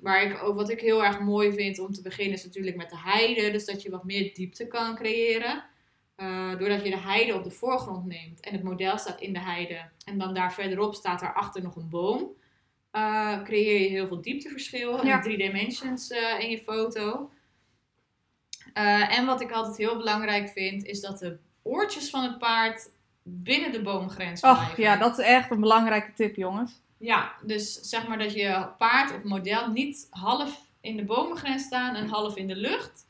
waar 0.00 0.22
ik 0.22 0.42
ook, 0.42 0.54
wat 0.54 0.70
ik 0.70 0.80
heel 0.80 1.04
erg 1.04 1.20
mooi 1.20 1.52
vind 1.52 1.78
om 1.78 1.92
te 1.92 2.02
beginnen 2.02 2.34
is 2.34 2.44
natuurlijk 2.44 2.76
met 2.76 2.90
de 2.90 2.98
heide. 2.98 3.50
Dus 3.50 3.64
dat 3.64 3.82
je 3.82 3.90
wat 3.90 4.04
meer 4.04 4.34
diepte 4.34 4.66
kan 4.66 4.94
creëren. 4.94 5.64
Uh, 6.16 6.58
doordat 6.58 6.84
je 6.84 6.90
de 6.90 6.98
heide 6.98 7.34
op 7.34 7.44
de 7.44 7.50
voorgrond 7.50 8.06
neemt 8.06 8.40
en 8.40 8.52
het 8.52 8.62
model 8.62 8.98
staat 8.98 9.20
in 9.20 9.32
de 9.32 9.40
heide 9.40 9.90
en 10.04 10.18
dan 10.18 10.34
daar 10.34 10.52
verderop 10.52 10.94
staat 10.94 11.20
daarachter 11.20 11.62
nog 11.62 11.76
een 11.76 11.88
boom, 11.88 12.30
uh, 12.92 13.42
creëer 13.42 13.80
je 13.80 13.88
heel 13.88 14.06
veel 14.06 14.20
diepteverschil 14.20 15.06
ja. 15.06 15.16
in 15.16 15.22
drie 15.22 15.38
dimensions 15.38 16.10
uh, 16.10 16.40
in 16.40 16.50
je 16.50 16.58
foto. 16.58 17.30
en 18.72 19.26
wat 19.26 19.40
ik 19.40 19.52
altijd 19.52 19.76
heel 19.76 19.96
belangrijk 19.96 20.48
vind, 20.48 20.84
is 20.84 21.00
dat 21.00 21.18
de 21.18 21.38
oortjes 21.64 22.10
van 22.10 22.22
het 22.22 22.38
paard 22.38 22.88
binnen 23.22 23.72
de 23.72 23.82
boomgrens 23.82 24.40
blijven. 24.40 24.70
Och, 24.70 24.76
ja, 24.76 24.96
dat 24.96 25.18
is 25.18 25.24
echt 25.24 25.50
een 25.50 25.60
belangrijke 25.60 26.12
tip, 26.12 26.36
jongens. 26.36 26.80
Ja, 26.96 27.32
dus 27.42 27.80
zeg 27.80 28.08
maar 28.08 28.18
dat 28.18 28.32
je 28.32 28.66
paard 28.78 29.14
of 29.14 29.22
model 29.22 29.70
niet 29.70 30.06
half 30.10 30.60
in 30.80 30.96
de 30.96 31.04
bomengrens 31.04 31.62
staan 31.62 31.94
en 31.94 32.08
half 32.08 32.36
in 32.36 32.46
de 32.46 32.56
lucht. 32.56 33.06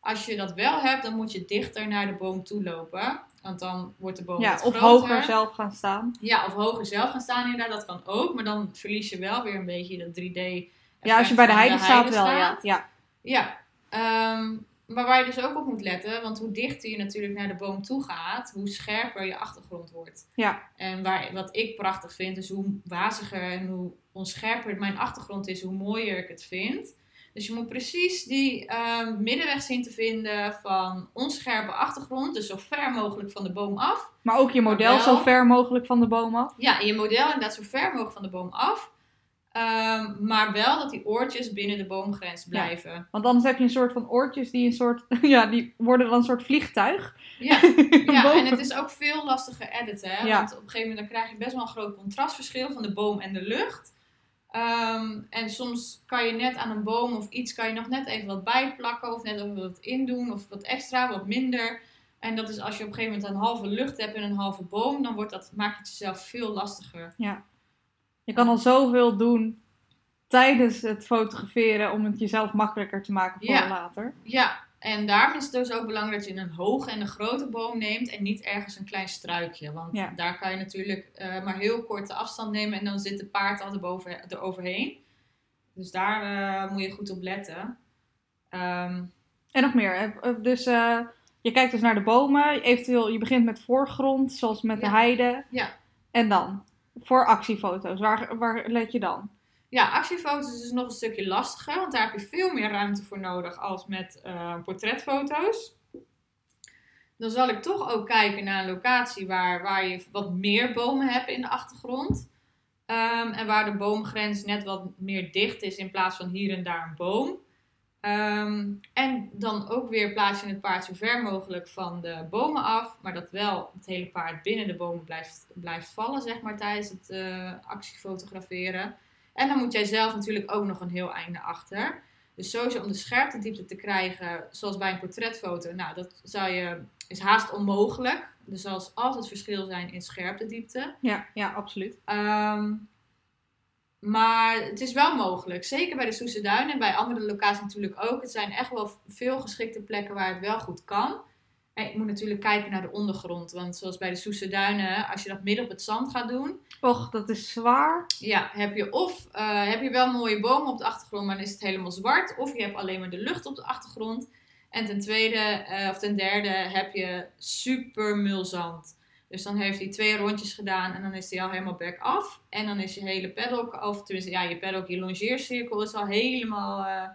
Als 0.00 0.26
je 0.26 0.36
dat 0.36 0.52
wel 0.54 0.80
hebt, 0.80 1.02
dan 1.02 1.16
moet 1.16 1.32
je 1.32 1.44
dichter 1.44 1.88
naar 1.88 2.06
de 2.06 2.12
boom 2.12 2.44
toe 2.44 2.62
lopen. 2.62 3.20
Want 3.42 3.58
dan 3.58 3.94
wordt 3.96 4.16
de 4.16 4.24
boom 4.24 4.40
ja, 4.40 4.60
of 4.64 4.74
hoger 4.74 5.22
zelf 5.22 5.52
gaan 5.52 5.72
staan. 5.72 6.14
Ja, 6.20 6.46
of 6.46 6.52
hoger 6.52 6.86
zelf 6.86 7.10
gaan 7.10 7.20
staan 7.20 7.50
inderdaad. 7.50 7.70
Dat 7.70 7.84
kan 7.84 8.14
ook. 8.14 8.34
Maar 8.34 8.44
dan 8.44 8.70
verlies 8.72 9.08
je 9.08 9.18
wel 9.18 9.42
weer 9.42 9.54
een 9.54 9.64
beetje 9.64 9.98
dat 9.98 10.08
3D 10.08 10.70
Ja, 11.02 11.18
als 11.18 11.28
je 11.28 11.34
bij 11.34 11.46
de 11.46 11.52
heide, 11.52 11.78
staat 11.78 12.08
wel, 12.08 12.26
ja. 12.26 12.58
Ja, 12.62 12.88
ja. 13.20 13.56
Ehm, 13.88 14.54
maar 14.86 15.06
waar 15.06 15.18
je 15.18 15.24
dus 15.24 15.44
ook 15.44 15.56
op 15.56 15.66
moet 15.66 15.82
letten, 15.82 16.22
want 16.22 16.38
hoe 16.38 16.50
dichter 16.50 16.90
je 16.90 16.96
natuurlijk 16.96 17.34
naar 17.34 17.48
de 17.48 17.54
boom 17.54 17.82
toe 17.82 18.04
gaat, 18.04 18.50
hoe 18.54 18.68
scherper 18.68 19.26
je 19.26 19.36
achtergrond 19.36 19.90
wordt. 19.90 20.28
Ja. 20.34 20.62
En 20.76 21.02
waar, 21.02 21.32
wat 21.32 21.56
ik 21.56 21.76
prachtig 21.76 22.14
vind, 22.14 22.36
is 22.36 22.48
hoe 22.48 22.80
waziger 22.84 23.42
en 23.42 23.66
hoe 23.66 23.92
onscherper 24.12 24.76
mijn 24.76 24.98
achtergrond 24.98 25.48
is, 25.48 25.62
hoe 25.62 25.74
mooier 25.74 26.18
ik 26.18 26.28
het 26.28 26.44
vind. 26.44 26.94
Dus 27.36 27.46
je 27.46 27.54
moet 27.54 27.68
precies 27.68 28.24
die 28.24 28.66
ehm, 28.66 29.22
middenweg 29.22 29.62
zien 29.62 29.82
te 29.82 29.90
vinden 29.90 30.52
van 30.52 31.08
onscherpe 31.12 31.72
achtergrond, 31.72 32.34
dus 32.34 32.46
zo 32.46 32.56
ver 32.56 32.90
mogelijk 32.90 33.30
van 33.30 33.44
de 33.44 33.52
boom 33.52 33.78
af. 33.78 34.10
Maar 34.22 34.38
ook 34.38 34.50
je 34.50 34.60
model 34.60 34.98
zo 34.98 35.16
ver 35.16 35.46
mogelijk 35.46 35.86
van 35.86 36.00
de 36.00 36.06
boom 36.06 36.36
af? 36.36 36.54
Ja, 36.56 36.78
je 36.78 36.94
model 36.94 37.24
inderdaad 37.24 37.54
zo 37.54 37.62
ver 37.62 37.88
mogelijk 37.88 38.12
van 38.12 38.22
de 38.22 38.30
boom 38.30 38.48
af. 38.50 38.90
Ehm, 39.56 40.14
maar 40.20 40.52
wel 40.52 40.78
dat 40.78 40.90
die 40.90 41.06
oortjes 41.06 41.52
binnen 41.52 41.78
de 41.78 41.86
boomgrens 41.86 42.44
blijven. 42.44 43.08
want 43.10 43.24
anders 43.24 43.44
heb 43.44 43.58
je 43.58 43.64
een 43.64 43.70
soort 43.70 43.92
van 43.92 44.08
oortjes 44.08 44.50
die 44.50 44.66
een 44.66 44.72
soort, 44.72 45.04
ja, 45.22 45.46
die 45.46 45.74
worden 45.76 46.08
dan 46.08 46.18
een 46.18 46.24
soort 46.24 46.42
vliegtuig. 46.42 47.16
Ja, 47.38 47.60
ja 48.12 48.34
en 48.34 48.46
het 48.46 48.58
is 48.58 48.74
ook 48.74 48.90
veel 48.90 49.24
lastiger 49.24 49.68
editen. 49.68 50.10
Hè? 50.10 50.28
Want 50.28 50.52
op 50.52 50.62
een 50.62 50.68
gegeven 50.68 50.88
moment 50.88 50.98
dan 50.98 51.18
krijg 51.18 51.30
je 51.30 51.36
best 51.36 51.52
wel 51.52 51.62
een 51.62 51.68
groot 51.68 51.96
contrastverschil 51.96 52.70
van 52.70 52.82
de 52.82 52.92
boom 52.92 53.20
en 53.20 53.32
de 53.32 53.42
lucht. 53.42 53.94
Ehm, 54.50 55.20
en 55.30 55.50
soms 55.50 56.02
kan 56.06 56.26
je 56.26 56.32
net 56.32 56.56
aan 56.56 56.70
een 56.70 56.84
boom 56.84 57.16
of 57.16 57.28
iets 57.28 57.54
kan 57.54 57.68
je 57.68 57.74
nog 57.74 57.88
net 57.88 58.06
even 58.06 58.26
wat 58.26 58.44
bijplakken 58.44 59.14
of 59.14 59.22
net 59.22 59.34
even 59.34 59.56
wat 59.56 59.78
indoen 59.78 60.32
of 60.32 60.48
wat 60.48 60.62
extra, 60.62 61.08
wat 61.08 61.26
minder. 61.26 61.80
En 62.18 62.36
dat 62.36 62.48
is 62.48 62.60
als 62.60 62.76
je 62.76 62.84
op 62.84 62.88
een 62.88 62.94
gegeven 62.94 63.18
moment 63.18 63.34
een 63.34 63.40
halve 63.40 63.66
lucht 63.66 63.98
hebt 63.98 64.14
en 64.14 64.22
een 64.22 64.36
halve 64.36 64.62
boom, 64.62 65.02
dan 65.02 65.14
wordt 65.14 65.30
dat, 65.30 65.52
maakt 65.54 65.78
het 65.78 65.88
jezelf 65.88 66.26
veel 66.26 66.52
lastiger. 66.52 67.14
Ja. 67.16 67.44
Je 68.26 68.32
kan 68.32 68.48
al 68.48 68.58
zoveel 68.58 69.16
doen 69.16 69.62
tijdens 70.26 70.82
het 70.82 71.06
fotograferen 71.06 71.92
om 71.92 72.04
het 72.04 72.18
jezelf 72.18 72.52
makkelijker 72.52 73.02
te 73.02 73.12
maken 73.12 73.40
voor 73.40 73.54
ja. 73.54 73.68
later. 73.68 74.14
Ja, 74.22 74.60
en 74.78 75.06
daarom 75.06 75.36
is 75.36 75.44
het 75.44 75.52
dus 75.52 75.72
ook 75.72 75.86
belangrijk 75.86 76.20
dat 76.24 76.28
je 76.28 76.40
een 76.40 76.50
hoge 76.50 76.90
en 76.90 77.00
een 77.00 77.06
grote 77.06 77.48
boom 77.48 77.78
neemt 77.78 78.08
en 78.08 78.22
niet 78.22 78.40
ergens 78.40 78.78
een 78.78 78.84
klein 78.84 79.08
struikje. 79.08 79.72
Want 79.72 80.16
daar 80.16 80.38
kan 80.38 80.50
je 80.50 80.56
natuurlijk 80.56 81.10
uh, 81.18 81.44
maar 81.44 81.58
heel 81.58 81.82
korte 81.82 82.14
afstand 82.14 82.52
nemen 82.52 82.78
en 82.78 82.84
dan 82.84 82.98
zit 82.98 83.18
de 83.18 83.26
paard 83.26 83.60
al 83.60 83.72
erboven, 83.72 84.28
eroverheen. 84.28 84.98
Dus 85.72 85.90
daar 85.90 86.22
uh, 86.22 86.72
moet 86.72 86.82
je 86.82 86.90
goed 86.90 87.10
op 87.10 87.22
letten. 87.22 87.78
Um, 88.50 89.12
en 89.50 89.62
nog 89.62 89.74
meer. 89.74 90.14
Dus 90.42 90.66
uh, 90.66 91.00
je 91.40 91.50
kijkt 91.50 91.72
dus 91.72 91.80
naar 91.80 91.94
de 91.94 92.02
bomen. 92.02 92.62
Eventueel, 92.62 93.08
je 93.08 93.18
begint 93.18 93.44
met 93.44 93.60
voorgrond, 93.60 94.32
zoals 94.32 94.62
met 94.62 94.80
de 94.80 94.88
heide. 94.88 95.44
Ja. 95.50 95.76
En 96.10 96.28
dan? 96.28 96.64
Voor 97.02 97.26
actiefoto's, 97.26 98.00
waar, 98.00 98.38
waar 98.38 98.68
let 98.68 98.92
je 98.92 99.00
dan? 99.00 99.30
Ja, 99.68 99.90
actiefoto's 99.90 100.62
is 100.62 100.70
nog 100.70 100.84
een 100.84 100.90
stukje 100.90 101.26
lastiger, 101.26 101.76
want 101.76 101.92
daar 101.92 102.10
heb 102.10 102.20
je 102.20 102.26
veel 102.26 102.52
meer 102.52 102.70
ruimte 102.70 103.02
voor 103.02 103.20
nodig 103.20 103.58
als 103.58 103.86
met 103.86 104.22
uh, 104.26 104.62
portretfoto's. 104.64 105.74
Dan 107.16 107.30
zal 107.30 107.48
ik 107.48 107.62
toch 107.62 107.90
ook 107.90 108.06
kijken 108.06 108.44
naar 108.44 108.64
een 108.64 108.70
locatie 108.70 109.26
waar, 109.26 109.62
waar 109.62 109.86
je 109.86 110.04
wat 110.12 110.32
meer 110.32 110.72
bomen 110.72 111.08
hebt 111.08 111.28
in 111.28 111.40
de 111.40 111.48
achtergrond. 111.48 112.30
Um, 112.86 113.32
en 113.32 113.46
waar 113.46 113.64
de 113.64 113.76
boomgrens 113.76 114.44
net 114.44 114.64
wat 114.64 114.90
meer 114.96 115.32
dicht 115.32 115.62
is 115.62 115.76
in 115.76 115.90
plaats 115.90 116.16
van 116.16 116.28
hier 116.28 116.56
en 116.56 116.64
daar 116.64 116.86
een 116.88 116.96
boom. 116.96 117.36
Um, 118.06 118.80
en 118.92 119.30
dan 119.32 119.68
ook 119.68 119.90
weer 119.90 120.12
plaats 120.12 120.40
je 120.40 120.46
het 120.46 120.60
paard 120.60 120.84
zo 120.84 120.92
ver 120.94 121.22
mogelijk 121.22 121.68
van 121.68 122.00
de 122.00 122.26
bomen 122.30 122.64
af. 122.64 122.98
Maar 123.02 123.14
dat 123.14 123.30
wel 123.30 123.70
het 123.74 123.86
hele 123.86 124.06
paard 124.06 124.42
binnen 124.42 124.66
de 124.66 124.76
bomen 124.76 125.04
blijft, 125.04 125.46
blijft 125.54 125.88
vallen, 125.88 126.22
zeg 126.22 126.40
maar, 126.40 126.56
tijdens 126.56 126.88
het 126.88 127.10
uh, 127.10 127.52
actiefotograferen. 127.66 128.96
En 129.34 129.48
dan 129.48 129.58
moet 129.58 129.72
jij 129.72 129.84
zelf 129.84 130.14
natuurlijk 130.14 130.54
ook 130.54 130.64
nog 130.64 130.80
een 130.80 130.90
heel 130.90 131.14
einde 131.14 131.40
achter. 131.40 132.02
Dus 132.34 132.50
sowieso 132.50 132.82
om 132.82 132.88
de 132.88 132.94
scherptediepte 132.94 133.64
te 133.64 133.76
krijgen, 133.76 134.44
zoals 134.50 134.76
bij 134.76 134.92
een 134.92 134.98
portretfoto, 134.98 135.72
nou, 135.72 135.94
dat 135.94 136.20
zou 136.22 136.50
je, 136.50 136.80
is 137.08 137.20
haast 137.20 137.52
onmogelijk. 137.52 138.28
Er 138.50 138.58
zal 138.58 138.82
altijd 138.94 139.28
verschil 139.28 139.66
zijn 139.66 139.92
in 139.92 140.02
scherptediepte. 140.02 140.94
Ja, 141.00 141.26
ja, 141.34 141.52
absoluut. 141.52 141.98
Um, 142.06 142.88
maar 144.06 144.62
het 144.64 144.80
is 144.80 144.92
wel 144.92 145.14
mogelijk. 145.14 145.64
Zeker 145.64 145.96
bij 145.96 146.06
de 146.06 146.12
Soese 146.12 146.40
Duinen 146.40 146.72
en 146.72 146.78
bij 146.78 146.94
andere 146.94 147.20
locaties 147.20 147.60
natuurlijk 147.60 147.96
ook. 148.10 148.22
Het 148.22 148.30
zijn 148.30 148.50
echt 148.52 148.70
wel 148.70 148.90
veel 149.08 149.40
geschikte 149.40 149.82
plekken 149.82 150.14
waar 150.14 150.28
het 150.28 150.40
wel 150.40 150.60
goed 150.60 150.84
kan. 150.84 151.20
En 151.74 151.88
je 151.88 151.96
moet 151.96 152.06
natuurlijk 152.06 152.40
kijken 152.40 152.70
naar 152.70 152.82
de 152.82 152.92
ondergrond. 152.92 153.52
Want 153.52 153.76
zoals 153.76 153.98
bij 153.98 154.10
de 154.10 154.16
Soese 154.16 154.48
Duinen, 154.48 155.06
als 155.08 155.22
je 155.22 155.28
dat 155.28 155.42
midden 155.42 155.64
op 155.64 155.70
het 155.70 155.82
zand 155.82 156.10
gaat 156.10 156.28
doen. 156.28 156.60
Och, 156.80 157.10
dat 157.10 157.28
is 157.28 157.52
zwaar. 157.52 158.04
Ja, 158.18 158.50
heb 158.52 158.76
je 158.76 158.92
of 158.92 159.26
uh, 159.34 159.68
heb 159.68 159.82
je 159.82 159.90
wel 159.90 160.12
mooie 160.12 160.40
bomen 160.40 160.72
op 160.72 160.78
de 160.78 160.84
achtergrond, 160.84 161.26
maar 161.26 161.36
dan 161.36 161.44
is 161.44 161.52
het 161.52 161.60
helemaal 161.60 161.92
zwart. 161.92 162.34
Of 162.38 162.56
je 162.56 162.62
hebt 162.62 162.76
alleen 162.76 163.00
maar 163.00 163.10
de 163.10 163.22
lucht 163.22 163.46
op 163.46 163.56
de 163.56 163.64
achtergrond. 163.64 164.28
En 164.70 164.86
ten 164.86 165.00
tweede, 165.00 165.66
uh, 165.70 165.88
of 165.90 165.98
ten 165.98 166.16
derde, 166.16 166.48
heb 166.48 166.94
je 166.94 167.26
super 167.38 168.16
mulzand. 168.16 168.96
Dus 169.28 169.42
dan 169.42 169.56
heeft 169.56 169.78
hij 169.78 169.88
twee 169.88 170.16
rondjes 170.16 170.54
gedaan 170.54 170.92
en 170.92 171.02
dan 171.02 171.14
is 171.14 171.30
hij 171.30 171.42
al 171.42 171.50
helemaal 171.50 171.74
back 171.74 171.98
af. 171.98 172.40
En 172.48 172.66
dan 172.66 172.78
is 172.78 172.94
je 172.94 173.04
hele 173.04 173.30
paddock, 173.30 173.84
of 173.84 174.02
tenminste 174.02 174.30
ja, 174.30 174.42
je 174.42 174.58
paddock, 174.58 174.88
je 174.88 174.98
longeercirkel 174.98 175.82
is 175.82 175.94
al 175.94 176.06
helemaal, 176.06 176.86
uh, 176.86 177.08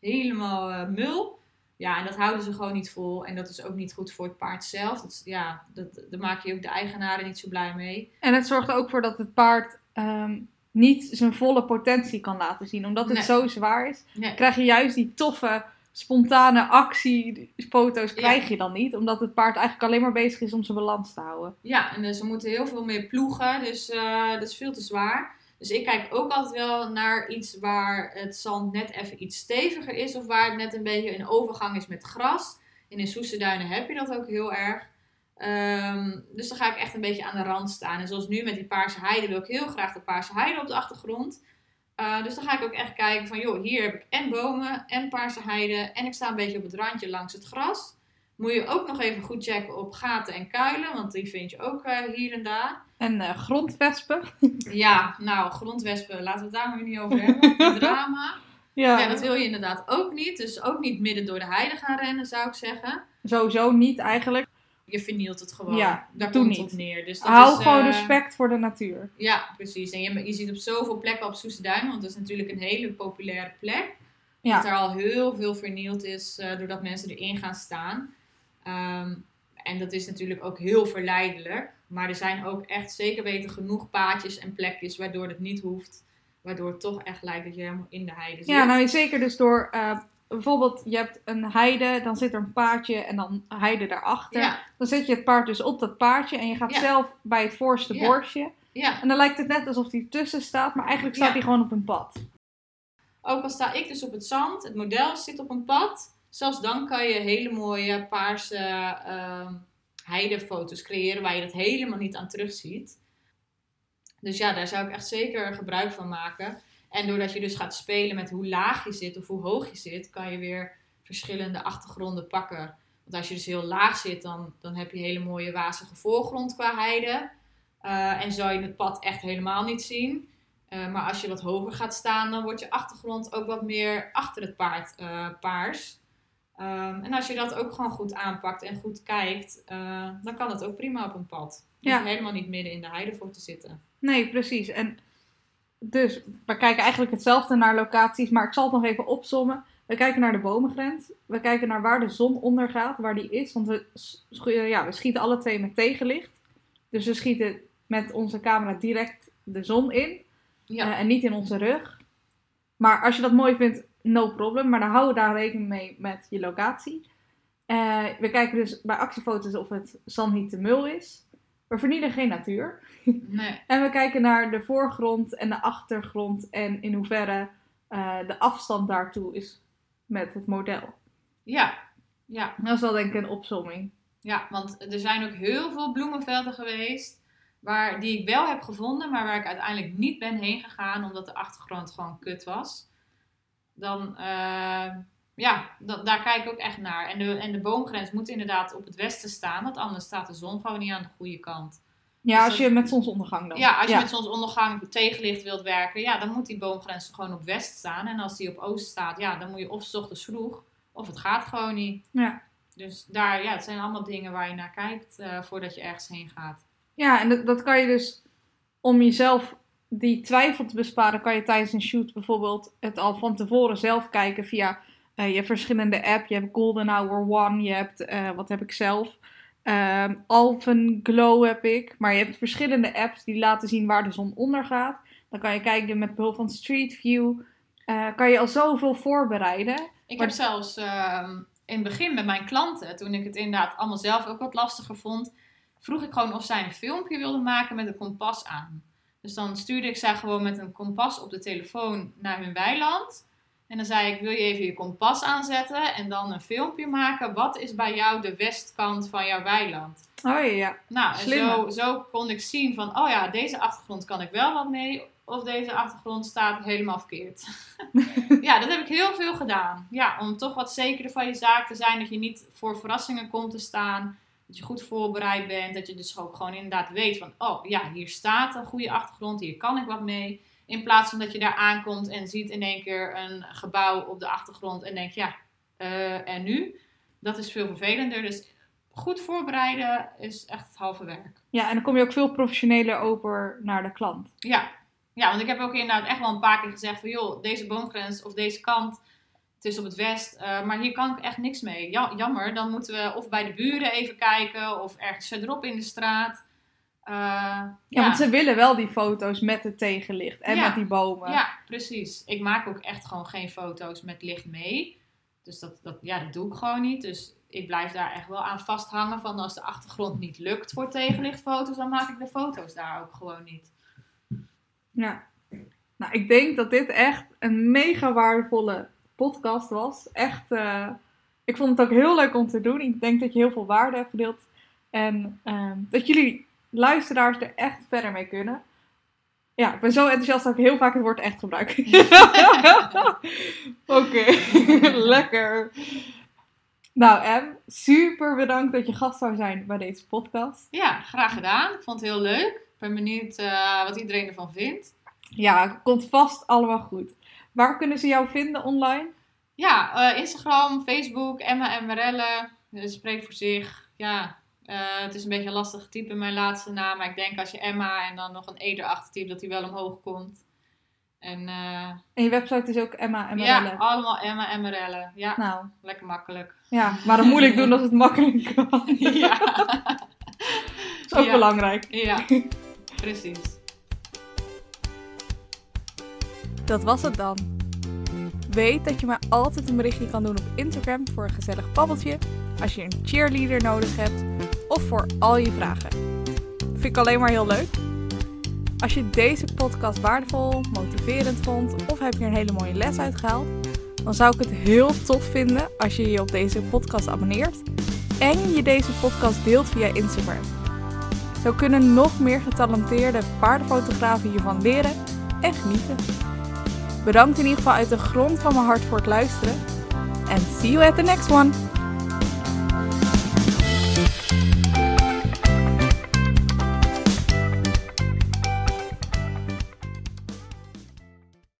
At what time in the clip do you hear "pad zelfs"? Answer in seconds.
105.64-106.60